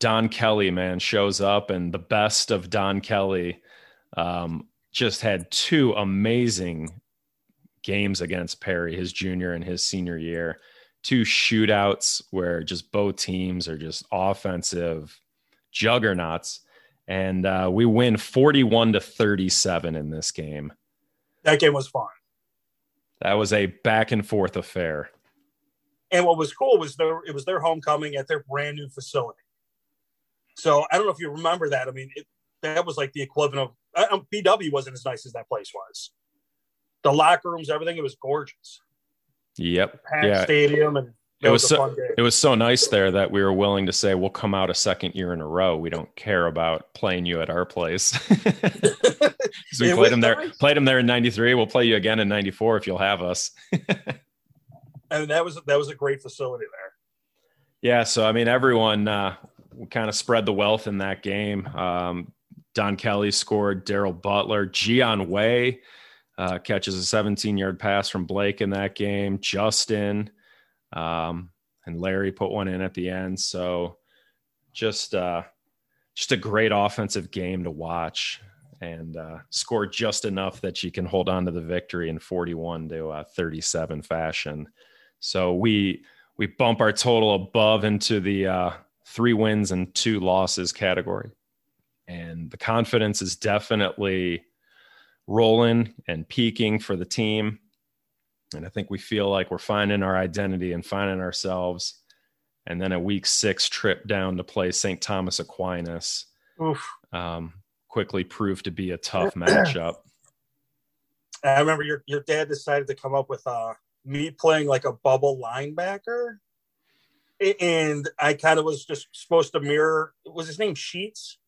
Don 0.00 0.30
Kelly, 0.30 0.70
man, 0.70 0.98
shows 0.98 1.40
up, 1.40 1.70
and 1.70 1.92
the 1.92 1.98
best 1.98 2.50
of 2.50 2.70
Don 2.70 3.00
Kelly 3.00 3.62
um, 4.16 4.66
just 4.92 5.20
had 5.20 5.50
two 5.50 5.92
amazing 5.92 6.99
games 7.82 8.20
against 8.20 8.60
Perry, 8.60 8.96
his 8.96 9.12
junior 9.12 9.52
and 9.52 9.64
his 9.64 9.84
senior 9.84 10.18
year. 10.18 10.60
Two 11.02 11.22
shootouts 11.22 12.22
where 12.30 12.62
just 12.62 12.92
both 12.92 13.16
teams 13.16 13.68
are 13.68 13.78
just 13.78 14.04
offensive 14.12 15.18
juggernauts. 15.72 16.60
And 17.08 17.46
uh, 17.46 17.70
we 17.72 17.86
win 17.86 18.16
41 18.16 18.92
to 18.92 19.00
37 19.00 19.96
in 19.96 20.10
this 20.10 20.30
game. 20.30 20.72
That 21.42 21.58
game 21.58 21.72
was 21.72 21.88
fun. 21.88 22.06
That 23.22 23.34
was 23.34 23.52
a 23.52 23.66
back 23.66 24.12
and 24.12 24.26
forth 24.26 24.56
affair. 24.56 25.10
And 26.10 26.26
what 26.26 26.38
was 26.38 26.52
cool 26.52 26.78
was 26.78 26.96
their 26.96 27.20
it 27.24 27.34
was 27.34 27.44
their 27.44 27.60
homecoming 27.60 28.16
at 28.16 28.26
their 28.26 28.44
brand 28.48 28.76
new 28.76 28.88
facility. 28.88 29.38
So 30.56 30.84
I 30.90 30.96
don't 30.96 31.06
know 31.06 31.12
if 31.12 31.20
you 31.20 31.30
remember 31.30 31.68
that. 31.70 31.88
I 31.88 31.92
mean, 31.92 32.10
it, 32.16 32.26
that 32.62 32.84
was 32.84 32.96
like 32.96 33.12
the 33.12 33.22
equivalent 33.22 33.70
of 33.70 34.10
uh, 34.12 34.18
BW 34.32 34.66
um, 34.66 34.72
wasn't 34.72 34.94
as 34.94 35.04
nice 35.04 35.24
as 35.24 35.32
that 35.32 35.48
place 35.48 35.72
was. 35.74 36.10
The 37.02 37.12
locker 37.12 37.50
rooms, 37.50 37.70
everything, 37.70 37.96
it 37.96 38.02
was 38.02 38.16
gorgeous. 38.16 38.80
Yep. 39.56 40.00
yeah. 40.22 40.44
stadium 40.44 40.96
and 40.96 41.12
it 41.42 41.48
was, 41.48 41.62
was 41.62 41.68
so, 41.70 41.96
it 42.18 42.20
was 42.20 42.36
so 42.36 42.54
nice 42.54 42.88
there 42.88 43.10
that 43.12 43.30
we 43.30 43.42
were 43.42 43.52
willing 43.52 43.86
to 43.86 43.92
say 43.92 44.14
we'll 44.14 44.28
come 44.28 44.54
out 44.54 44.68
a 44.68 44.74
second 44.74 45.14
year 45.14 45.32
in 45.32 45.40
a 45.40 45.46
row. 45.46 45.74
We 45.74 45.88
don't 45.88 46.14
care 46.14 46.46
about 46.46 46.92
playing 46.92 47.24
you 47.24 47.40
at 47.40 47.48
our 47.48 47.64
place. 47.64 48.10
so 49.72 49.86
we 49.86 49.94
played 49.94 50.12
them 50.12 50.20
there, 50.20 50.36
nice. 50.36 50.56
played 50.58 50.76
them 50.76 50.84
there 50.84 50.98
in 50.98 51.06
'93. 51.06 51.54
We'll 51.54 51.66
play 51.66 51.86
you 51.86 51.96
again 51.96 52.20
in 52.20 52.28
'94 52.28 52.76
if 52.76 52.86
you'll 52.86 52.98
have 52.98 53.22
us. 53.22 53.52
and 55.10 55.30
that 55.30 55.42
was 55.42 55.58
that 55.66 55.78
was 55.78 55.88
a 55.88 55.94
great 55.94 56.20
facility 56.20 56.66
there. 56.70 56.92
Yeah, 57.80 58.04
so 58.04 58.26
I 58.26 58.32
mean, 58.32 58.46
everyone 58.46 59.08
uh, 59.08 59.36
kind 59.90 60.10
of 60.10 60.14
spread 60.14 60.44
the 60.44 60.52
wealth 60.52 60.88
in 60.88 60.98
that 60.98 61.22
game. 61.22 61.66
Um, 61.68 62.32
Don 62.74 62.96
Kelly 62.96 63.30
scored. 63.30 63.86
Daryl 63.86 64.20
Butler, 64.20 64.66
Gian 64.66 65.30
Way 65.30 65.80
uh, 66.40 66.58
catches 66.58 66.94
a 66.94 67.04
17 67.04 67.58
yard 67.58 67.78
pass 67.78 68.08
from 68.08 68.24
Blake 68.24 68.62
in 68.62 68.70
that 68.70 68.94
game. 68.94 69.38
Justin. 69.40 70.30
Um, 70.94 71.50
and 71.84 72.00
Larry 72.00 72.32
put 72.32 72.50
one 72.50 72.66
in 72.66 72.80
at 72.80 72.94
the 72.94 73.10
end. 73.10 73.38
So 73.38 73.98
just 74.72 75.14
uh, 75.14 75.42
just 76.14 76.32
a 76.32 76.38
great 76.38 76.72
offensive 76.74 77.30
game 77.30 77.64
to 77.64 77.70
watch 77.70 78.40
and 78.80 79.18
uh, 79.18 79.38
score 79.50 79.86
just 79.86 80.24
enough 80.24 80.62
that 80.62 80.82
you 80.82 80.90
can 80.90 81.04
hold 81.04 81.28
on 81.28 81.44
to 81.44 81.50
the 81.50 81.60
victory 81.60 82.08
in 82.08 82.18
41 82.18 82.88
to 82.88 83.10
uh, 83.10 83.24
37 83.24 84.00
fashion. 84.00 84.66
So 85.20 85.54
we 85.54 86.04
we 86.38 86.46
bump 86.46 86.80
our 86.80 86.92
total 86.92 87.34
above 87.34 87.84
into 87.84 88.18
the 88.18 88.46
uh, 88.46 88.70
three 89.04 89.34
wins 89.34 89.72
and 89.72 89.94
two 89.94 90.20
losses 90.20 90.72
category, 90.72 91.32
and 92.08 92.50
the 92.50 92.56
confidence 92.56 93.20
is 93.20 93.36
definitely 93.36 94.42
rolling 95.30 95.94
and 96.08 96.28
peaking 96.28 96.80
for 96.80 96.96
the 96.96 97.04
team. 97.04 97.60
And 98.54 98.66
I 98.66 98.68
think 98.68 98.90
we 98.90 98.98
feel 98.98 99.30
like 99.30 99.50
we're 99.50 99.58
finding 99.58 100.02
our 100.02 100.16
identity 100.16 100.72
and 100.72 100.84
finding 100.84 101.20
ourselves. 101.20 102.00
And 102.66 102.82
then 102.82 102.90
a 102.92 102.98
week 102.98 103.26
six 103.26 103.68
trip 103.68 104.06
down 104.08 104.36
to 104.36 104.44
play 104.44 104.72
St. 104.72 105.00
Thomas 105.00 105.38
Aquinas 105.38 106.26
um, 107.12 107.54
quickly 107.88 108.24
proved 108.24 108.64
to 108.64 108.72
be 108.72 108.90
a 108.90 108.98
tough 108.98 109.34
matchup. 109.34 109.94
I 111.44 111.60
remember 111.60 111.84
your, 111.84 112.02
your 112.06 112.20
dad 112.20 112.48
decided 112.48 112.88
to 112.88 112.94
come 112.94 113.14
up 113.14 113.30
with 113.30 113.46
uh, 113.46 113.74
me 114.04 114.30
playing 114.32 114.66
like 114.66 114.84
a 114.84 114.92
bubble 114.92 115.40
linebacker. 115.42 116.38
And 117.60 118.10
I 118.18 118.34
kind 118.34 118.58
of 118.58 118.64
was 118.64 118.84
just 118.84 119.06
supposed 119.12 119.52
to 119.52 119.60
mirror, 119.60 120.12
was 120.26 120.48
his 120.48 120.58
name 120.58 120.74
Sheets? 120.74 121.38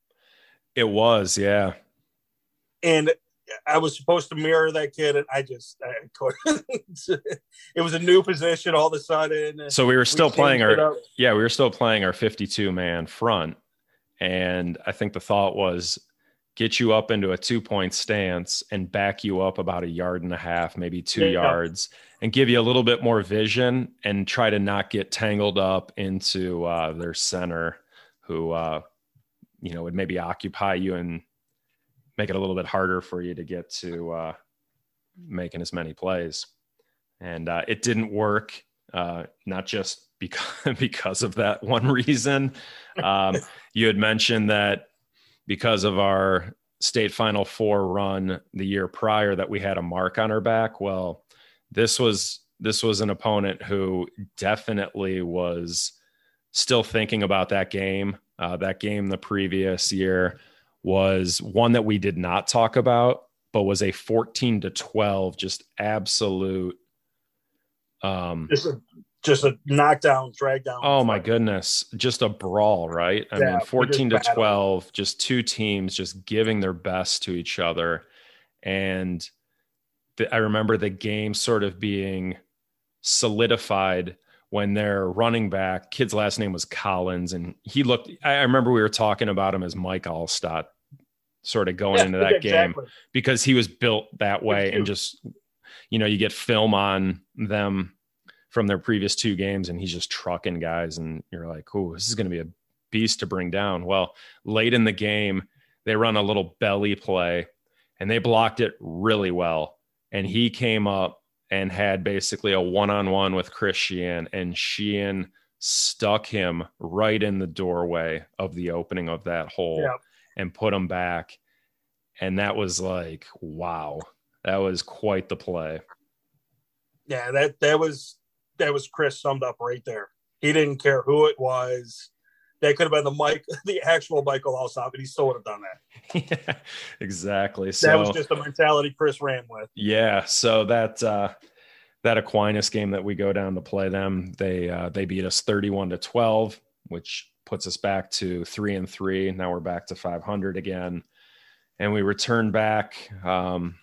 It 0.75 0.89
was, 0.89 1.37
yeah. 1.37 1.75
And 2.83 3.13
I 3.67 3.79
was 3.79 3.97
supposed 3.97 4.29
to 4.31 4.35
mirror 4.35 4.73
that 4.73 4.93
kid, 4.93 5.17
and 5.17 5.27
I 5.33 5.43
just 5.43 5.81
I 5.83 5.93
couldn't. 6.15 6.65
it 7.75 7.81
was 7.81 7.95
a 7.95 7.99
new 7.99 8.23
position 8.23 8.75
all 8.75 8.89
of 8.89 8.93
a 8.93 9.01
sudden. 9.01 9.71
So 9.71 9.87
we 9.87 9.97
were 9.97 10.05
still 10.05 10.31
we 10.31 10.37
playing 10.37 10.63
our 10.63 10.97
yeah, 11.19 11.33
we 11.33 11.41
were 11.41 11.49
still 11.49 11.71
playing 11.71 12.05
our 12.05 12.13
52 12.13 12.73
man 12.73 13.07
front, 13.07 13.57
and 14.21 14.79
I 14.87 14.93
think 14.93 15.13
the 15.13 15.21
thought 15.21 15.57
was 15.57 15.99
get 16.55 16.79
you 16.79 16.93
up 16.93 17.11
into 17.11 17.33
a 17.33 17.39
two 17.39 17.61
point 17.61 17.95
stance 17.95 18.63
and 18.71 18.91
back 18.91 19.25
you 19.25 19.41
up 19.41 19.59
about 19.59 19.85
a 19.85 19.89
yard 19.89 20.23
and 20.23 20.33
a 20.33 20.37
half, 20.39 20.77
maybe 20.77 21.01
two 21.01 21.27
yeah. 21.27 21.43
yards, 21.43 21.89
and 22.21 22.33
give 22.33 22.49
you 22.49 22.61
a 22.61 22.63
little 22.63 22.83
bit 22.83 23.03
more 23.03 23.23
vision 23.23 23.93
and 24.05 24.27
try 24.27 24.51
to 24.51 24.59
not 24.59 24.91
get 24.91 25.11
tangled 25.11 25.59
up 25.59 25.93
into 25.97 26.65
uh, 26.65 26.93
their 26.93 27.15
center, 27.15 27.77
who 28.21 28.51
uh, 28.51 28.81
you 29.61 29.73
know 29.73 29.83
would 29.85 29.95
maybe 29.95 30.19
occupy 30.19 30.75
you 30.75 30.95
and 30.95 31.23
make 32.19 32.31
it 32.31 32.37
a 32.37 32.39
little 32.39 32.57
bit 32.57 32.67
harder 32.67 33.01
for 33.01 33.23
you 33.23 33.35
to 33.35 33.45
get 33.45 33.71
to 33.71 34.13
uh, 34.13 34.33
making 35.17 35.63
as 35.63 35.73
many 35.73 35.93
plays. 35.93 36.47
And 37.21 37.49
uh, 37.49 37.63
it 37.69 37.83
didn't 37.83 38.13
work, 38.13 38.63
uh, 38.93 39.25
not 39.47 39.67
just 39.67 40.09
because 40.19 40.77
because 40.79 41.23
of 41.23 41.37
that 41.37 41.63
one 41.63 41.87
reason. 41.87 42.53
Um, 43.03 43.37
you 43.75 43.87
had 43.87 43.97
mentioned 43.97 44.51
that 44.51 44.87
because 45.47 45.85
of 45.85 45.99
our 45.99 46.55
state 46.81 47.13
final 47.13 47.45
four 47.45 47.87
run 47.87 48.41
the 48.55 48.67
year 48.67 48.89
prior 48.89 49.37
that 49.37 49.49
we 49.49 49.61
had 49.61 49.79
a 49.79 49.83
mark 49.83 50.19
on 50.19 50.31
our 50.31 50.41
back. 50.41 50.81
Well, 50.81 51.25
this 51.71 51.99
was 51.99 52.41
this 52.61 52.83
was 52.83 53.01
an 53.01 53.11
opponent 53.11 53.63
who 53.63 54.07
definitely 54.37 55.23
was 55.23 55.93
still 56.53 56.85
thinking 56.85 57.23
about 57.23 57.49
that 57.49 57.71
game, 57.71 58.17
uh, 58.39 58.57
that 58.59 58.79
game 58.79 59.09
the 59.09 59.19
previous 59.19 59.91
year 59.91 60.39
was 60.83 61.41
one 61.41 61.73
that 61.73 61.85
we 61.85 61.99
did 61.99 62.19
not 62.19 62.47
talk 62.47 62.77
about, 62.77 63.25
but 63.53 63.63
was 63.63 63.83
a 63.83 63.93
14 63.93 64.63
to 64.63 64.71
12, 64.71 65.37
just 65.37 65.65
absolute. 65.79 66.77
Um, 68.03 68.49
just 68.51 68.67
a, 68.67 68.81
just 69.23 69.45
a 69.45 69.57
knockdown, 69.67 70.33
drag 70.37 70.65
down. 70.65 70.81
Oh 70.83 71.05
my 71.05 71.19
goodness. 71.19 71.85
Just 71.97 72.23
a 72.23 72.29
brawl, 72.29 72.89
right? 72.89 73.27
I 73.31 73.39
yeah, 73.39 73.51
mean, 73.53 73.61
14 73.61 74.11
to 74.11 74.21
12, 74.35 74.93
just 74.93 75.21
two 75.21 75.43
teams 75.43 75.95
just 75.95 76.27
giving 76.27 76.61
their 76.61 76.73
best 76.73 77.23
to 77.25 77.33
each 77.33 77.59
other. 77.59 78.05
And 78.63 79.29
the, 80.17 80.33
I 80.35 80.39
remember 80.39 80.77
the 80.77 80.91
game 80.91 81.35
sort 81.35 81.63
of 81.63 81.79
being 81.79 82.37
solidified 83.03 84.17
when 84.53 84.75
their 84.75 85.09
running 85.09 85.49
back, 85.49 85.91
kid's 85.91 86.13
last 86.13 86.39
name 86.39 86.53
was 86.53 86.67
Collins, 86.67 87.33
and 87.33 87.55
he 87.63 87.85
looked. 87.85 88.11
I 88.23 88.43
remember 88.43 88.71
we 88.71 88.83
were 88.83 88.91
talking 88.91 89.31
about 89.31 89.55
him 89.55 89.63
as 89.63 89.75
Mike 89.75 90.03
Alstott, 90.03 90.67
sort 91.43 91.71
of 91.71 91.79
going 91.79 92.01
yeah, 92.01 92.05
into 92.05 92.19
that 92.19 92.35
exactly. 92.35 92.85
game 92.85 92.93
because 93.15 93.43
he 93.43 93.55
was 93.55 93.67
built 93.67 94.09
that 94.19 94.43
way, 94.43 94.71
and 94.71 94.85
just 94.85 95.27
you 95.89 95.99
know, 95.99 96.05
you 96.05 96.19
get 96.19 96.35
film 96.35 96.75
on 96.75 97.23
them 97.35 97.95
from 98.51 98.67
their 98.67 98.77
previous 98.77 99.15
two 99.15 99.37
games, 99.37 99.71
and 99.71 99.81
he's 99.81 99.91
just 99.91 100.11
trucking 100.11 100.61
guys, 100.61 100.99
and 100.99 101.25
you're 101.33 101.49
like, 101.49 101.75
"Oh, 101.75 101.95
this 101.95 102.09
is 102.09 102.15
going 102.15 102.27
to 102.27 102.31
be 102.31 102.41
a 102.41 102.53
beast 102.91 103.21
to 103.21 103.27
bring 103.27 103.51
down." 103.51 103.87
Well, 103.87 104.15
late 104.45 104.75
in 104.75 104.85
the 104.85 104.93
game, 104.93 105.45
they 105.87 105.97
run 105.97 106.17
a 106.17 106.23
little 106.23 106.57
belly 106.61 106.95
play, 106.95 107.47
and 107.99 108.11
they 108.11 108.19
blocked 108.19 108.61
it 108.61 108.75
really 108.81 109.31
well, 109.31 109.79
and 110.11 110.27
he 110.27 110.51
came 110.51 110.87
up 110.87 111.22
and 111.53 111.71
had 111.71 112.03
basically 112.03 112.55
a 112.55 112.61
one-on-one 112.61 113.35
with 113.35 113.53
Chris 113.53 113.77
Sheehan, 113.77 114.27
and 114.33 114.57
Sheehan 114.57 115.31
stuck 115.59 116.25
him 116.25 116.65
right 116.79 117.23
in 117.23 117.39
the 117.39 117.47
doorway 117.47 118.25
of 118.39 118.55
the 118.55 118.71
opening 118.71 119.11
of 119.11 119.25
that 119.25 119.53
hole 119.53 119.83
yep. 119.83 120.01
and 120.39 120.55
put 120.55 120.73
him 120.73 120.89
back. 120.89 121.39
And 122.23 122.39
that 122.39 122.57
was 122.57 122.81
like, 122.81 123.27
wow, 123.43 124.01
that 124.45 124.57
was 124.57 124.81
quite 124.81 125.29
the 125.29 125.37
play. 125.37 125.81
Yeah, 127.07 127.31
that 127.33 127.61
that 127.61 127.79
was 127.79 128.17
that 128.57 128.73
was 128.73 128.89
Chris 128.89 129.21
summed 129.21 129.43
up 129.43 129.57
right 129.61 129.85
there. 129.85 130.09
He 130.41 130.55
didn't 130.55 130.83
care 130.83 131.03
who 131.03 131.27
it 131.27 131.39
was. 131.39 132.09
That 132.63 132.77
could 132.77 132.85
have 132.85 132.93
been 132.93 133.05
the 133.05 133.11
Mike, 133.11 133.45
the 133.67 133.83
actual 133.83 134.23
Michael 134.23 134.55
Alstott, 134.55 134.91
but 134.91 135.01
he 135.01 135.07
still 135.07 135.27
would 135.27 135.37
have 135.37 135.45
done 135.45 135.61
that. 135.61 135.82
yeah, 136.15 136.57
exactly. 137.01 137.73
So 137.73 137.87
that 137.87 137.99
was 137.99 138.11
just 138.11 138.29
the 138.29 138.37
mentality 138.37 138.95
Chris 138.97 139.21
ran 139.21 139.45
with. 139.49 139.69
Yeah. 139.75 140.25
So 140.25 140.65
that 140.65 141.03
uh, 141.03 141.31
that 142.03 142.19
Aquinas 142.19 142.71
game 142.71 142.91
that 142.91 143.05
we 143.05 143.15
go 143.15 143.33
down 143.33 143.55
to 143.55 143.61
play 143.61 143.89
them, 143.89 144.33
they 144.39 144.69
uh, 144.69 144.89
they 144.89 145.05
beat 145.05 145.25
us 145.25 145.41
thirty-one 145.41 145.91
to 145.91 145.99
twelve, 145.99 146.61
which 146.89 147.31
puts 147.47 147.67
us 147.67 147.77
back 147.77 148.11
to 148.13 148.45
three 148.45 148.75
and 148.75 148.89
three. 148.89 149.31
Now 149.31 149.51
we're 149.51 149.61
back 149.61 149.87
to 149.87 149.95
five 149.95 150.23
hundred 150.23 150.57
again, 150.57 151.03
and 151.79 151.93
we 151.93 152.03
return 152.03 152.51
back. 152.51 153.11
Um, 153.25 153.77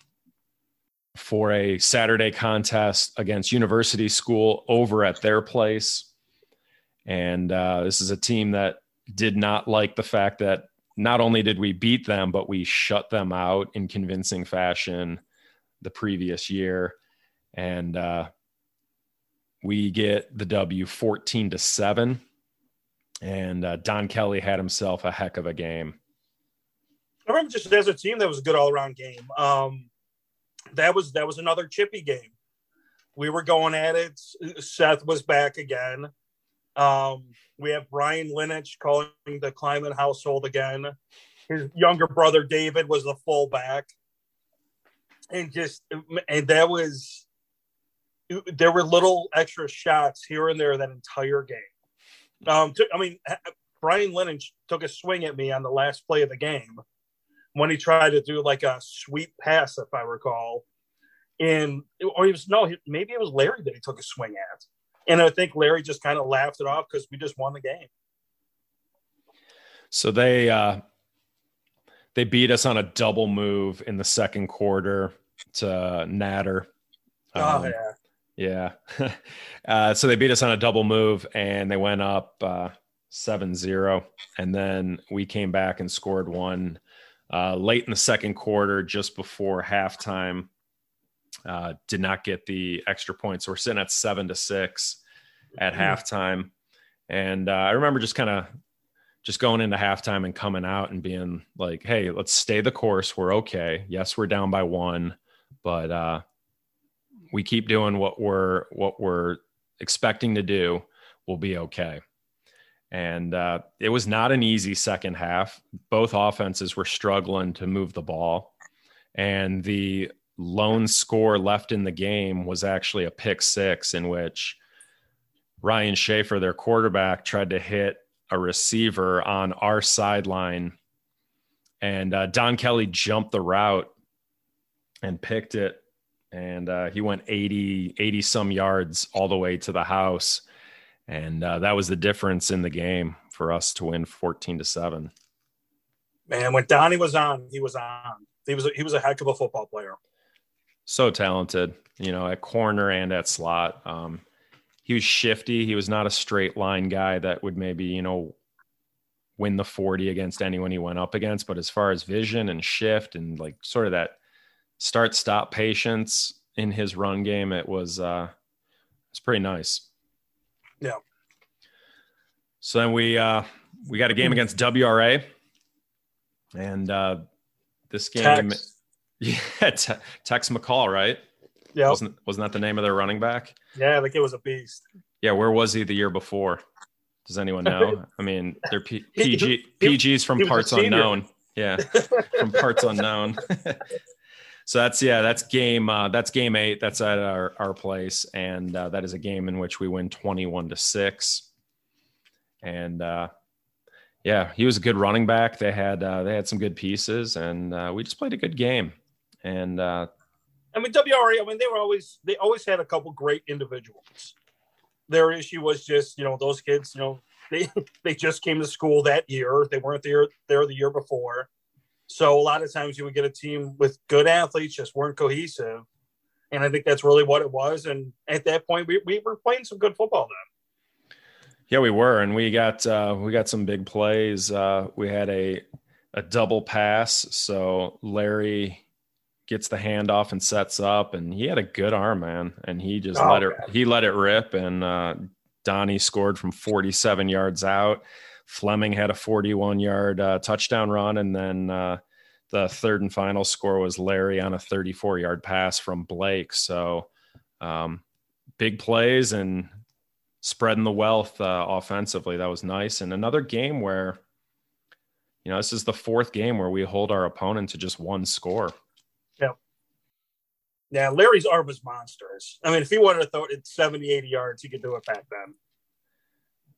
for 1.16 1.52
a 1.52 1.78
Saturday 1.78 2.30
contest 2.30 3.12
against 3.16 3.52
University 3.52 4.08
School 4.08 4.64
over 4.68 5.04
at 5.04 5.20
their 5.20 5.42
place. 5.42 6.12
And 7.06 7.50
uh, 7.50 7.84
this 7.84 8.00
is 8.00 8.10
a 8.10 8.16
team 8.16 8.52
that 8.52 8.76
did 9.12 9.36
not 9.36 9.66
like 9.66 9.96
the 9.96 10.02
fact 10.02 10.38
that 10.38 10.64
not 10.96 11.20
only 11.20 11.42
did 11.42 11.58
we 11.58 11.72
beat 11.72 12.06
them, 12.06 12.32
but 12.32 12.48
we 12.48 12.64
shut 12.64 13.10
them 13.10 13.32
out 13.32 13.68
in 13.74 13.88
convincing 13.88 14.44
fashion 14.44 15.20
the 15.82 15.90
previous 15.90 16.50
year. 16.50 16.94
And 17.54 17.96
uh, 17.96 18.28
we 19.62 19.90
get 19.90 20.36
the 20.36 20.46
W 20.46 20.86
14 20.86 21.50
to 21.50 21.58
7. 21.58 22.20
And 23.22 23.64
uh, 23.64 23.76
Don 23.76 24.08
Kelly 24.08 24.40
had 24.40 24.58
himself 24.58 25.04
a 25.04 25.10
heck 25.10 25.36
of 25.36 25.46
a 25.46 25.54
game. 25.54 25.94
I 27.26 27.32
remember 27.32 27.50
just 27.50 27.72
as 27.72 27.86
a 27.86 27.94
team, 27.94 28.18
that 28.18 28.28
was 28.28 28.38
a 28.38 28.42
good 28.42 28.56
all 28.56 28.70
around 28.70 28.96
game. 28.96 29.28
Um, 29.36 29.90
that 30.74 30.94
was 30.94 31.12
that 31.12 31.26
was 31.26 31.38
another 31.38 31.66
chippy 31.66 32.02
game. 32.02 32.32
We 33.16 33.30
were 33.30 33.42
going 33.42 33.74
at 33.74 33.96
it. 33.96 34.18
Seth 34.58 35.04
was 35.04 35.22
back 35.22 35.58
again. 35.58 36.10
Um, 36.76 37.24
we 37.58 37.70
have 37.70 37.90
Brian 37.90 38.28
Linich 38.28 38.78
calling 38.78 39.08
the 39.40 39.52
Climate 39.52 39.94
household 39.94 40.44
again. 40.46 40.86
His 41.48 41.68
younger 41.74 42.06
brother 42.06 42.44
David 42.44 42.88
was 42.88 43.04
the 43.04 43.16
fullback, 43.24 43.88
and 45.30 45.52
just 45.52 45.82
and 46.28 46.46
that 46.48 46.68
was 46.68 47.26
there 48.46 48.72
were 48.72 48.84
little 48.84 49.28
extra 49.34 49.68
shots 49.68 50.24
here 50.24 50.48
and 50.48 50.58
there 50.58 50.76
that 50.76 50.90
entire 50.90 51.42
game. 51.42 51.58
Um, 52.46 52.72
I 52.94 52.98
mean, 52.98 53.18
Brian 53.80 54.12
Lennon 54.12 54.38
took 54.68 54.82
a 54.82 54.88
swing 54.88 55.24
at 55.24 55.36
me 55.36 55.52
on 55.52 55.62
the 55.62 55.70
last 55.70 56.06
play 56.06 56.22
of 56.22 56.28
the 56.28 56.36
game 56.36 56.78
when 57.54 57.70
he 57.70 57.76
tried 57.76 58.10
to 58.10 58.22
do 58.22 58.42
like 58.42 58.62
a 58.62 58.78
sweep 58.80 59.32
pass, 59.40 59.78
if 59.78 59.92
I 59.92 60.02
recall. 60.02 60.64
And 61.40 61.82
or 62.16 62.26
he 62.26 62.32
was 62.32 62.48
no, 62.48 62.70
maybe 62.86 63.12
it 63.12 63.20
was 63.20 63.30
Larry 63.30 63.62
that 63.64 63.74
he 63.74 63.80
took 63.80 63.98
a 63.98 64.02
swing 64.02 64.34
at, 64.36 64.64
and 65.10 65.20
I 65.20 65.28
think 65.28 65.56
Larry 65.56 65.82
just 65.82 66.02
kind 66.02 66.18
of 66.18 66.26
laughed 66.26 66.60
it 66.60 66.66
off 66.66 66.86
because 66.90 67.08
we 67.10 67.18
just 67.18 67.36
won 67.36 67.52
the 67.52 67.60
game. 67.60 67.88
So 69.90 70.12
they 70.12 70.48
uh, 70.48 70.80
they 72.14 72.22
beat 72.22 72.52
us 72.52 72.64
on 72.64 72.76
a 72.76 72.84
double 72.84 73.26
move 73.26 73.82
in 73.86 73.96
the 73.96 74.04
second 74.04 74.46
quarter 74.46 75.12
to 75.54 76.06
Natter. 76.06 76.68
Oh, 77.34 77.56
um, 77.56 77.62
oh 77.64 77.72
yeah, 78.36 78.72
yeah. 78.98 79.12
uh, 79.68 79.94
so 79.94 80.06
they 80.06 80.16
beat 80.16 80.30
us 80.30 80.42
on 80.42 80.52
a 80.52 80.56
double 80.56 80.84
move, 80.84 81.26
and 81.34 81.68
they 81.68 81.76
went 81.76 82.02
up 82.02 82.36
uh, 82.40 82.68
7-0. 83.10 84.04
and 84.38 84.54
then 84.54 85.00
we 85.10 85.26
came 85.26 85.50
back 85.50 85.80
and 85.80 85.90
scored 85.90 86.28
one 86.28 86.78
uh, 87.32 87.56
late 87.56 87.84
in 87.84 87.90
the 87.90 87.96
second 87.96 88.34
quarter, 88.34 88.82
just 88.82 89.16
before 89.16 89.62
halftime. 89.62 90.48
Uh, 91.44 91.74
did 91.88 92.00
not 92.00 92.22
get 92.22 92.44
the 92.46 92.82
extra 92.86 93.14
points. 93.14 93.46
So 93.46 93.52
we're 93.52 93.56
sitting 93.56 93.80
at 93.80 93.90
seven 93.90 94.28
to 94.28 94.34
six 94.34 94.99
at 95.58 95.72
mm-hmm. 95.72 95.82
halftime, 95.82 96.50
and 97.08 97.48
uh, 97.48 97.52
I 97.52 97.70
remember 97.72 98.00
just 98.00 98.14
kind 98.14 98.30
of 98.30 98.46
just 99.22 99.40
going 99.40 99.60
into 99.60 99.76
halftime 99.76 100.24
and 100.24 100.34
coming 100.34 100.64
out 100.64 100.90
and 100.90 101.02
being 101.02 101.44
like, 101.58 101.82
"Hey, 101.82 102.10
let's 102.10 102.32
stay 102.32 102.60
the 102.60 102.70
course. 102.70 103.16
We're 103.16 103.34
okay. 103.36 103.84
Yes, 103.88 104.16
we're 104.16 104.26
down 104.26 104.50
by 104.50 104.62
one, 104.62 105.16
but 105.62 105.90
uh, 105.90 106.20
we 107.32 107.42
keep 107.42 107.68
doing 107.68 107.98
what 107.98 108.20
we're 108.20 108.64
what 108.72 109.00
we're 109.00 109.38
expecting 109.80 110.34
to 110.36 110.42
do. 110.42 110.82
We'll 111.26 111.36
be 111.36 111.58
okay." 111.58 112.00
And 112.92 113.34
uh, 113.34 113.60
it 113.78 113.88
was 113.88 114.08
not 114.08 114.32
an 114.32 114.42
easy 114.42 114.74
second 114.74 115.14
half. 115.14 115.60
Both 115.90 116.12
offenses 116.12 116.76
were 116.76 116.84
struggling 116.84 117.52
to 117.54 117.66
move 117.66 117.92
the 117.92 118.02
ball, 118.02 118.54
and 119.14 119.62
the 119.62 120.10
lone 120.38 120.88
score 120.88 121.38
left 121.38 121.70
in 121.70 121.84
the 121.84 121.92
game 121.92 122.46
was 122.46 122.64
actually 122.64 123.04
a 123.04 123.10
pick 123.10 123.42
six 123.42 123.92
in 123.92 124.08
which 124.08 124.56
Ryan 125.62 125.94
Schaefer, 125.94 126.40
their 126.40 126.54
quarterback, 126.54 127.24
tried 127.24 127.50
to 127.50 127.58
hit 127.58 127.96
a 128.30 128.38
receiver 128.38 129.26
on 129.26 129.52
our 129.52 129.82
sideline, 129.82 130.72
and 131.80 132.14
uh, 132.14 132.26
Don 132.26 132.56
Kelly 132.56 132.86
jumped 132.86 133.32
the 133.32 133.40
route 133.40 133.88
and 135.02 135.20
picked 135.20 135.54
it, 135.54 135.76
and 136.32 136.68
uh, 136.68 136.90
he 136.90 137.00
went 137.00 137.22
80, 137.26 137.94
80 137.98 138.22
some 138.22 138.50
yards 138.50 139.08
all 139.12 139.28
the 139.28 139.36
way 139.36 139.56
to 139.58 139.72
the 139.72 139.84
house, 139.84 140.42
and 141.08 141.42
uh, 141.42 141.58
that 141.58 141.72
was 141.72 141.88
the 141.88 141.96
difference 141.96 142.50
in 142.50 142.62
the 142.62 142.70
game 142.70 143.16
for 143.40 143.52
us 143.52 143.72
to 143.72 143.86
win 143.86 144.04
fourteen 144.04 144.58
to 144.58 144.64
seven. 144.64 145.10
Man, 146.28 146.52
when 146.52 146.66
Donnie 146.68 146.98
was 146.98 147.14
on, 147.14 147.48
he 147.50 147.58
was 147.58 147.74
on. 147.74 148.26
He 148.46 148.54
was 148.54 148.66
a, 148.66 148.70
he 148.76 148.82
was 148.82 148.92
a 148.92 149.00
heck 149.00 149.20
of 149.20 149.26
a 149.26 149.34
football 149.34 149.66
player. 149.66 149.94
So 150.84 151.10
talented, 151.10 151.74
you 151.98 152.12
know, 152.12 152.28
at 152.28 152.42
corner 152.42 152.90
and 152.90 153.12
at 153.12 153.26
slot. 153.26 153.80
Um, 153.86 154.20
he 154.90 154.94
was 154.94 155.04
shifty. 155.04 155.64
He 155.64 155.76
was 155.76 155.88
not 155.88 156.08
a 156.08 156.10
straight 156.10 156.56
line 156.56 156.88
guy 156.88 157.20
that 157.20 157.44
would 157.44 157.56
maybe, 157.56 157.84
you 157.84 158.02
know, 158.02 158.34
win 159.38 159.54
the 159.54 159.64
40 159.64 160.08
against 160.08 160.42
anyone 160.42 160.72
he 160.72 160.78
went 160.78 160.98
up 160.98 161.14
against. 161.14 161.46
But 161.46 161.58
as 161.58 161.70
far 161.70 161.92
as 161.92 162.02
vision 162.02 162.48
and 162.48 162.64
shift 162.64 163.14
and 163.14 163.38
like 163.38 163.54
sort 163.62 163.86
of 163.86 163.92
that 163.92 164.18
start 164.78 165.14
stop 165.14 165.52
patience 165.52 166.40
in 166.56 166.72
his 166.72 166.96
run 166.96 167.22
game, 167.22 167.52
it 167.52 167.68
was 167.68 168.00
uh 168.00 168.30
it's 169.12 169.20
pretty 169.20 169.38
nice. 169.38 169.82
Yeah. 170.80 170.98
So 172.58 172.80
then 172.80 172.92
we 172.92 173.16
uh 173.16 173.44
we 173.86 173.96
got 173.96 174.10
a 174.10 174.14
game 174.14 174.32
against 174.32 174.56
WRA. 174.56 175.22
And 176.56 176.90
uh 176.90 177.18
this 177.90 178.08
game 178.08 178.50
Tex. 178.50 178.74
yeah, 179.20 179.70
Tex 180.24 180.48
McCall, 180.48 180.92
right? 180.92 181.18
Yeah. 181.74 181.88
Wasn't 181.88 182.16
wasn't 182.26 182.44
that 182.44 182.52
the 182.52 182.64
name 182.64 182.78
of 182.78 182.84
their 182.84 182.94
running 182.94 183.20
back? 183.20 183.54
Yeah, 183.76 183.98
like 183.98 184.14
it 184.14 184.20
was 184.20 184.32
a 184.32 184.38
beast. 184.38 184.82
Yeah, 185.22 185.32
where 185.32 185.50
was 185.50 185.72
he 185.72 185.84
the 185.84 185.94
year 185.94 186.10
before? 186.10 186.60
Does 187.26 187.38
anyone 187.38 187.64
know? 187.74 188.04
I 188.18 188.22
mean, 188.22 188.56
they're 188.70 188.80
P- 188.80 189.04
PG 189.16 189.64
PGs 189.80 190.24
from 190.26 190.40
parts 190.46 190.72
unknown. 190.72 191.26
Yeah, 191.56 191.76
from 192.38 192.52
parts 192.52 192.84
unknown. 192.84 193.36
so 194.64 194.78
that's 194.78 195.02
yeah, 195.02 195.20
that's 195.22 195.42
game 195.44 195.88
uh, 195.88 196.08
that's 196.08 196.30
game 196.30 196.56
eight. 196.56 196.80
That's 196.80 197.00
at 197.00 197.18
our 197.18 197.54
our 197.58 197.74
place, 197.74 198.24
and 198.34 198.74
uh, 198.74 198.88
that 198.90 199.04
is 199.04 199.12
a 199.14 199.18
game 199.18 199.48
in 199.48 199.58
which 199.58 199.80
we 199.80 199.88
win 199.88 200.08
twenty 200.08 200.46
one 200.46 200.68
to 200.68 200.76
six. 200.76 201.50
And 202.62 203.00
uh, 203.02 203.28
yeah, 204.24 204.52
he 204.54 204.64
was 204.64 204.76
a 204.76 204.80
good 204.80 204.96
running 204.96 205.26
back. 205.26 205.58
They 205.58 205.72
had 205.72 206.02
uh, 206.02 206.22
they 206.22 206.34
had 206.34 206.46
some 206.46 206.58
good 206.58 206.76
pieces, 206.76 207.36
and 207.36 207.72
uh, 207.74 207.92
we 207.94 208.04
just 208.04 208.18
played 208.18 208.32
a 208.32 208.36
good 208.36 208.56
game. 208.56 208.92
And 209.42 209.80
uh, 209.80 210.08
I 210.74 210.78
mean, 210.78 210.92
WRA, 210.92 211.40
I 211.40 211.44
mean, 211.46 211.58
they 211.58 211.66
were 211.70 211.78
always, 211.78 212.18
they 212.24 212.36
always 212.36 212.64
had 212.64 212.80
a 212.80 212.84
couple 212.84 213.12
great 213.12 213.42
individuals. 213.48 214.34
Their 215.08 215.32
issue 215.32 215.60
was 215.60 215.84
just, 215.84 216.18
you 216.18 216.24
know, 216.24 216.36
those 216.38 216.60
kids, 216.60 216.94
you 216.94 217.00
know, 217.00 217.20
they, 217.50 217.68
they 218.04 218.14
just 218.14 218.42
came 218.42 218.60
to 218.60 218.66
school 218.66 219.02
that 219.04 219.28
year. 219.28 219.66
They 219.70 219.78
weren't 219.78 220.02
there, 220.02 220.28
there 220.48 220.66
the 220.66 220.74
year 220.74 220.90
before. 220.90 221.48
So 222.06 222.38
a 222.38 222.42
lot 222.42 222.62
of 222.62 222.72
times 222.72 222.98
you 222.98 223.04
would 223.04 223.14
get 223.14 223.24
a 223.24 223.30
team 223.30 223.76
with 223.78 223.98
good 224.08 224.26
athletes, 224.26 224.74
just 224.74 224.96
weren't 224.96 225.16
cohesive. 225.16 225.82
And 226.52 226.64
I 226.64 226.68
think 226.68 226.84
that's 226.84 227.04
really 227.04 227.22
what 227.22 227.42
it 227.42 227.50
was. 227.50 227.86
And 227.86 228.12
at 228.28 228.44
that 228.46 228.66
point, 228.66 228.88
we, 228.88 229.00
we 229.06 229.20
were 229.24 229.36
playing 229.36 229.64
some 229.64 229.78
good 229.78 229.96
football 229.96 230.28
then. 230.28 231.16
Yeah, 231.68 231.78
we 231.78 231.90
were, 231.90 232.20
and 232.20 232.34
we 232.34 232.50
got 232.50 232.84
uh, 232.84 233.14
we 233.16 233.30
got 233.30 233.48
some 233.48 233.64
big 233.64 233.86
plays. 233.86 234.50
Uh, 234.50 234.88
we 234.96 235.08
had 235.08 235.30
a 235.30 235.62
a 236.14 236.20
double 236.20 236.62
pass, 236.62 237.24
so 237.30 238.00
Larry 238.02 238.84
gets 239.50 239.68
the 239.68 239.76
handoff 239.76 240.32
and 240.32 240.42
sets 240.42 240.80
up, 240.80 241.12
and 241.12 241.34
he 241.34 241.46
had 241.46 241.58
a 241.58 241.62
good 241.62 241.92
arm, 241.92 242.20
man, 242.20 242.54
and 242.64 242.80
he 242.80 243.00
just 243.00 243.20
oh, 243.20 243.32
let 243.32 243.42
it 243.42 243.52
he 243.70 243.84
let 243.84 244.04
it 244.04 244.12
rip, 244.12 244.54
and 244.54 244.82
uh, 244.82 245.14
Donnie 245.64 245.98
scored 245.98 246.38
from 246.38 246.52
47 246.52 247.28
yards 247.28 247.64
out. 247.64 248.02
Fleming 248.46 248.92
had 248.92 249.10
a 249.10 249.14
41 249.14 249.80
yard 249.80 250.20
uh, 250.20 250.38
touchdown 250.38 250.88
run, 250.88 251.18
and 251.18 251.34
then 251.34 251.68
uh, 251.68 251.98
the 252.50 252.68
third 252.68 253.02
and 253.02 253.12
final 253.12 253.44
score 253.44 253.80
was 253.80 253.98
Larry 253.98 254.40
on 254.40 254.54
a 254.54 254.58
34 254.58 255.18
yard 255.18 255.42
pass 255.42 255.78
from 255.78 256.04
Blake. 256.04 256.52
So 256.52 257.08
um, 257.60 258.02
big 258.58 258.78
plays 258.78 259.32
and 259.32 259.68
spreading 260.40 260.84
the 260.84 260.90
wealth 260.90 261.40
uh, 261.40 261.66
offensively. 261.68 262.36
That 262.36 262.46
was 262.46 262.64
nice. 262.64 263.00
And 263.00 263.12
another 263.12 263.40
game 263.40 263.80
where, 263.80 264.18
you 265.44 265.52
know, 265.52 265.58
this 265.58 265.72
is 265.72 265.84
the 265.84 265.92
fourth 265.92 266.32
game 266.32 266.58
where 266.58 266.70
we 266.70 266.82
hold 266.82 267.10
our 267.10 267.24
opponent 267.24 267.70
to 267.70 267.78
just 267.78 268.00
one 268.00 268.24
score. 268.24 268.72
Yeah, 270.90 271.10
Larry's 271.10 271.46
arm 271.46 271.66
was 271.66 271.84
monstrous. 271.84 272.58
I 272.64 272.70
mean, 272.70 272.82
if 272.82 272.90
he 272.90 272.98
wanted 272.98 273.22
to 273.22 273.30
throw 273.30 273.44
it 273.44 273.66
70, 273.66 274.10
80 274.10 274.28
yards, 274.28 274.62
he 274.62 274.68
could 274.68 274.82
do 274.82 274.96
it 274.96 275.04
back 275.06 275.24
then. 275.30 275.54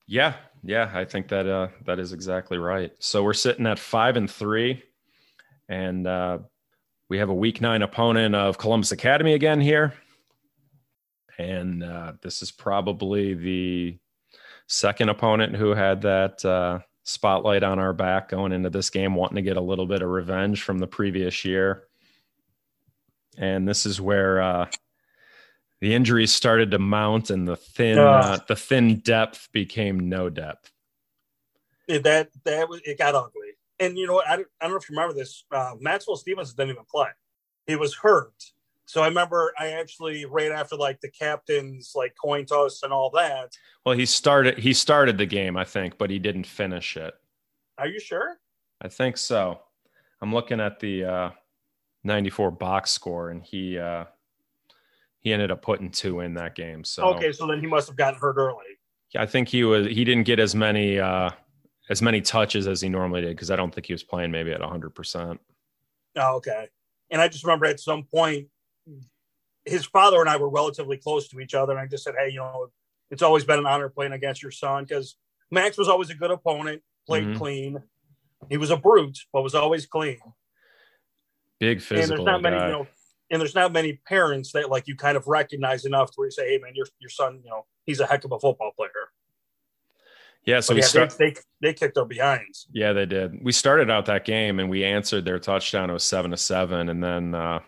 Yeah, 0.07 0.35
yeah, 0.63 0.91
I 0.93 1.05
think 1.05 1.29
that 1.29 1.47
uh, 1.47 1.69
that 1.87 1.99
is 1.99 2.13
exactly 2.13 2.59
right. 2.59 2.93
So 2.99 3.23
we're 3.23 3.33
sitting 3.33 3.67
at 3.67 3.79
five 3.79 4.17
and 4.17 4.31
three, 4.31 4.83
and 5.69 6.07
uh, 6.07 6.39
we 7.09 7.19
have 7.19 7.31
a 7.31 7.35
week 7.35 7.61
nine 7.61 7.83
opponent 7.83 8.35
of 8.35 8.59
Columbus 8.59 8.93
Academy 8.93 9.33
again 9.33 9.61
here, 9.61 9.95
and 11.39 11.83
uh, 11.83 12.13
this 12.21 12.43
is 12.43 12.51
probably 12.51 13.33
the 13.35 13.99
second 14.67 15.09
opponent 15.09 15.57
who 15.57 15.71
had 15.71 16.03
that 16.03 16.45
uh, 16.45 16.81
spotlight 17.05 17.63
on 17.63 17.79
our 17.79 17.93
back 17.93 18.29
going 18.29 18.53
into 18.53 18.71
this 18.71 18.91
game, 18.91 19.15
wanting 19.15 19.37
to 19.37 19.43
get 19.43 19.57
a 19.57 19.63
little 19.63 19.87
bit 19.87 20.03
of 20.03 20.11
revenge 20.11 20.63
from 20.63 20.79
the 20.79 20.87
previous 20.87 21.45
year 21.45 21.85
and 23.39 23.66
this 23.66 23.87
is 23.87 24.01
where 24.01 24.41
uh, 24.41 24.66
the 25.80 25.95
injuries 25.95 26.33
started 26.33 26.70
to 26.70 26.78
mount, 26.78 27.30
and 27.30 27.47
the 27.47 27.57
thin 27.57 27.99
uh, 27.99 28.39
the 28.47 28.57
thin 28.57 29.01
depth 29.01 29.49
became 29.53 30.09
no 30.09 30.28
depth. 30.30 30.70
That 31.89 32.28
that 32.45 32.68
was 32.68 32.80
it 32.85 32.99
got 32.99 33.14
ugly. 33.14 33.51
And 33.80 33.99
you 33.99 34.07
know 34.07 34.14
what? 34.14 34.28
I 34.28 34.37
don't, 34.37 34.49
I 34.61 34.64
don't 34.64 34.72
know 34.72 34.78
if 34.78 34.89
you 34.89 34.97
remember 34.97 35.14
this. 35.14 35.45
Uh, 35.51 35.74
Maxwell 35.80 36.16
Stevens 36.16 36.55
didn't 36.55 36.70
even 36.70 36.85
play; 36.91 37.09
he 37.66 37.76
was 37.76 37.95
hurt. 37.97 38.35
So 38.85 39.03
I 39.03 39.09
remember 39.09 39.53
I 39.59 39.70
actually 39.70 40.24
right 40.26 40.53
after 40.53 40.76
like 40.76 41.01
the 41.01 41.11
captain's 41.11 41.93
like 41.95 42.14
coin 42.22 42.45
toss 42.45 42.83
and 42.83 42.93
all 42.93 43.11
that. 43.14 43.51
Well, 43.87 43.97
he 43.97 44.07
started 44.07 44.59
he 44.59 44.72
started 44.74 45.18
the 45.18 45.26
game, 45.26 45.57
I 45.57 45.64
think, 45.64 45.99
but 45.99 46.11
he 46.11 46.18
didn't 46.18 46.47
finish 46.47 46.97
it. 46.97 47.14
Are 47.78 47.89
you 47.89 47.99
sure? 47.99 48.39
I 48.80 48.89
think 48.89 49.16
so. 49.16 49.61
I'm 50.20 50.33
looking 50.33 50.61
at 50.61 50.78
the 50.78 51.05
uh 51.05 51.30
94 52.05 52.50
box 52.53 52.90
score, 52.90 53.30
and 53.30 53.42
he 53.42 53.78
uh, 53.78 54.05
he 55.20 55.32
ended 55.32 55.50
up 55.50 55.62
putting 55.62 55.90
two 55.90 56.20
in 56.20 56.34
that 56.34 56.55
game. 56.55 56.84
So 56.84 57.05
okay, 57.14 57.32
so 57.32 57.46
then 57.46 57.61
he 57.61 57.66
must 57.66 57.88
have 57.88 57.96
gotten 57.96 58.18
hurt 58.18 58.36
early. 58.36 58.64
I 59.16 59.26
think 59.26 59.48
he 59.48 59.64
was 59.64 59.86
he 59.86 60.05
didn't 60.05 60.24
get 60.24 60.38
as 60.38 60.55
many 60.55 60.98
uh, 60.98 61.30
as 61.90 62.03
many 62.03 62.20
touches 62.20 62.66
as 62.66 62.80
he 62.80 62.88
normally 62.88 63.20
did 63.20 63.36
because 63.36 63.50
I 63.50 63.57
don't 63.57 63.74
think 63.74 63.86
he 63.86 63.92
was 63.92 64.03
playing 64.03 64.30
maybe 64.30 64.53
at 64.53 64.61
100. 64.61 64.90
percent 64.90 65.40
Oh, 66.16 66.36
okay. 66.36 66.68
And 67.11 67.20
I 67.20 67.28
just 67.28 67.44
remember 67.44 67.66
at 67.66 67.80
some 67.80 68.05
point 68.05 68.48
his 69.64 69.86
father 69.86 70.20
and 70.20 70.28
I 70.28 70.36
were 70.36 70.48
relatively 70.48 70.96
close 70.96 71.28
to 71.28 71.40
each 71.40 71.55
other. 71.55 71.72
And 71.72 71.80
I 71.80 71.86
just 71.86 72.05
said, 72.05 72.14
hey, 72.18 72.30
you 72.30 72.38
know, 72.38 72.68
it's 73.11 73.22
always 73.22 73.44
been 73.44 73.59
an 73.59 73.66
honor 73.66 73.88
playing 73.88 74.12
against 74.12 74.42
your 74.42 74.50
son 74.50 74.84
because 74.84 75.16
Max 75.50 75.78
was 75.78 75.88
always 75.88 76.11
a 76.11 76.14
good 76.14 76.30
opponent, 76.30 76.82
played 77.07 77.24
mm-hmm. 77.24 77.38
clean. 77.38 77.82
He 78.48 78.57
was 78.57 78.70
a 78.70 78.76
brute, 78.76 79.18
but 79.32 79.42
was 79.42 79.55
always 79.55 79.86
clean. 79.86 80.18
Big 81.63 81.81
physical. 81.81 82.03
And 82.03 82.11
there's 82.11 82.27
not 82.27 82.43
guy. 82.43 82.51
many, 82.51 82.65
you 82.65 82.73
know, 82.73 82.87
and 83.31 83.41
there's 83.41 83.55
not 83.55 83.73
many 83.73 83.93
parents 84.05 84.51
that 84.51 84.69
like 84.69 84.89
you 84.89 84.97
kind 84.97 85.17
of 85.17 85.29
recognize 85.29 85.85
enough 85.85 86.11
to 86.11 86.15
where 86.17 86.27
you 86.27 86.33
say, 86.33 86.49
"Hey, 86.49 86.59
man, 86.59 86.73
your 86.75 86.87
your 86.99 87.09
son, 87.09 87.41
you 87.45 87.51
know, 87.51 87.67
he's 87.87 88.01
a 88.01 88.07
heck 88.07 88.25
of 88.25 88.33
a 88.33 88.41
football 88.41 88.73
player." 88.77 88.91
Yeah, 90.45 90.59
so 90.59 90.71
but 90.71 90.75
we 90.75 90.81
yeah, 90.81 90.87
start. 90.89 91.11
They, 91.17 91.31
they, 91.31 91.37
they 91.61 91.73
kicked 91.73 91.97
our 91.97 92.05
behinds. 92.05 92.67
Yeah, 92.73 92.93
they 92.93 93.07
did. 93.07 93.45
We 93.45 93.53
started 93.53 93.93
out 93.93 94.07
that 94.07 94.25
game 94.25 94.59
and 94.59 94.69
we 94.69 94.85
answered 94.85 95.25
their 95.25 95.39
touchdown. 95.39 95.89
It 95.89 95.93
was 95.93 96.03
seven 96.03 96.33
to 96.33 96.37
seven, 96.37 96.89
and 96.89 97.01
then 97.01 97.33
uh, 97.33 97.61
I 97.61 97.63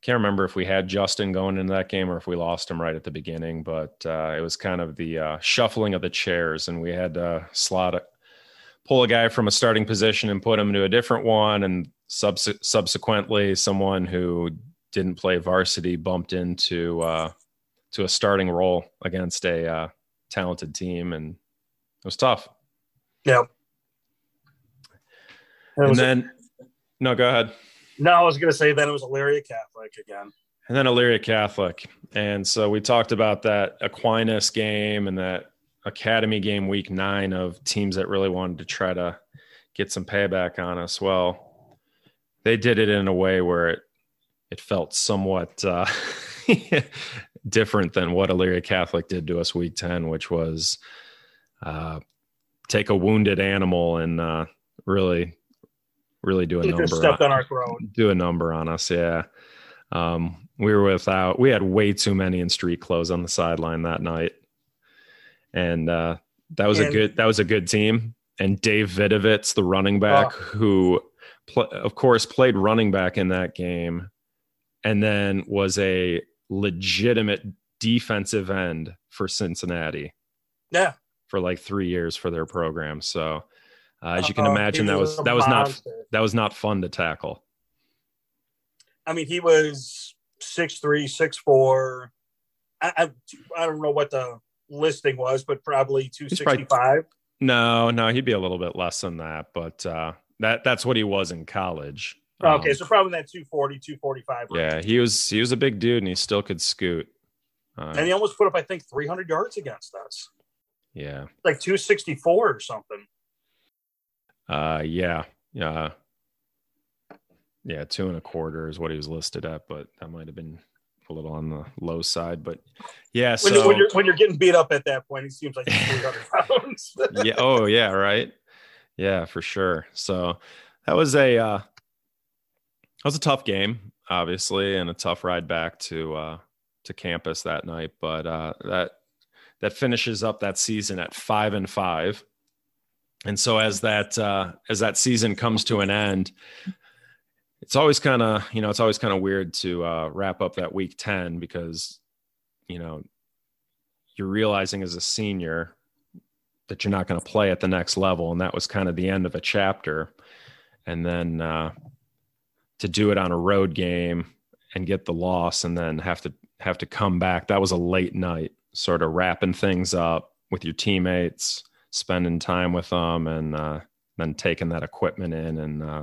can't 0.00 0.16
remember 0.16 0.46
if 0.46 0.56
we 0.56 0.64
had 0.64 0.88
Justin 0.88 1.30
going 1.30 1.58
into 1.58 1.74
that 1.74 1.90
game 1.90 2.08
or 2.08 2.16
if 2.16 2.26
we 2.26 2.36
lost 2.36 2.70
him 2.70 2.80
right 2.80 2.96
at 2.96 3.04
the 3.04 3.10
beginning. 3.10 3.62
But 3.62 4.00
uh, 4.06 4.34
it 4.34 4.40
was 4.40 4.56
kind 4.56 4.80
of 4.80 4.96
the 4.96 5.18
uh, 5.18 5.38
shuffling 5.40 5.92
of 5.92 6.00
the 6.00 6.08
chairs, 6.08 6.68
and 6.68 6.80
we 6.80 6.90
had 6.90 7.12
to 7.14 7.46
slot 7.52 8.02
pull 8.86 9.02
a 9.02 9.08
guy 9.08 9.28
from 9.28 9.48
a 9.48 9.50
starting 9.50 9.84
position 9.84 10.30
and 10.30 10.42
put 10.42 10.58
him 10.58 10.68
into 10.68 10.84
a 10.84 10.88
different 10.88 11.24
one, 11.24 11.64
and 11.64 11.88
subs- 12.06 12.58
subsequently 12.62 13.54
someone 13.54 14.06
who 14.06 14.50
didn't 14.92 15.16
play 15.16 15.38
varsity 15.38 15.96
bumped 15.96 16.32
into 16.32 17.00
uh, 17.02 17.30
to 17.92 18.04
a 18.04 18.08
starting 18.08 18.48
role 18.48 18.84
against 19.04 19.44
a 19.44 19.66
uh, 19.66 19.88
talented 20.30 20.74
team, 20.74 21.12
and 21.12 21.34
it 21.34 22.04
was 22.04 22.16
tough. 22.16 22.48
Yeah. 23.24 23.42
And, 25.76 25.88
and 25.88 25.96
then, 25.96 26.30
no, 27.00 27.14
go 27.14 27.28
ahead. 27.28 27.52
No, 27.98 28.12
I 28.12 28.22
was 28.22 28.38
going 28.38 28.50
to 28.50 28.56
say 28.56 28.72
then 28.72 28.88
it 28.88 28.92
was 28.92 29.02
Elyria 29.02 29.46
Catholic 29.46 29.94
again. 30.00 30.30
And 30.68 30.76
then 30.76 30.86
Elyria 30.86 31.22
Catholic. 31.22 31.86
And 32.14 32.46
so 32.46 32.70
we 32.70 32.80
talked 32.80 33.12
about 33.12 33.42
that 33.42 33.76
Aquinas 33.80 34.50
game 34.50 35.08
and 35.08 35.18
that 35.18 35.46
Academy 35.86 36.40
game 36.40 36.68
week 36.68 36.90
nine 36.90 37.32
of 37.32 37.62
teams 37.64 37.96
that 37.96 38.08
really 38.08 38.28
wanted 38.28 38.58
to 38.58 38.64
try 38.64 38.92
to 38.92 39.18
get 39.74 39.90
some 39.90 40.04
payback 40.04 40.58
on 40.58 40.78
us. 40.78 41.00
Well, 41.00 41.78
they 42.44 42.56
did 42.56 42.78
it 42.78 42.88
in 42.88 43.08
a 43.08 43.14
way 43.14 43.40
where 43.40 43.68
it 43.68 43.78
it 44.50 44.60
felt 44.60 44.94
somewhat 44.94 45.64
uh, 45.64 45.86
different 47.48 47.92
than 47.92 48.12
what 48.12 48.30
Elyria 48.30 48.62
Catholic 48.62 49.08
did 49.08 49.26
to 49.26 49.40
us 49.40 49.54
week 49.54 49.74
10, 49.74 50.08
which 50.08 50.30
was 50.30 50.78
uh, 51.64 52.00
take 52.68 52.90
a 52.90 52.96
wounded 52.96 53.40
animal 53.40 53.96
and 53.98 54.20
uh, 54.20 54.46
really, 54.84 55.34
really 56.22 56.46
do 56.46 56.60
a 56.60 56.66
number. 56.66 56.86
Stepped 56.86 57.20
on, 57.20 57.26
on 57.26 57.32
our 57.32 57.44
throat. 57.44 57.78
Do 57.92 58.10
a 58.10 58.14
number 58.14 58.52
on 58.52 58.68
us, 58.68 58.90
yeah. 58.90 59.24
Um, 59.92 60.48
we 60.58 60.74
were 60.74 60.82
without. 60.82 61.38
We 61.38 61.50
had 61.50 61.62
way 61.62 61.92
too 61.92 62.14
many 62.14 62.40
in 62.40 62.48
street 62.48 62.80
clothes 62.80 63.10
on 63.10 63.22
the 63.22 63.28
sideline 63.28 63.82
that 63.82 64.02
night, 64.02 64.32
and 65.52 65.88
uh, 65.88 66.16
that 66.56 66.66
was 66.66 66.78
and, 66.78 66.88
a 66.88 66.92
good. 66.92 67.16
That 67.16 67.26
was 67.26 67.38
a 67.38 67.44
good 67.44 67.68
team. 67.68 68.14
And 68.38 68.60
Dave 68.60 68.90
Vidovitz, 68.90 69.54
the 69.54 69.64
running 69.64 69.98
back, 69.98 70.26
oh. 70.26 70.30
who, 70.30 71.00
pl- 71.46 71.70
of 71.70 71.94
course, 71.94 72.26
played 72.26 72.54
running 72.54 72.90
back 72.90 73.16
in 73.16 73.28
that 73.28 73.54
game 73.54 74.10
and 74.84 75.02
then 75.02 75.44
was 75.46 75.78
a 75.78 76.20
legitimate 76.50 77.42
defensive 77.80 78.50
end 78.50 78.94
for 79.08 79.26
Cincinnati. 79.26 80.12
Yeah. 80.70 80.92
For 81.28 81.40
like 81.40 81.58
three 81.58 81.88
years 81.88 82.14
for 82.14 82.30
their 82.30 82.46
program. 82.46 83.00
So 83.00 83.44
uh, 84.02 84.10
as 84.10 84.28
you 84.28 84.34
can 84.34 84.46
imagine, 84.46 84.86
that 84.86 84.98
was 84.98 85.16
that 85.24 85.34
was 85.34 85.48
not 85.48 85.80
that 86.12 86.20
was 86.20 86.34
not 86.34 86.54
fun 86.54 86.82
to 86.82 86.88
tackle. 86.88 87.42
I 89.06 89.12
mean, 89.12 89.26
he 89.26 89.40
was 89.40 90.14
six 90.40 90.78
three, 90.78 91.08
six 91.08 91.36
four. 91.36 92.12
I, 92.80 92.92
I, 92.96 93.10
I 93.56 93.66
don't 93.66 93.80
know 93.80 93.90
what 93.90 94.10
the 94.10 94.38
listing 94.70 95.16
was, 95.16 95.44
but 95.44 95.62
probably 95.64 96.08
two 96.08 96.28
sixty 96.28 96.64
five. 96.64 97.04
No, 97.40 97.90
no, 97.90 98.08
he'd 98.08 98.24
be 98.24 98.32
a 98.32 98.38
little 98.38 98.58
bit 98.58 98.76
less 98.76 99.00
than 99.02 99.18
that, 99.18 99.46
but 99.52 99.84
uh, 99.84 100.12
that 100.40 100.64
that's 100.64 100.86
what 100.86 100.96
he 100.96 101.04
was 101.04 101.32
in 101.32 101.44
college. 101.44 102.16
Okay, 102.44 102.70
um, 102.70 102.76
so 102.76 102.84
probably 102.84 103.12
that 103.12 103.28
240, 103.30 103.78
245. 103.78 104.46
Range. 104.50 104.72
Yeah, 104.74 104.82
he 104.82 104.98
was 104.98 105.28
he 105.28 105.40
was 105.40 105.52
a 105.52 105.56
big 105.56 105.78
dude 105.78 106.02
and 106.02 106.08
he 106.08 106.14
still 106.14 106.42
could 106.42 106.60
scoot. 106.60 107.08
Uh, 107.78 107.94
and 107.96 108.06
he 108.06 108.12
almost 108.12 108.36
put 108.38 108.46
up, 108.46 108.56
I 108.56 108.62
think, 108.62 108.88
300 108.88 109.28
yards 109.28 109.56
against 109.56 109.94
us. 109.94 110.30
Yeah. 110.94 111.26
Like 111.44 111.60
264 111.60 112.48
or 112.48 112.60
something. 112.60 113.06
Uh, 114.48 114.82
yeah. 114.84 115.24
Yeah. 115.52 115.90
Yeah, 117.64 117.84
two 117.84 118.08
and 118.08 118.16
a 118.16 118.20
quarter 118.20 118.68
is 118.68 118.78
what 118.78 118.90
he 118.90 118.96
was 118.96 119.08
listed 119.08 119.44
at, 119.44 119.66
but 119.68 119.88
that 120.00 120.10
might 120.10 120.26
have 120.26 120.36
been 120.36 120.58
a 121.10 121.12
little 121.12 121.32
on 121.32 121.48
the 121.50 121.64
low 121.80 122.02
side. 122.02 122.42
But 122.42 122.60
yeah, 123.12 123.36
when, 123.42 123.54
so 123.54 123.68
when 123.68 123.76
you're 123.76 123.88
when 123.92 124.06
you're 124.06 124.16
getting 124.16 124.36
beat 124.36 124.54
up 124.54 124.72
at 124.72 124.84
that 124.84 125.06
point, 125.08 125.26
it 125.26 125.32
seems 125.32 125.56
like 125.56 125.66
300 125.66 126.14
pounds. 126.48 126.96
yeah. 127.24 127.34
Oh, 127.38 127.66
yeah. 127.66 127.90
Right. 127.90 128.32
Yeah, 128.96 129.24
for 129.24 129.42
sure. 129.42 129.86
So 129.92 130.38
that 130.86 130.96
was 130.96 131.14
a 131.14 131.38
uh, 131.38 131.58
that 131.58 133.04
was 133.04 133.16
a 133.16 133.20
tough 133.20 133.44
game, 133.44 133.92
obviously, 134.08 134.76
and 134.76 134.88
a 134.90 134.94
tough 134.94 135.24
ride 135.24 135.46
back 135.46 135.78
to 135.80 136.14
uh, 136.14 136.38
to 136.84 136.94
campus 136.94 137.42
that 137.42 137.64
night. 137.64 137.92
But 138.00 138.26
uh, 138.26 138.54
that 138.64 138.92
that 139.60 139.72
finishes 139.72 140.22
up 140.22 140.40
that 140.40 140.58
season 140.58 140.98
at 140.98 141.14
five 141.14 141.54
and 141.54 141.68
five. 141.68 142.24
And 143.24 143.38
so 143.38 143.58
as 143.58 143.80
that 143.80 144.18
uh, 144.18 144.52
as 144.68 144.80
that 144.80 144.96
season 144.96 145.34
comes 145.34 145.64
to 145.64 145.80
an 145.80 145.90
end, 145.90 146.32
it's 147.62 147.76
always 147.76 147.98
kind 147.98 148.22
of 148.22 148.46
you 148.52 148.60
know 148.60 148.70
it's 148.70 148.80
always 148.80 148.98
kind 148.98 149.14
of 149.14 149.20
weird 149.20 149.54
to 149.54 149.84
uh, 149.84 150.08
wrap 150.08 150.40
up 150.40 150.56
that 150.56 150.74
week 150.74 150.94
ten 150.98 151.38
because 151.38 151.98
you 152.68 152.78
know 152.78 153.02
you're 154.16 154.28
realizing 154.28 154.82
as 154.82 154.94
a 154.94 155.00
senior 155.00 155.76
that 156.68 156.82
you're 156.82 156.90
not 156.90 157.06
going 157.06 157.20
to 157.20 157.24
play 157.24 157.50
at 157.50 157.60
the 157.60 157.68
next 157.68 157.96
level, 157.96 158.32
and 158.32 158.40
that 158.40 158.54
was 158.54 158.66
kind 158.66 158.88
of 158.88 158.96
the 158.96 159.08
end 159.08 159.26
of 159.26 159.34
a 159.34 159.40
chapter. 159.40 160.12
And 160.86 161.04
then 161.04 161.40
uh, 161.40 161.72
to 162.78 162.88
do 162.88 163.10
it 163.10 163.18
on 163.18 163.32
a 163.32 163.38
road 163.38 163.74
game 163.74 164.32
and 164.74 164.86
get 164.86 165.04
the 165.04 165.12
loss 165.12 165.64
and 165.64 165.76
then 165.76 165.98
have 165.98 166.20
to 166.22 166.32
have 166.60 166.78
to 166.78 166.86
come 166.86 167.18
back. 167.18 167.48
That 167.48 167.60
was 167.60 167.70
a 167.70 167.76
late 167.76 168.14
night, 168.14 168.52
sort 168.74 169.02
of 169.02 169.12
wrapping 169.12 169.52
things 169.52 169.94
up 169.94 170.32
with 170.50 170.64
your 170.64 170.74
teammates, 170.74 171.62
spending 171.90 172.38
time 172.38 172.72
with 172.72 172.90
them, 172.90 173.26
and 173.26 173.54
uh, 173.54 173.80
then 174.16 174.34
taking 174.34 174.68
that 174.70 174.82
equipment 174.82 175.34
in 175.34 175.58
and 175.58 175.82
uh, 175.82 176.02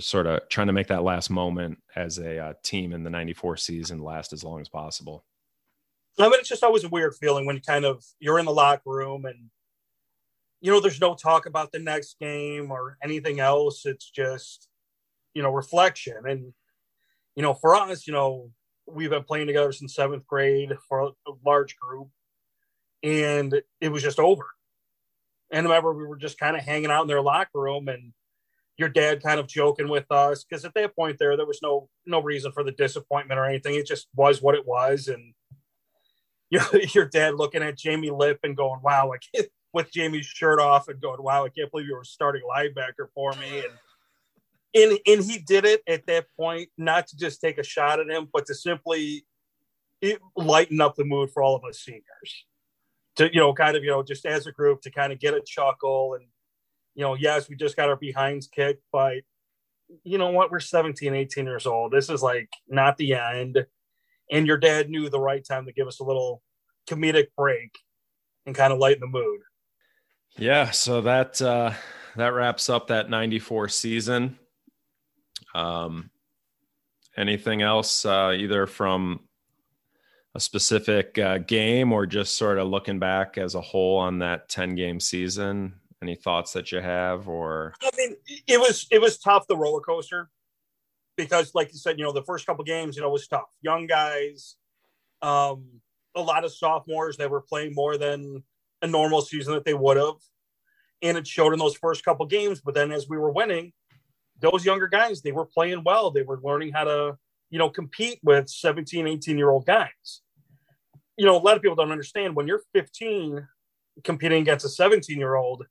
sort 0.00 0.26
of 0.26 0.48
trying 0.48 0.66
to 0.68 0.72
make 0.72 0.88
that 0.88 1.02
last 1.02 1.30
moment 1.30 1.78
as 1.96 2.18
a 2.18 2.38
uh, 2.38 2.52
team 2.62 2.92
in 2.92 3.04
the 3.04 3.10
'94 3.10 3.56
season 3.56 4.02
last 4.02 4.32
as 4.32 4.44
long 4.44 4.60
as 4.60 4.68
possible. 4.68 5.24
I 6.18 6.24
mean, 6.24 6.40
it's 6.40 6.48
just 6.48 6.64
always 6.64 6.84
a 6.84 6.88
weird 6.88 7.14
feeling 7.14 7.46
when 7.46 7.56
you 7.56 7.62
kind 7.62 7.84
of 7.84 8.04
you're 8.18 8.38
in 8.38 8.44
the 8.44 8.52
locker 8.52 8.90
room 8.90 9.24
and 9.24 9.50
you 10.60 10.70
know 10.70 10.80
there's 10.80 11.00
no 11.00 11.14
talk 11.14 11.46
about 11.46 11.72
the 11.72 11.78
next 11.78 12.18
game 12.18 12.70
or 12.70 12.98
anything 13.02 13.40
else. 13.40 13.86
It's 13.86 14.10
just 14.10 14.68
you 15.34 15.42
know 15.42 15.50
reflection 15.50 16.16
and 16.26 16.52
you 17.36 17.42
know 17.42 17.54
for 17.54 17.74
us 17.74 18.06
you 18.06 18.12
know 18.12 18.50
we've 18.86 19.10
been 19.10 19.22
playing 19.22 19.46
together 19.46 19.72
since 19.72 19.94
seventh 19.94 20.26
grade 20.26 20.72
for 20.88 21.12
a 21.26 21.32
large 21.44 21.76
group 21.76 22.08
and 23.02 23.62
it 23.80 23.88
was 23.88 24.02
just 24.02 24.18
over 24.18 24.46
and 25.52 25.66
remember 25.66 25.92
we 25.92 26.06
were 26.06 26.16
just 26.16 26.38
kind 26.38 26.56
of 26.56 26.62
hanging 26.62 26.90
out 26.90 27.02
in 27.02 27.08
their 27.08 27.22
locker 27.22 27.60
room 27.60 27.88
and 27.88 28.12
your 28.80 28.88
dad 28.88 29.22
kind 29.22 29.38
of 29.38 29.46
joking 29.46 29.88
with 29.88 30.10
us 30.10 30.42
because 30.42 30.64
at 30.64 30.72
that 30.72 30.96
point 30.96 31.18
there 31.18 31.36
there 31.36 31.46
was 31.46 31.60
no 31.62 31.90
no 32.06 32.22
reason 32.22 32.50
for 32.50 32.64
the 32.64 32.72
disappointment 32.72 33.38
or 33.38 33.44
anything. 33.44 33.74
It 33.74 33.86
just 33.86 34.08
was 34.16 34.40
what 34.40 34.54
it 34.54 34.66
was. 34.66 35.06
And 35.06 35.34
you 36.50 36.58
know, 36.58 36.80
your 36.94 37.04
dad 37.04 37.34
looking 37.34 37.62
at 37.62 37.78
Jamie 37.78 38.10
Lip 38.10 38.40
and 38.42 38.56
going 38.56 38.80
wow 38.82 39.12
I 39.12 39.18
can't 39.18 39.48
with 39.72 39.92
Jamie's 39.92 40.26
shirt 40.26 40.58
off 40.58 40.88
and 40.88 41.00
going 41.00 41.22
wow 41.22 41.44
I 41.44 41.50
can't 41.50 41.70
believe 41.70 41.86
you 41.86 41.94
were 41.94 42.04
starting 42.04 42.42
linebacker 42.50 43.08
for 43.14 43.32
me. 43.34 43.58
And 43.58 43.72
and 44.74 44.98
and 45.06 45.24
he 45.30 45.38
did 45.38 45.66
it 45.66 45.82
at 45.86 46.06
that 46.06 46.26
point 46.36 46.70
not 46.78 47.06
to 47.08 47.18
just 47.18 47.42
take 47.42 47.58
a 47.58 47.62
shot 47.62 48.00
at 48.00 48.08
him, 48.08 48.28
but 48.32 48.46
to 48.46 48.54
simply 48.54 49.26
it, 50.00 50.20
lighten 50.34 50.80
up 50.80 50.96
the 50.96 51.04
mood 51.04 51.30
for 51.32 51.42
all 51.42 51.54
of 51.54 51.64
us 51.64 51.80
seniors. 51.80 52.46
To 53.16 53.30
you 53.30 53.40
know, 53.40 53.52
kind 53.52 53.76
of 53.76 53.84
you 53.84 53.90
know, 53.90 54.02
just 54.02 54.24
as 54.24 54.46
a 54.46 54.52
group 54.52 54.80
to 54.82 54.90
kind 54.90 55.12
of 55.12 55.20
get 55.20 55.34
a 55.34 55.42
chuckle 55.44 56.14
and 56.14 56.24
you 57.00 57.06
know, 57.06 57.14
yes, 57.14 57.48
we 57.48 57.56
just 57.56 57.76
got 57.76 57.88
our 57.88 57.96
behinds 57.96 58.46
kicked, 58.46 58.82
but 58.92 59.22
you 60.04 60.18
know 60.18 60.32
what? 60.32 60.50
We're 60.50 60.60
17, 60.60 61.14
18 61.14 61.46
years 61.46 61.64
old. 61.64 61.92
This 61.92 62.10
is 62.10 62.22
like 62.22 62.50
not 62.68 62.98
the 62.98 63.14
end. 63.14 63.64
And 64.30 64.46
your 64.46 64.58
dad 64.58 64.90
knew 64.90 65.08
the 65.08 65.18
right 65.18 65.42
time 65.42 65.64
to 65.64 65.72
give 65.72 65.86
us 65.86 66.00
a 66.00 66.04
little 66.04 66.42
comedic 66.86 67.28
break 67.38 67.74
and 68.44 68.54
kind 68.54 68.70
of 68.70 68.78
lighten 68.78 69.00
the 69.00 69.06
mood. 69.06 69.40
Yeah, 70.36 70.72
so 70.72 71.00
that 71.00 71.40
uh 71.40 71.72
that 72.16 72.34
wraps 72.34 72.68
up 72.68 72.88
that 72.88 73.08
94 73.08 73.70
season. 73.70 74.38
Um, 75.54 76.10
anything 77.16 77.62
else, 77.62 78.04
uh, 78.04 78.34
either 78.36 78.66
from 78.66 79.20
a 80.34 80.40
specific 80.40 81.18
uh, 81.18 81.38
game 81.38 81.94
or 81.94 82.04
just 82.04 82.36
sort 82.36 82.58
of 82.58 82.68
looking 82.68 82.98
back 82.98 83.38
as 83.38 83.54
a 83.54 83.60
whole 83.62 83.96
on 83.96 84.18
that 84.18 84.50
10 84.50 84.74
game 84.74 85.00
season? 85.00 85.79
Any 86.02 86.14
thoughts 86.14 86.52
that 86.54 86.72
you 86.72 86.80
have 86.80 87.28
or? 87.28 87.74
I 87.82 87.90
mean, 87.96 88.16
it 88.46 88.58
was, 88.58 88.86
it 88.90 89.00
was 89.00 89.18
tough, 89.18 89.46
the 89.46 89.56
roller 89.56 89.80
coaster 89.80 90.30
because, 91.16 91.54
like 91.54 91.72
you 91.72 91.78
said, 91.78 91.98
you 91.98 92.04
know, 92.04 92.12
the 92.12 92.22
first 92.22 92.46
couple 92.46 92.64
games, 92.64 92.96
you 92.96 93.02
know, 93.02 93.10
was 93.10 93.28
tough. 93.28 93.48
Young 93.60 93.86
guys, 93.86 94.56
um, 95.22 95.66
a 96.14 96.20
lot 96.20 96.44
of 96.44 96.52
sophomores 96.52 97.16
that 97.18 97.30
were 97.30 97.42
playing 97.42 97.74
more 97.74 97.98
than 97.98 98.42
a 98.82 98.86
normal 98.86 99.20
season 99.20 99.54
that 99.54 99.64
they 99.64 99.74
would 99.74 99.96
have, 99.96 100.14
and 101.02 101.18
it 101.18 101.26
showed 101.26 101.52
in 101.52 101.58
those 101.58 101.76
first 101.76 102.04
couple 102.04 102.26
games. 102.26 102.60
But 102.60 102.74
then, 102.74 102.90
as 102.90 103.08
we 103.08 103.18
were 103.18 103.30
winning, 103.30 103.72
those 104.40 104.64
younger 104.64 104.88
guys, 104.88 105.20
they 105.20 105.32
were 105.32 105.46
playing 105.46 105.82
well. 105.84 106.10
They 106.10 106.22
were 106.22 106.40
learning 106.42 106.72
how 106.72 106.84
to, 106.84 107.18
you 107.50 107.58
know, 107.58 107.68
compete 107.68 108.18
with 108.22 108.48
17, 108.48 109.06
18 109.06 109.38
year 109.38 109.50
old 109.50 109.66
guys. 109.66 110.22
You 111.16 111.26
know, 111.26 111.36
a 111.36 111.42
lot 111.42 111.56
of 111.56 111.62
people 111.62 111.76
don't 111.76 111.92
understand 111.92 112.34
when 112.34 112.46
you're 112.46 112.62
15 112.72 113.46
competing 114.04 114.40
against 114.40 114.64
a 114.64 114.70
17 114.70 115.18
year 115.18 115.34
old, 115.34 115.66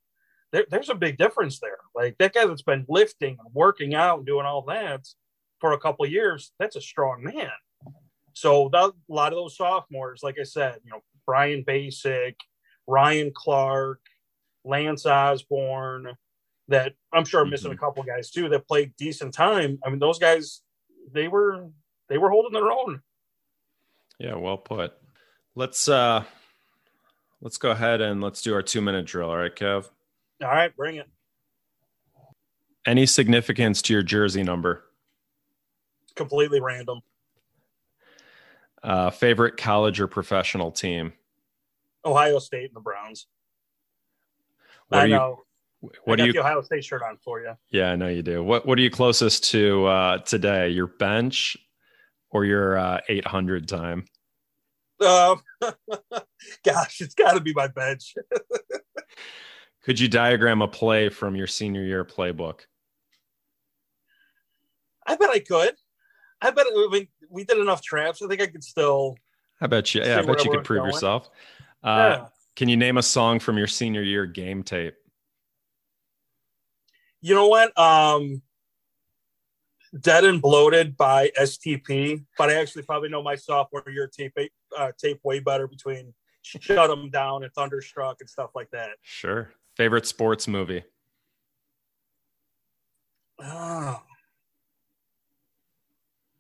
there, 0.52 0.66
there's 0.70 0.90
a 0.90 0.96
big 0.96 1.18
difference 1.18 1.60
there. 1.60 1.78
Like 1.96 2.18
that 2.20 2.34
guy 2.34 2.46
that's 2.46 2.62
been 2.62 2.86
lifting 2.88 3.38
and 3.40 3.54
working 3.54 3.94
out 3.94 4.20
and 4.20 4.28
doing 4.28 4.46
all 4.46 4.64
that 4.64 5.08
for 5.60 5.74
a 5.74 5.80
couple 5.80 6.06
years, 6.06 6.52
that's 6.60 6.76
a 6.76 6.82
strong 6.82 7.24
man. 7.24 7.52
So 8.34 8.70
that, 8.72 8.86
a 8.86 9.14
lot 9.14 9.34
of 9.34 9.38
those 9.38 9.58
sophomores, 9.58 10.22
like 10.24 10.38
I 10.40 10.44
said, 10.44 10.78
you 10.84 10.92
know, 10.92 11.02
Brian 11.26 11.64
Basic, 11.66 12.38
Ryan 12.88 13.32
Clark, 13.36 14.00
Lance 14.64 15.06
Osborne, 15.06 16.16
that 16.70 16.94
I'm 17.12 17.26
sure 17.26 17.42
I'm 17.42 17.50
missing 17.50 17.72
mm-hmm. 17.72 17.84
a 17.84 17.88
couple 17.88 18.04
guys 18.04 18.32
too 18.32 18.50
that 18.50 18.68
played 18.68 18.96
decent 18.98 19.34
time. 19.34 19.80
I 19.86 19.90
mean, 19.90 20.00
those 20.00 20.20
guys, 20.20 20.62
they 21.12 21.28
were 21.28 21.68
they 22.08 22.18
were 22.18 22.30
holding 22.30 22.54
their 22.54 22.72
own. 22.72 23.02
Yeah, 24.20 24.36
well 24.36 24.58
put. 24.58 24.94
Let's 25.56 25.88
uh 25.90 26.24
let's 27.42 27.58
go 27.58 27.72
ahead 27.72 28.02
and 28.02 28.22
let's 28.22 28.42
do 28.42 28.54
our 28.54 28.62
two 28.62 28.82
minute 28.82 29.06
drill. 29.06 29.30
All 29.30 29.38
right, 29.38 29.56
Kev. 29.56 29.90
All 30.42 30.50
right, 30.50 30.76
bring 30.76 30.96
it. 30.96 31.08
Any 32.86 33.06
significance 33.06 33.82
to 33.84 33.94
your 33.94 34.04
jersey 34.04 34.44
number? 34.44 34.86
Completely 36.16 36.62
random. 36.62 37.02
Uh, 38.82 39.10
favorite 39.10 39.58
college 39.58 40.00
or 40.00 40.08
professional 40.08 40.72
team? 40.72 41.14
Ohio 42.06 42.40
State 42.40 42.68
and 42.68 42.76
the 42.76 42.80
Browns. 42.80 43.28
What 44.88 45.02
I 45.02 45.08
know. 45.08 45.44
You, 45.82 45.90
what 46.06 46.18
do 46.18 46.26
you? 46.26 46.34
The 46.34 46.40
Ohio 46.40 46.62
State 46.62 46.84
shirt 46.84 47.02
on 47.04 47.18
for 47.24 47.42
you. 47.42 47.54
Yeah, 47.70 47.92
I 47.92 47.96
know 47.96 48.08
you 48.08 48.22
do. 48.22 48.44
What 48.44 48.66
What 48.66 48.78
are 48.78 48.82
you 48.82 48.90
closest 48.90 49.52
to 49.52 49.86
uh, 49.86 50.18
today? 50.20 50.70
Your 50.70 50.88
bench 50.88 51.58
or 52.32 52.46
your 52.46 52.78
uh, 52.78 53.02
800 53.08 53.68
time? 53.68 54.06
Um, 55.02 55.42
gosh, 56.66 57.02
it's 57.02 57.16
got 57.16 57.34
to 57.34 57.40
be 57.40 57.54
my 57.54 57.68
bench. 57.68 58.16
Could 59.90 60.00
you 60.00 60.08
diagram 60.08 60.62
a 60.62 60.68
play 60.68 61.10
from 61.10 61.36
your 61.36 61.48
senior 61.48 61.82
year 61.82 62.06
playbook? 62.06 62.60
I 65.08 65.16
bet 65.16 65.32
I 65.32 65.40
could. 65.40 65.74
I 66.40 66.52
bet 66.52 66.68
I 66.68 66.88
mean, 66.92 67.08
we 67.28 67.44
did 67.44 67.58
enough 67.58 67.82
traps. 67.82 68.22
I 68.22 68.28
think 68.28 68.40
I 68.40 68.46
could 68.46 68.64
still. 68.64 69.16
I 69.60 69.66
bet 69.66 69.96
you. 69.96 70.04
Yeah, 70.04 70.20
I 70.20 70.22
bet 70.22 70.46
you 70.46 70.52
could 70.52 70.64
prove 70.64 70.82
going. 70.82 70.92
yourself. 70.92 71.32
Uh, 71.84 71.88
yeah. 71.90 72.26
Can 72.56 72.70
you 72.70 72.78
name 72.78 73.00
a 73.00 73.02
song 73.02 73.40
from 73.40 73.58
your 73.58 73.66
senior 73.66 74.04
year 74.04 74.28
game 74.28 74.62
tape? 74.62 74.94
You 77.22 77.34
know 77.34 77.48
what? 77.48 77.76
Um, 77.76 78.44
Dead 80.00 80.24
and 80.24 80.40
Bloated 80.40 80.98
by 80.98 81.32
STP, 81.36 82.24
but 82.38 82.52
I 82.52 82.62
actually 82.62 82.84
probably 82.84 83.10
know 83.10 83.24
my 83.24 83.34
sophomore 83.34 83.82
year 83.88 84.08
tape 84.08 84.38
uh, 84.78 84.92
tape 85.00 85.20
way 85.24 85.40
better 85.40 85.68
between 85.68 86.14
Shut 86.44 86.90
Them 86.90 87.10
Down 87.10 87.44
and 87.44 87.52
Thunderstruck 87.54 88.18
and 88.20 88.30
stuff 88.30 88.52
like 88.54 88.70
that. 88.70 88.92
Sure. 89.02 89.52
Favorite 89.80 90.06
sports 90.06 90.46
movie? 90.46 90.84
Oh. 93.42 94.02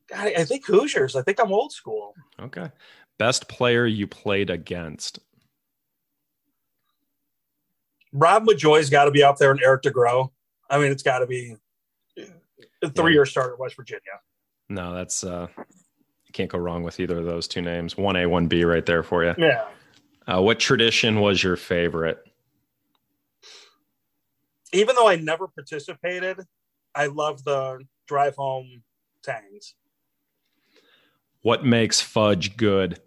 God, 0.09 0.31
I 0.37 0.43
think 0.43 0.65
Hoosiers. 0.65 1.15
I 1.15 1.21
think 1.21 1.39
I'm 1.39 1.53
old 1.53 1.71
school. 1.71 2.15
Okay. 2.37 2.69
Best 3.17 3.47
player 3.47 3.85
you 3.85 4.07
played 4.07 4.49
against? 4.49 5.19
Rob 8.11 8.43
Majoy's 8.43 8.89
got 8.89 9.05
to 9.05 9.11
be 9.11 9.23
up 9.23 9.37
there 9.37 9.51
and 9.51 9.61
Eric 9.63 9.83
DeGro. 9.83 10.31
I 10.69 10.77
mean, 10.77 10.91
it's 10.91 11.03
got 11.03 11.19
to 11.19 11.25
be 11.25 11.55
a 12.83 12.89
three 12.89 13.13
year 13.13 13.23
yeah. 13.23 13.31
starter 13.31 13.53
at 13.53 13.59
West 13.59 13.77
Virginia. 13.77 14.01
No, 14.67 14.93
that's, 14.93 15.23
uh, 15.23 15.47
you 15.57 16.33
can't 16.33 16.51
go 16.51 16.57
wrong 16.57 16.83
with 16.83 16.99
either 16.99 17.19
of 17.19 17.25
those 17.25 17.47
two 17.47 17.61
names. 17.61 17.93
1A, 17.93 18.27
1B 18.27 18.69
right 18.69 18.85
there 18.85 19.01
for 19.01 19.23
you. 19.23 19.33
Yeah. 19.37 19.63
Uh, 20.27 20.41
what 20.41 20.59
tradition 20.59 21.21
was 21.21 21.41
your 21.41 21.55
favorite? 21.55 22.25
Even 24.73 24.95
though 24.95 25.07
I 25.07 25.15
never 25.15 25.47
participated, 25.47 26.39
I 26.95 27.07
love 27.07 27.43
the 27.43 27.79
drive 28.07 28.35
home 28.35 28.83
tangs. 29.23 29.75
What 31.41 31.65
makes 31.65 32.01
fudge 32.01 32.57
good? 32.57 32.99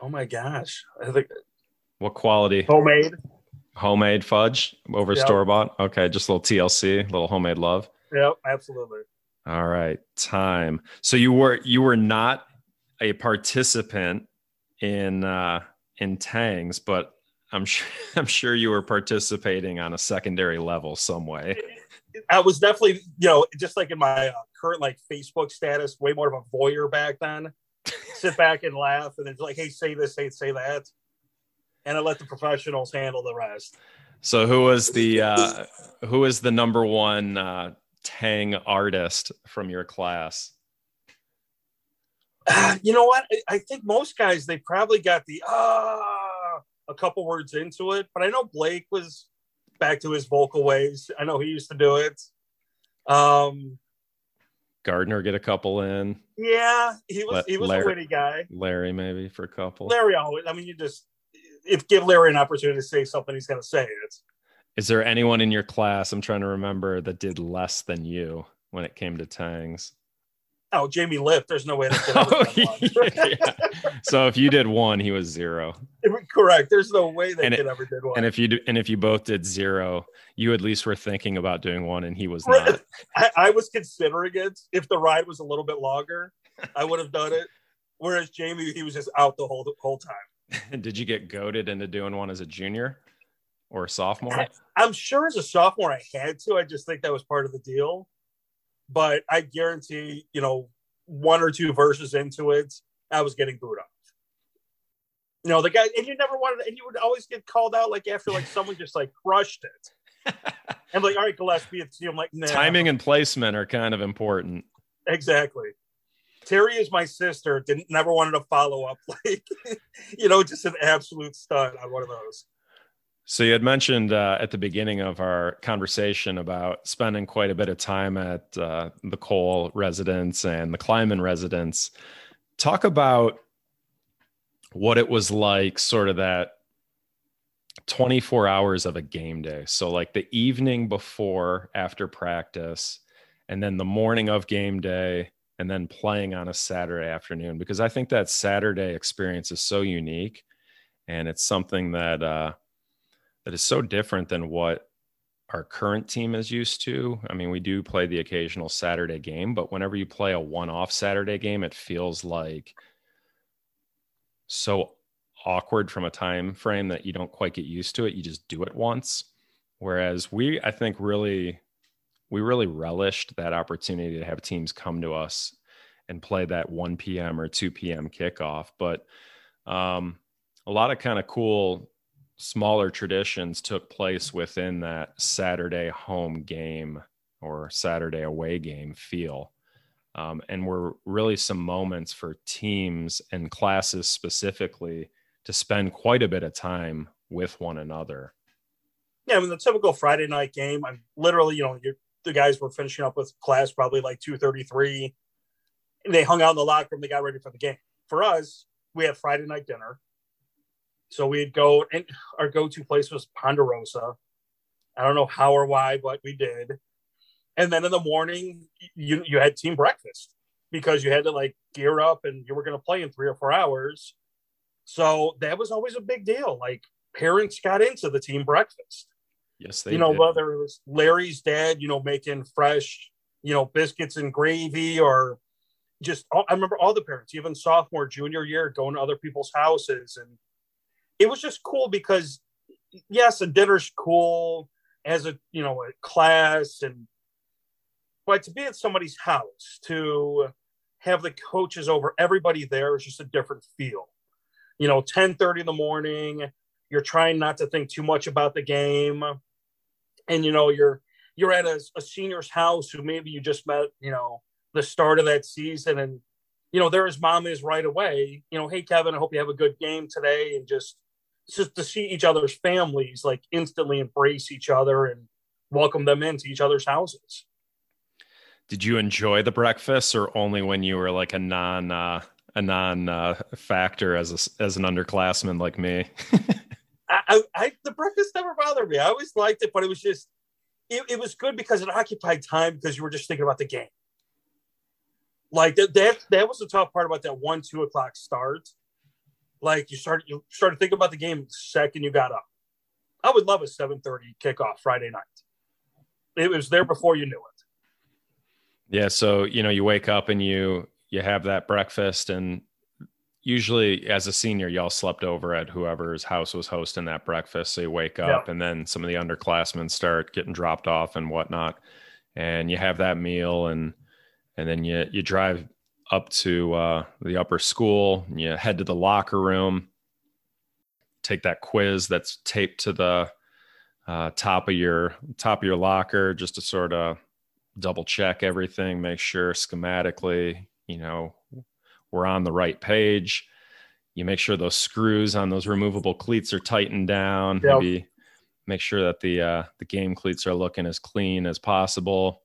Oh 0.00 0.08
my 0.08 0.24
gosh. 0.24 0.84
I 1.00 1.10
think 1.10 1.28
what 1.98 2.14
quality? 2.14 2.62
Homemade. 2.62 3.14
Homemade 3.74 4.24
fudge 4.24 4.76
over 4.92 5.12
yep. 5.12 5.24
store 5.24 5.44
bought. 5.44 5.78
Okay, 5.78 6.08
just 6.08 6.28
a 6.28 6.32
little 6.32 6.42
TLC, 6.42 7.00
a 7.00 7.04
little 7.04 7.28
homemade 7.28 7.58
love. 7.58 7.88
Yep, 8.12 8.34
absolutely. 8.44 9.00
All 9.46 9.66
right, 9.66 9.98
time. 10.16 10.80
So 11.00 11.16
you 11.16 11.32
were 11.32 11.60
you 11.64 11.82
were 11.82 11.96
not 11.96 12.46
a 13.00 13.12
participant 13.14 14.28
in 14.80 15.24
uh 15.24 15.60
in 15.98 16.16
Tangs, 16.16 16.78
but 16.78 17.14
I'm 17.52 17.64
sure 17.64 17.86
I'm 18.16 18.26
sure 18.26 18.54
you 18.54 18.70
were 18.70 18.82
participating 18.82 19.78
on 19.78 19.92
a 19.92 19.98
secondary 19.98 20.58
level 20.58 20.96
some 20.96 21.26
way. 21.26 21.60
I 22.28 22.40
was 22.40 22.58
definitely, 22.58 23.00
you 23.18 23.28
know, 23.28 23.46
just 23.58 23.76
like 23.76 23.90
in 23.90 23.98
my 23.98 24.28
uh, 24.28 24.32
current 24.60 24.80
like 24.80 24.98
Facebook 25.10 25.50
status, 25.50 25.98
way 26.00 26.12
more 26.12 26.32
of 26.32 26.42
a 26.42 26.56
voyeur 26.56 26.90
back 26.90 27.18
then. 27.20 27.52
Sit 28.14 28.36
back 28.36 28.62
and 28.62 28.76
laugh, 28.76 29.14
and 29.18 29.26
then 29.26 29.36
like, 29.38 29.56
hey, 29.56 29.68
say 29.68 29.94
this, 29.94 30.14
say 30.14 30.28
say 30.28 30.52
that, 30.52 30.88
and 31.84 31.96
I 31.96 32.00
let 32.00 32.20
the 32.20 32.24
professionals 32.24 32.92
handle 32.92 33.22
the 33.22 33.34
rest. 33.34 33.76
So 34.20 34.46
who 34.46 34.62
was 34.62 34.90
the 34.90 35.22
uh, 35.22 35.64
who 36.06 36.20
was 36.20 36.40
the 36.40 36.52
number 36.52 36.86
one 36.86 37.36
uh, 37.36 37.74
Tang 38.04 38.54
artist 38.54 39.32
from 39.48 39.68
your 39.68 39.82
class? 39.82 40.52
Uh, 42.46 42.76
you 42.82 42.92
know 42.92 43.06
what? 43.06 43.24
I, 43.32 43.56
I, 43.56 43.58
think 43.58 43.84
most 43.84 44.16
guys 44.16 44.46
they 44.46 44.58
probably 44.58 45.00
got 45.00 45.26
the 45.26 45.42
ah 45.48 46.21
a 46.92 46.94
couple 46.94 47.26
words 47.26 47.54
into 47.54 47.92
it, 47.92 48.06
but 48.14 48.22
I 48.22 48.28
know 48.28 48.44
Blake 48.44 48.86
was 48.90 49.26
back 49.80 50.00
to 50.00 50.12
his 50.12 50.26
vocal 50.26 50.62
ways. 50.62 51.10
I 51.18 51.24
know 51.24 51.38
he 51.38 51.48
used 51.48 51.70
to 51.70 51.76
do 51.76 51.96
it. 51.96 52.20
Um, 53.06 53.78
Gardner 54.84 55.22
get 55.22 55.34
a 55.34 55.40
couple 55.40 55.82
in. 55.82 56.16
Yeah, 56.36 56.94
he 57.08 57.24
was 57.24 57.34
Let 57.34 57.44
he 57.48 57.56
was 57.56 57.68
Larry, 57.68 57.82
a 57.82 57.86
witty 57.86 58.06
guy. 58.06 58.46
Larry 58.50 58.92
maybe 58.92 59.28
for 59.28 59.44
a 59.44 59.48
couple. 59.48 59.88
Larry 59.88 60.14
always. 60.14 60.44
I 60.46 60.52
mean, 60.52 60.66
you 60.66 60.74
just 60.74 61.06
if 61.64 61.86
give 61.88 62.04
Larry 62.04 62.30
an 62.30 62.36
opportunity 62.36 62.78
to 62.78 62.82
say 62.82 63.04
something, 63.04 63.34
he's 63.34 63.46
going 63.46 63.60
to 63.60 63.66
say 63.66 63.84
it. 63.84 64.14
Is 64.76 64.88
there 64.88 65.04
anyone 65.04 65.40
in 65.40 65.52
your 65.52 65.62
class? 65.62 66.12
I'm 66.12 66.20
trying 66.20 66.40
to 66.40 66.46
remember 66.46 67.00
that 67.00 67.18
did 67.18 67.38
less 67.38 67.82
than 67.82 68.04
you 68.04 68.46
when 68.70 68.84
it 68.84 68.96
came 68.96 69.18
to 69.18 69.26
tangs. 69.26 69.92
Oh, 70.74 70.88
Jamie 70.88 71.18
Lift. 71.18 71.48
There's 71.48 71.66
no 71.66 71.76
way 71.76 71.88
that 71.88 71.98
could 72.02 72.96
oh, 72.96 73.28
yeah. 73.28 73.90
So 74.04 74.26
if 74.26 74.36
you 74.36 74.48
did 74.48 74.66
one, 74.66 74.98
he 74.98 75.10
was 75.10 75.28
zero. 75.28 75.74
Correct. 76.32 76.70
There's 76.70 76.90
no 76.90 77.08
way 77.08 77.34
that 77.34 77.44
and 77.44 77.54
could 77.54 77.66
it, 77.66 77.68
ever 77.68 77.84
did 77.84 78.02
one. 78.04 78.14
And 78.16 78.24
if 78.24 78.38
you 78.38 78.48
do, 78.48 78.58
and 78.66 78.78
if 78.78 78.88
you 78.88 78.96
both 78.96 79.24
did 79.24 79.44
zero, 79.44 80.06
you 80.36 80.54
at 80.54 80.62
least 80.62 80.86
were 80.86 80.96
thinking 80.96 81.36
about 81.36 81.60
doing 81.60 81.84
one, 81.86 82.04
and 82.04 82.16
he 82.16 82.26
was 82.26 82.46
not. 82.46 82.80
I, 83.16 83.30
I 83.36 83.50
was 83.50 83.68
considering 83.68 84.32
it. 84.34 84.58
If 84.72 84.88
the 84.88 84.98
ride 84.98 85.26
was 85.26 85.40
a 85.40 85.44
little 85.44 85.64
bit 85.64 85.78
longer, 85.78 86.32
I 86.74 86.84
would 86.84 87.00
have 87.00 87.12
done 87.12 87.32
it. 87.32 87.46
Whereas 87.98 88.30
Jamie, 88.30 88.72
he 88.72 88.82
was 88.82 88.94
just 88.94 89.10
out 89.16 89.36
the 89.36 89.46
whole 89.46 89.64
the 89.64 89.74
whole 89.78 89.98
time. 89.98 90.80
did 90.80 90.96
you 90.96 91.04
get 91.04 91.28
goaded 91.28 91.68
into 91.68 91.86
doing 91.86 92.16
one 92.16 92.30
as 92.30 92.40
a 92.40 92.46
junior 92.46 93.00
or 93.70 93.84
a 93.84 93.90
sophomore? 93.90 94.40
I, 94.40 94.48
I'm 94.76 94.92
sure 94.92 95.26
as 95.26 95.36
a 95.36 95.42
sophomore 95.42 95.92
I 95.92 96.00
had 96.14 96.38
to. 96.40 96.56
I 96.56 96.64
just 96.64 96.86
think 96.86 97.02
that 97.02 97.12
was 97.12 97.22
part 97.22 97.44
of 97.44 97.52
the 97.52 97.58
deal 97.58 98.08
but 98.88 99.22
I 99.30 99.40
guarantee, 99.42 100.26
you 100.32 100.40
know, 100.40 100.68
one 101.06 101.42
or 101.42 101.50
two 101.50 101.72
verses 101.72 102.14
into 102.14 102.50
it, 102.52 102.72
I 103.10 103.22
was 103.22 103.34
getting 103.34 103.58
booed 103.60 103.78
off. 103.78 103.86
You 105.44 105.50
know, 105.50 105.62
the 105.62 105.70
guy, 105.70 105.88
and 105.96 106.06
you 106.06 106.16
never 106.16 106.36
wanted, 106.36 106.66
and 106.66 106.76
you 106.76 106.84
would 106.86 106.96
always 106.96 107.26
get 107.26 107.44
called 107.46 107.74
out 107.74 107.90
like 107.90 108.06
after 108.06 108.30
like 108.30 108.46
someone 108.46 108.76
just 108.76 108.94
like 108.94 109.10
crushed 109.24 109.64
it. 109.64 110.34
I'm 110.94 111.02
like, 111.02 111.16
all 111.16 111.24
right, 111.24 111.36
Gillespie, 111.36 111.80
it's 111.80 112.00
you. 112.00 112.10
I'm 112.10 112.16
like, 112.16 112.30
nah. 112.32 112.46
timing 112.46 112.88
and 112.88 113.00
placement 113.00 113.56
are 113.56 113.66
kind 113.66 113.94
of 113.94 114.00
important. 114.00 114.64
Exactly. 115.06 115.70
Terry 116.44 116.74
is 116.74 116.90
my 116.90 117.04
sister. 117.04 117.60
Didn't 117.60 117.86
never 117.88 118.12
wanted 118.12 118.32
to 118.32 118.44
follow 118.44 118.84
up. 118.84 118.98
Like, 119.24 119.44
you 120.18 120.28
know, 120.28 120.42
just 120.42 120.64
an 120.64 120.74
absolute 120.80 121.36
stud 121.36 121.74
on 121.82 121.92
one 121.92 122.02
of 122.02 122.08
those. 122.08 122.46
So 123.32 123.44
you 123.44 123.52
had 123.52 123.62
mentioned 123.62 124.12
uh, 124.12 124.36
at 124.42 124.50
the 124.50 124.58
beginning 124.58 125.00
of 125.00 125.18
our 125.18 125.52
conversation 125.62 126.36
about 126.36 126.86
spending 126.86 127.24
quite 127.24 127.48
a 127.50 127.54
bit 127.54 127.70
of 127.70 127.78
time 127.78 128.18
at 128.18 128.58
uh, 128.58 128.90
the 129.04 129.16
Cole 129.16 129.70
residence 129.72 130.44
and 130.44 130.74
the 130.74 130.76
Klieman 130.76 131.18
residence. 131.18 131.92
Talk 132.58 132.84
about 132.84 133.38
what 134.74 134.98
it 134.98 135.08
was 135.08 135.30
like, 135.30 135.78
sort 135.78 136.10
of 136.10 136.16
that 136.16 136.58
24 137.86 138.48
hours 138.48 138.84
of 138.84 138.96
a 138.96 139.02
game 139.02 139.40
day. 139.40 139.64
So, 139.66 139.90
like 139.90 140.12
the 140.12 140.28
evening 140.30 140.90
before, 140.90 141.70
after 141.74 142.08
practice, 142.08 143.00
and 143.48 143.62
then 143.62 143.78
the 143.78 143.84
morning 143.86 144.28
of 144.28 144.46
game 144.46 144.78
day, 144.78 145.30
and 145.58 145.70
then 145.70 145.88
playing 145.88 146.34
on 146.34 146.48
a 146.48 146.54
Saturday 146.54 147.08
afternoon. 147.08 147.56
Because 147.56 147.80
I 147.80 147.88
think 147.88 148.10
that 148.10 148.28
Saturday 148.28 148.94
experience 148.94 149.50
is 149.50 149.60
so 149.62 149.80
unique, 149.80 150.44
and 151.08 151.28
it's 151.28 151.42
something 151.42 151.92
that 151.92 152.22
uh, 152.22 152.52
that 153.44 153.54
is 153.54 153.62
so 153.62 153.82
different 153.82 154.28
than 154.28 154.48
what 154.48 154.88
our 155.50 155.64
current 155.64 156.08
team 156.08 156.34
is 156.34 156.50
used 156.50 156.82
to. 156.84 157.18
I 157.28 157.34
mean, 157.34 157.50
we 157.50 157.60
do 157.60 157.82
play 157.82 158.06
the 158.06 158.20
occasional 158.20 158.68
Saturday 158.68 159.18
game, 159.18 159.54
but 159.54 159.70
whenever 159.70 159.96
you 159.96 160.06
play 160.06 160.32
a 160.32 160.40
one-off 160.40 160.90
Saturday 160.90 161.38
game, 161.38 161.62
it 161.62 161.74
feels 161.74 162.24
like 162.24 162.74
so 164.46 164.92
awkward 165.44 165.90
from 165.90 166.04
a 166.04 166.10
time 166.10 166.54
frame 166.54 166.88
that 166.88 167.04
you 167.04 167.12
don't 167.12 167.32
quite 167.32 167.54
get 167.54 167.64
used 167.64 167.94
to 167.96 168.06
it. 168.06 168.14
You 168.14 168.22
just 168.22 168.46
do 168.48 168.62
it 168.62 168.74
once. 168.74 169.24
Whereas 169.78 170.30
we, 170.30 170.60
I 170.60 170.70
think, 170.70 170.96
really, 170.98 171.58
we 172.30 172.40
really 172.40 172.66
relished 172.66 173.36
that 173.36 173.52
opportunity 173.52 174.18
to 174.18 174.24
have 174.24 174.40
teams 174.40 174.72
come 174.72 175.02
to 175.02 175.12
us 175.12 175.54
and 176.08 176.22
play 176.22 176.44
that 176.46 176.70
1 176.70 176.96
p.m. 176.96 177.40
or 177.40 177.48
2 177.48 177.70
p.m. 177.70 178.08
kickoff. 178.08 178.68
But 178.78 179.04
um, 179.66 180.18
a 180.66 180.70
lot 180.70 180.90
of 180.90 180.98
kind 180.98 181.18
of 181.18 181.26
cool 181.26 181.90
smaller 182.42 182.90
traditions 182.90 183.62
took 183.62 183.88
place 183.88 184.34
within 184.34 184.80
that 184.80 185.20
Saturday 185.20 185.90
home 185.90 186.42
game 186.42 187.02
or 187.40 187.70
Saturday 187.70 188.22
away 188.22 188.58
game 188.58 188.94
feel. 188.94 189.52
Um, 190.14 190.42
and 190.48 190.66
were 190.66 190.96
really 191.06 191.36
some 191.36 191.58
moments 191.58 192.12
for 192.12 192.38
teams 192.44 193.22
and 193.30 193.50
classes 193.50 194.08
specifically 194.08 195.10
to 195.44 195.52
spend 195.52 195.92
quite 195.92 196.22
a 196.22 196.28
bit 196.28 196.42
of 196.42 196.52
time 196.52 197.08
with 197.30 197.58
one 197.60 197.78
another. 197.78 198.34
Yeah, 199.26 199.36
I 199.36 199.40
mean 199.40 199.48
the 199.48 199.56
typical 199.56 199.92
Friday 199.92 200.26
night 200.26 200.52
game. 200.52 200.84
I'm 200.84 201.02
literally, 201.16 201.56
you 201.56 201.62
know, 201.62 201.78
the 202.24 202.32
guys 202.32 202.60
were 202.60 202.70
finishing 202.70 203.04
up 203.04 203.16
with 203.16 203.32
class 203.40 203.72
probably 203.72 204.00
like 204.00 204.18
two 204.18 204.36
thirty 204.36 204.64
three, 204.64 205.14
and 206.04 206.12
they 206.12 206.24
hung 206.24 206.42
out 206.42 206.50
in 206.50 206.56
the 206.56 206.64
locker 206.64 206.88
room. 206.92 207.00
They 207.00 207.08
got 207.08 207.22
ready 207.22 207.38
for 207.38 207.50
the 207.50 207.58
game. 207.58 207.76
For 208.08 208.22
us, 208.22 208.66
we 208.94 209.04
had 209.04 209.16
Friday 209.16 209.46
night 209.46 209.66
dinner, 209.66 210.00
so 211.12 211.26
we'd 211.26 211.52
go 211.52 211.84
and 211.92 212.04
our 212.38 212.48
go 212.48 212.68
to 212.68 212.84
place 212.84 213.10
was 213.10 213.26
Ponderosa. 213.36 214.14
I 214.96 215.04
don't 215.04 215.14
know 215.14 215.26
how 215.26 215.52
or 215.52 215.66
why, 215.66 215.98
but 216.02 216.20
we 216.24 216.34
did. 216.34 216.78
And 217.56 217.72
then 217.72 217.84
in 217.84 217.90
the 217.90 218.00
morning, 218.00 218.66
you 218.94 219.22
you 219.26 219.38
had 219.38 219.56
team 219.56 219.76
breakfast 219.76 220.32
because 220.70 221.04
you 221.04 221.12
had 221.12 221.24
to 221.24 221.30
like 221.30 221.54
gear 221.74 222.00
up 222.00 222.20
and 222.24 222.46
you 222.48 222.54
were 222.54 222.62
going 222.62 222.76
to 222.76 222.82
play 222.82 223.02
in 223.02 223.10
three 223.10 223.28
or 223.28 223.34
four 223.34 223.52
hours. 223.52 224.14
So 224.84 225.36
that 225.40 225.58
was 225.58 225.70
always 225.70 225.96
a 225.96 226.00
big 226.00 226.24
deal. 226.24 226.58
Like 226.58 226.82
parents 227.14 227.60
got 227.60 227.82
into 227.82 228.10
the 228.10 228.20
team 228.20 228.44
breakfast. 228.44 229.06
Yes, 229.58 229.82
they 229.82 229.92
you 229.92 229.98
know 229.98 230.12
did. 230.12 230.18
whether 230.18 230.52
it 230.52 230.58
was 230.58 230.80
Larry's 230.86 231.42
dad, 231.42 231.80
you 231.80 231.88
know, 231.88 232.02
making 232.02 232.44
fresh, 232.44 233.10
you 233.42 233.52
know, 233.54 233.66
biscuits 233.66 234.16
and 234.16 234.32
gravy, 234.32 234.98
or 234.98 235.38
just 236.02 236.26
all, 236.32 236.44
I 236.48 236.54
remember 236.54 236.78
all 236.78 236.94
the 236.94 237.02
parents, 237.02 237.34
even 237.34 237.54
sophomore, 237.54 238.08
junior 238.08 238.44
year, 238.44 238.72
going 238.74 238.94
to 238.94 239.00
other 239.00 239.16
people's 239.16 239.52
houses, 239.54 240.18
and 240.20 240.38
it 241.18 241.28
was 241.28 241.40
just 241.40 241.62
cool 241.62 241.88
because 241.88 242.40
yes, 243.08 243.40
a 243.40 243.46
dinner's 243.46 243.90
cool 243.96 244.68
as 245.04 245.26
a 245.26 245.38
you 245.52 245.62
know 245.62 245.82
a 245.82 245.92
class, 246.00 246.82
and 246.82 247.06
but 248.26 248.42
to 248.44 248.50
be 248.50 248.62
at 248.62 248.76
somebody's 248.76 249.18
house 249.18 249.78
to 249.86 250.48
have 250.98 251.22
the 251.22 251.32
coaches 251.50 251.88
over 251.88 252.14
everybody 252.18 252.64
there 252.64 252.94
is 252.96 253.04
just 253.04 253.20
a 253.20 253.24
different 253.24 253.64
feel. 253.76 254.08
You 254.78 254.88
know 254.88 255.00
10 255.00 255.34
30 255.34 255.60
in 255.60 255.66
the 255.66 255.72
morning 255.72 256.50
you're 256.92 257.00
trying 257.00 257.38
not 257.38 257.56
to 257.56 257.66
think 257.66 257.88
too 257.88 258.02
much 258.02 258.26
about 258.26 258.54
the 258.54 258.62
game. 258.62 259.24
And 260.28 260.44
you 260.44 260.52
know 260.52 260.68
you're 260.68 261.00
you're 261.34 261.52
at 261.52 261.64
a, 261.64 261.80
a 261.96 262.00
senior's 262.02 262.50
house 262.50 262.90
who 262.90 263.02
maybe 263.02 263.30
you 263.30 263.40
just 263.40 263.66
met 263.66 263.86
you 263.98 264.12
know 264.12 264.42
the 264.74 264.82
start 264.82 265.18
of 265.18 265.24
that 265.24 265.44
season 265.44 265.98
and 265.98 266.20
you 266.72 266.80
know 266.80 266.88
there 266.88 267.06
his 267.06 267.20
mom 267.20 267.46
is 267.46 267.62
right 267.62 267.84
away 267.84 268.42
you 268.50 268.58
know 268.58 268.68
hey 268.68 268.82
kevin 268.82 269.14
i 269.14 269.18
hope 269.18 269.32
you 269.32 269.38
have 269.38 269.48
a 269.48 269.54
good 269.54 269.78
game 269.78 270.08
today 270.10 270.56
and 270.56 270.66
just 270.66 270.96
just 271.50 271.74
to 271.74 271.84
see 271.84 272.06
each 272.06 272.24
other's 272.24 272.54
families 272.54 273.22
like 273.24 273.42
instantly 273.52 274.00
embrace 274.00 274.50
each 274.50 274.70
other 274.70 275.06
and 275.06 275.22
welcome 275.70 276.04
them 276.04 276.22
into 276.22 276.46
each 276.46 276.60
other's 276.60 276.86
houses 276.86 277.46
did 278.68 278.84
you 278.84 278.96
enjoy 278.96 279.42
the 279.42 279.52
breakfast 279.52 280.14
or 280.14 280.36
only 280.36 280.62
when 280.62 280.82
you 280.82 280.96
were 280.96 281.10
like 281.10 281.32
a 281.32 281.38
non 281.38 281.90
uh, 281.90 282.20
a 282.54 282.62
non 282.62 283.08
uh, 283.08 283.34
factor 283.54 284.16
as 284.16 284.48
a, 284.58 284.62
as 284.62 284.76
an 284.76 284.84
underclassman 284.84 285.60
like 285.60 285.78
me. 285.78 286.06
I, 287.08 287.42
I, 287.54 287.72
the 287.84 287.92
breakfast 287.92 288.30
never 288.34 288.54
bothered 288.58 288.88
me. 288.88 288.98
I 288.98 289.06
always 289.06 289.32
liked 289.36 289.62
it, 289.62 289.70
but 289.72 289.84
it 289.84 289.88
was 289.88 290.00
just 290.00 290.28
it, 290.88 291.02
it 291.08 291.18
was 291.18 291.34
good 291.34 291.56
because 291.56 291.82
it 291.82 291.88
occupied 291.88 292.42
time 292.42 292.74
because 292.74 292.96
you 292.96 293.02
were 293.02 293.10
just 293.10 293.28
thinking 293.28 293.44
about 293.44 293.58
the 293.58 293.66
game. 293.66 293.88
Like 295.52 295.76
that, 295.76 295.92
that 295.94 296.24
that 296.30 296.48
was 296.48 296.58
the 296.58 296.66
tough 296.66 296.92
part 296.92 297.06
about 297.06 297.22
that 297.22 297.38
one 297.38 297.60
two 297.60 297.82
o'clock 297.82 298.16
start. 298.16 298.68
Like 299.60 299.90
you 299.90 299.98
started 299.98 300.24
you 300.26 300.42
started 300.48 300.78
thinking 300.78 300.96
about 300.96 301.10
the 301.10 301.18
game 301.18 301.40
the 301.40 301.46
second 301.50 302.02
you 302.02 302.10
got 302.10 302.32
up. 302.32 302.44
I 303.22 303.30
would 303.30 303.46
love 303.46 303.62
a 303.62 303.66
seven 303.66 304.00
thirty 304.00 304.34
kickoff 304.42 304.80
Friday 304.82 305.10
night. 305.10 305.22
It 306.36 306.50
was 306.50 306.70
there 306.70 306.84
before 306.84 307.16
you 307.16 307.26
knew 307.26 307.32
it. 307.32 308.96
Yeah, 308.96 309.08
so 309.08 309.44
you 309.44 309.62
know 309.62 309.68
you 309.68 309.84
wake 309.84 310.08
up 310.08 310.30
and 310.30 310.42
you 310.42 310.88
you 311.10 311.20
have 311.20 311.44
that 311.44 311.68
breakfast 311.68 312.30
and 312.30 312.62
usually 313.42 314.08
as 314.08 314.26
a 314.26 314.32
senior 314.32 314.68
y'all 314.68 314.88
slept 314.88 315.24
over 315.24 315.54
at 315.54 315.68
whoever's 315.68 316.24
house 316.24 316.54
was 316.54 316.68
hosting 316.68 317.04
that 317.04 317.24
breakfast 317.24 317.74
so 317.74 317.80
you 317.80 317.90
wake 317.90 318.20
up 318.20 318.48
and 318.48 318.62
then 318.62 318.86
some 318.86 319.02
of 319.02 319.08
the 319.08 319.16
underclassmen 319.16 319.90
start 319.90 320.32
getting 320.32 320.52
dropped 320.52 320.86
off 320.86 321.16
and 321.16 321.28
whatnot 321.28 321.80
and 322.36 322.70
you 322.70 322.76
have 322.76 322.98
that 322.98 323.18
meal 323.18 323.66
and 323.66 323.92
and 324.56 324.68
then 324.68 324.84
you 324.84 325.06
you 325.12 325.22
drive 325.22 325.66
up 326.10 326.28
to 326.28 326.74
uh, 326.74 327.04
the 327.22 327.36
upper 327.36 327.58
school 327.58 328.26
and 328.28 328.40
you 328.40 328.50
head 328.50 328.78
to 328.78 328.84
the 328.84 328.94
locker 328.94 329.40
room. 329.40 329.88
Take 331.22 331.42
that 331.42 331.60
quiz 331.60 332.08
that's 332.08 332.38
taped 332.44 332.80
to 332.80 332.92
the 332.92 333.30
uh, 334.06 334.30
top 334.36 334.68
of 334.68 334.74
your 334.74 335.14
top 335.38 335.62
of 335.62 335.64
your 335.64 335.76
locker 335.76 336.34
just 336.34 336.56
to 336.56 336.60
sort 336.60 336.92
of 336.92 337.18
double 337.78 338.04
check 338.04 338.42
everything 338.42 339.00
make 339.00 339.18
sure 339.18 339.54
schematically 339.54 340.66
you 340.86 340.98
know 340.98 341.34
we're 342.10 342.26
on 342.26 342.44
the 342.44 342.52
right 342.52 342.78
page. 342.78 343.48
You 344.14 344.26
make 344.26 344.38
sure 344.38 344.58
those 344.58 344.74
screws 344.74 345.34
on 345.34 345.48
those 345.48 345.66
removable 345.66 346.14
cleats 346.14 346.52
are 346.52 346.60
tightened 346.60 347.08
down. 347.08 347.62
Yep. 347.64 347.78
maybe 347.80 348.06
make 348.66 348.80
sure 348.80 349.02
that 349.04 349.20
the 349.20 349.40
uh, 349.40 349.62
the 349.78 349.86
game 349.86 350.14
cleats 350.14 350.46
are 350.46 350.54
looking 350.54 350.86
as 350.86 350.98
clean 350.98 351.46
as 351.46 351.58
possible 351.58 352.41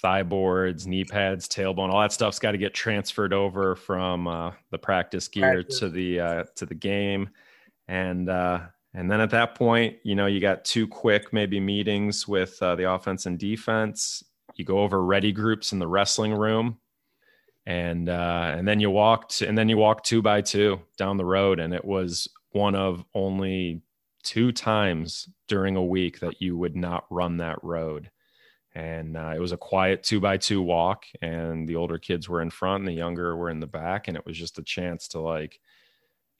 thigh 0.00 0.22
boards 0.22 0.86
knee 0.86 1.04
pads 1.04 1.46
tailbone 1.48 1.90
all 1.90 2.00
that 2.00 2.12
stuff's 2.12 2.38
got 2.38 2.52
to 2.52 2.58
get 2.58 2.72
transferred 2.72 3.32
over 3.32 3.76
from 3.76 4.26
uh, 4.26 4.52
the 4.70 4.78
practice 4.78 5.28
gear 5.28 5.54
practice. 5.54 5.78
to 5.78 5.88
the 5.88 6.20
uh, 6.20 6.44
to 6.56 6.66
the 6.66 6.74
game. 6.74 7.28
And 7.88 8.28
uh, 8.28 8.60
and 8.94 9.10
then 9.10 9.20
at 9.20 9.30
that 9.30 9.54
point 9.54 9.96
you 10.02 10.14
know 10.14 10.26
you 10.26 10.40
got 10.40 10.64
two 10.64 10.86
quick 10.86 11.32
maybe 11.32 11.60
meetings 11.60 12.26
with 12.26 12.60
uh, 12.62 12.76
the 12.76 12.90
offense 12.90 13.26
and 13.26 13.38
defense. 13.38 14.22
You 14.54 14.64
go 14.64 14.80
over 14.80 15.04
ready 15.04 15.32
groups 15.32 15.72
in 15.72 15.78
the 15.78 15.88
wrestling 15.88 16.32
room. 16.32 16.78
And 17.66 18.08
uh, 18.08 18.54
and 18.56 18.66
then 18.66 18.80
you 18.80 18.90
walked 18.90 19.42
and 19.42 19.56
then 19.56 19.68
you 19.68 19.76
walked 19.76 20.06
two 20.06 20.22
by 20.22 20.40
two 20.40 20.80
down 20.96 21.18
the 21.18 21.24
road. 21.24 21.60
And 21.60 21.74
it 21.74 21.84
was 21.84 22.26
one 22.52 22.74
of 22.74 23.04
only 23.14 23.82
two 24.22 24.50
times 24.50 25.28
during 25.46 25.76
a 25.76 25.84
week 25.84 26.20
that 26.20 26.40
you 26.40 26.56
would 26.56 26.76
not 26.76 27.04
run 27.10 27.36
that 27.38 27.62
road 27.62 28.10
and 28.74 29.16
uh, 29.16 29.32
it 29.34 29.40
was 29.40 29.52
a 29.52 29.56
quiet 29.56 30.02
two 30.02 30.20
by 30.20 30.36
two 30.36 30.62
walk 30.62 31.04
and 31.22 31.68
the 31.68 31.76
older 31.76 31.98
kids 31.98 32.28
were 32.28 32.42
in 32.42 32.50
front 32.50 32.80
and 32.80 32.88
the 32.88 32.92
younger 32.92 33.36
were 33.36 33.50
in 33.50 33.60
the 33.60 33.66
back 33.66 34.08
and 34.08 34.16
it 34.16 34.24
was 34.24 34.36
just 34.36 34.58
a 34.58 34.62
chance 34.62 35.08
to 35.08 35.20
like 35.20 35.60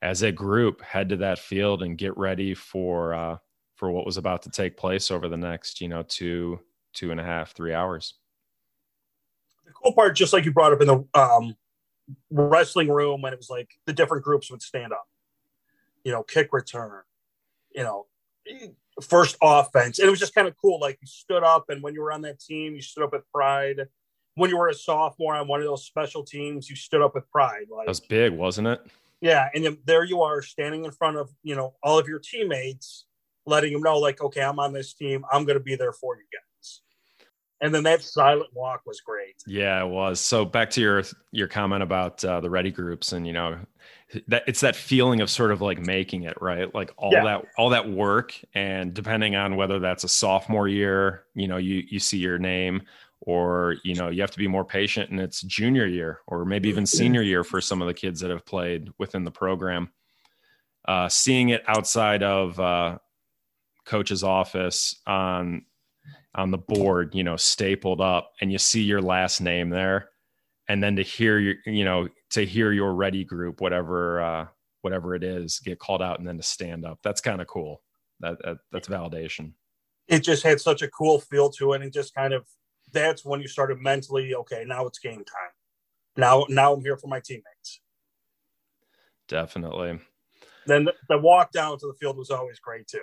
as 0.03 0.23
a 0.23 0.33
group 0.33 0.81
head 0.83 1.09
to 1.09 1.17
that 1.17 1.39
field 1.39 1.83
and 1.83 1.99
get 1.99 2.17
ready 2.17 2.55
for 2.55 3.15
uh, 3.15 3.37
for 3.75 3.91
what 3.91 4.07
was 4.07 4.17
about 4.17 4.43
to 4.43 4.51
take 4.51 4.77
place 4.77 5.11
over 5.11 5.29
the 5.29 5.37
next 5.37 5.81
you 5.81 5.89
know 5.89 6.03
two 6.03 6.61
two 6.93 7.11
and 7.11 7.21
a 7.21 7.25
half 7.25 7.53
three 7.53 7.75
hours. 7.75 8.15
The 9.65 9.73
cool 9.73 9.93
part, 9.93 10.17
just 10.17 10.33
like 10.33 10.45
you 10.45 10.53
brought 10.53 10.73
up 10.73 10.81
in 10.81 10.87
the 10.87 11.05
um, 11.15 11.55
wrestling 12.31 12.89
room, 12.89 13.23
when 13.23 13.33
it 13.33 13.39
was 13.39 13.51
like 13.51 13.71
the 13.87 13.93
different 13.93 14.25
groups 14.25 14.51
would 14.51 14.63
stand 14.63 14.93
up, 14.93 15.07
you 16.05 16.13
know, 16.13 16.23
kick 16.23 16.53
return, 16.53 17.03
you 17.75 17.83
know, 17.83 18.07
first 19.01 19.37
offense. 19.43 19.99
And 19.99 20.07
it 20.07 20.11
was 20.11 20.21
just 20.21 20.35
kind 20.35 20.49
of 20.49 20.55
cool. 20.61 20.81
Like 20.81 20.99
you 21.01 21.07
stood 21.07 21.43
up, 21.43 21.67
and 21.69 21.83
when 21.83 21.95
you 21.95 22.03
were 22.03 22.13
on 22.13 22.23
that 22.23 22.41
team, 22.41 22.75
you 22.75 22.83
stood 22.83 23.05
up 23.05 23.13
with 23.13 23.23
pride. 23.33 23.89
When 24.35 24.51
you 24.51 24.57
were 24.57 24.69
a 24.69 24.75
sophomore 24.75 25.35
on 25.35 25.49
one 25.49 25.61
of 25.61 25.67
those 25.67 25.85
special 25.85 26.23
teams, 26.23 26.71
you 26.71 26.77
stood 26.77 27.03
up 27.03 27.15
with 27.15 27.29
pride. 27.31 27.67
Like, 27.71 27.87
that 27.87 27.91
was 27.91 28.01
big, 28.01 28.33
wasn't 28.33 28.69
it? 28.69 28.81
Yeah, 29.21 29.49
and 29.55 29.65
then 29.65 29.79
there 29.85 30.05
you 30.05 30.23
are 30.23 30.41
standing 30.41 30.85
in 30.85 30.93
front 30.93 31.17
of 31.17 31.31
you 31.43 31.55
know 31.55 31.75
all 31.83 31.99
of 31.99 32.09
your 32.09 32.19
teammates, 32.19 33.05
letting 33.47 33.73
them 33.73 33.83
know 33.83 33.99
like, 33.99 34.23
okay, 34.23 34.43
I'm 34.43 34.59
on 34.59 34.73
this 34.73 34.95
team. 34.95 35.25
I'm 35.31 35.45
going 35.45 35.59
to 35.59 35.65
be 35.65 35.77
there 35.77 35.93
for 35.93 36.17
you 36.17 36.23
guys. 36.33 36.81
And 37.63 37.75
then 37.75 37.83
that 37.83 38.03
silent 38.03 38.49
walk 38.55 38.83
was 38.87 39.01
great. 39.03 39.37
Yeah, 39.47 39.85
it 39.85 39.89
was. 39.89 40.21
So 40.21 40.47
back 40.47 40.71
to 40.71 40.81
your 40.81 41.03
your 41.33 41.49
comment 41.49 41.83
about 41.83 42.25
uh, 42.25 42.41
the 42.41 42.49
ready 42.49 42.71
groups, 42.71 43.13
and 43.13 43.27
you 43.27 43.35
know, 43.35 43.59
that 44.29 44.45
it's 44.47 44.61
that 44.61 44.77
feeling 44.77 45.21
of 45.21 45.31
sort 45.31 45.53
of 45.53 45.61
like 45.61 45.79
making 45.79 46.25
it 46.25 46.41
right, 46.41 46.73
like 46.75 46.93
all 46.97 47.13
yeah. 47.13 47.25
that 47.25 47.45
all 47.57 47.71
that 47.71 47.89
work, 47.89 48.35
and 48.55 48.93
depending 48.93 49.37
on 49.37 49.57
whether 49.57 49.79
that's 49.79 50.05
a 50.05 50.09
sophomore 50.09 50.69
year, 50.69 51.25
you 51.35 51.49
know, 51.49 51.57
you 51.57 51.85
you 51.89 51.99
see 51.99 52.19
your 52.19 52.39
name, 52.39 52.83
or 53.21 53.77
you 53.85 53.95
know, 53.95 54.09
you 54.09 54.21
have 54.21 54.31
to 54.33 54.39
be 54.39 54.49
more 54.49 54.65
patient, 54.65 55.11
and 55.11 55.21
it's 55.21 55.43
junior 55.43 55.87
year, 55.87 56.21
or 56.27 56.45
maybe 56.45 56.69
even 56.69 56.87
senior 56.87 57.23
year 57.23 57.45
for 57.45 57.61
some 57.61 57.81
of 57.81 57.89
the 57.89 57.95
kids 57.95 58.21
that 58.21 58.31
have 58.31 58.45
played 58.45 58.91
within 58.99 59.25
the 59.25 59.31
program. 59.31 59.91
Uh, 60.87 61.09
seeing 61.09 61.51
it 61.51 61.63
outside 61.69 62.23
of 62.23 62.59
uh, 62.59 62.99
coach's 63.85 64.25
office 64.25 65.01
on 65.07 65.65
on 66.35 66.51
the 66.51 66.59
board, 66.59 67.15
you 67.15 67.25
know, 67.25 67.37
stapled 67.37 68.01
up 68.01 68.33
and 68.41 68.53
you 68.53 68.59
see 68.59 68.83
your 68.83 69.03
last 69.03 69.41
name 69.41 69.71
there. 69.71 70.10
And 70.71 70.81
then 70.81 70.95
to 70.95 71.03
hear 71.03 71.41
your, 71.41 71.57
you 71.67 71.85
know, 71.85 72.07
to 72.31 72.47
hear 72.47 72.71
your 72.71 72.95
ready 72.95 73.25
group, 73.25 73.61
whatever, 73.61 74.21
uh, 74.21 74.47
whatever 74.83 75.17
it 75.17 75.25
is, 75.25 75.59
get 75.59 75.81
called 75.81 76.01
out 76.01 76.21
and 76.21 76.29
then 76.29 76.37
to 76.37 76.45
stand 76.45 76.87
up. 76.87 77.01
That's 77.03 77.21
kind 77.21 77.41
of 77.41 77.49
cool. 77.49 77.83
That, 78.21 78.37
that 78.45 78.59
that's 78.71 78.87
validation. 78.87 79.55
It 80.07 80.21
just 80.21 80.45
had 80.45 80.61
such 80.61 80.83
a 80.83 80.89
cool 80.89 81.19
feel 81.19 81.51
to 81.59 81.73
it. 81.73 81.83
And 81.83 81.93
just 81.93 82.15
kind 82.15 82.33
of, 82.33 82.47
that's 82.93 83.25
when 83.25 83.41
you 83.41 83.49
started 83.49 83.81
mentally, 83.81 84.33
okay, 84.37 84.63
now 84.65 84.87
it's 84.87 85.01
game 85.01 85.25
time. 85.25 85.53
Now, 86.17 86.47
now 86.49 86.73
I'm 86.73 86.83
here 86.83 86.97
for 86.97 87.09
my 87.09 87.19
teammates. 87.19 87.81
Definitely. 89.27 89.99
Then 90.67 90.85
the, 90.85 90.95
the 91.09 91.19
walk 91.19 91.51
down 91.51 91.81
to 91.81 91.87
the 91.89 91.95
field 91.95 92.17
was 92.17 92.31
always 92.31 92.61
great 92.61 92.87
too 92.87 93.03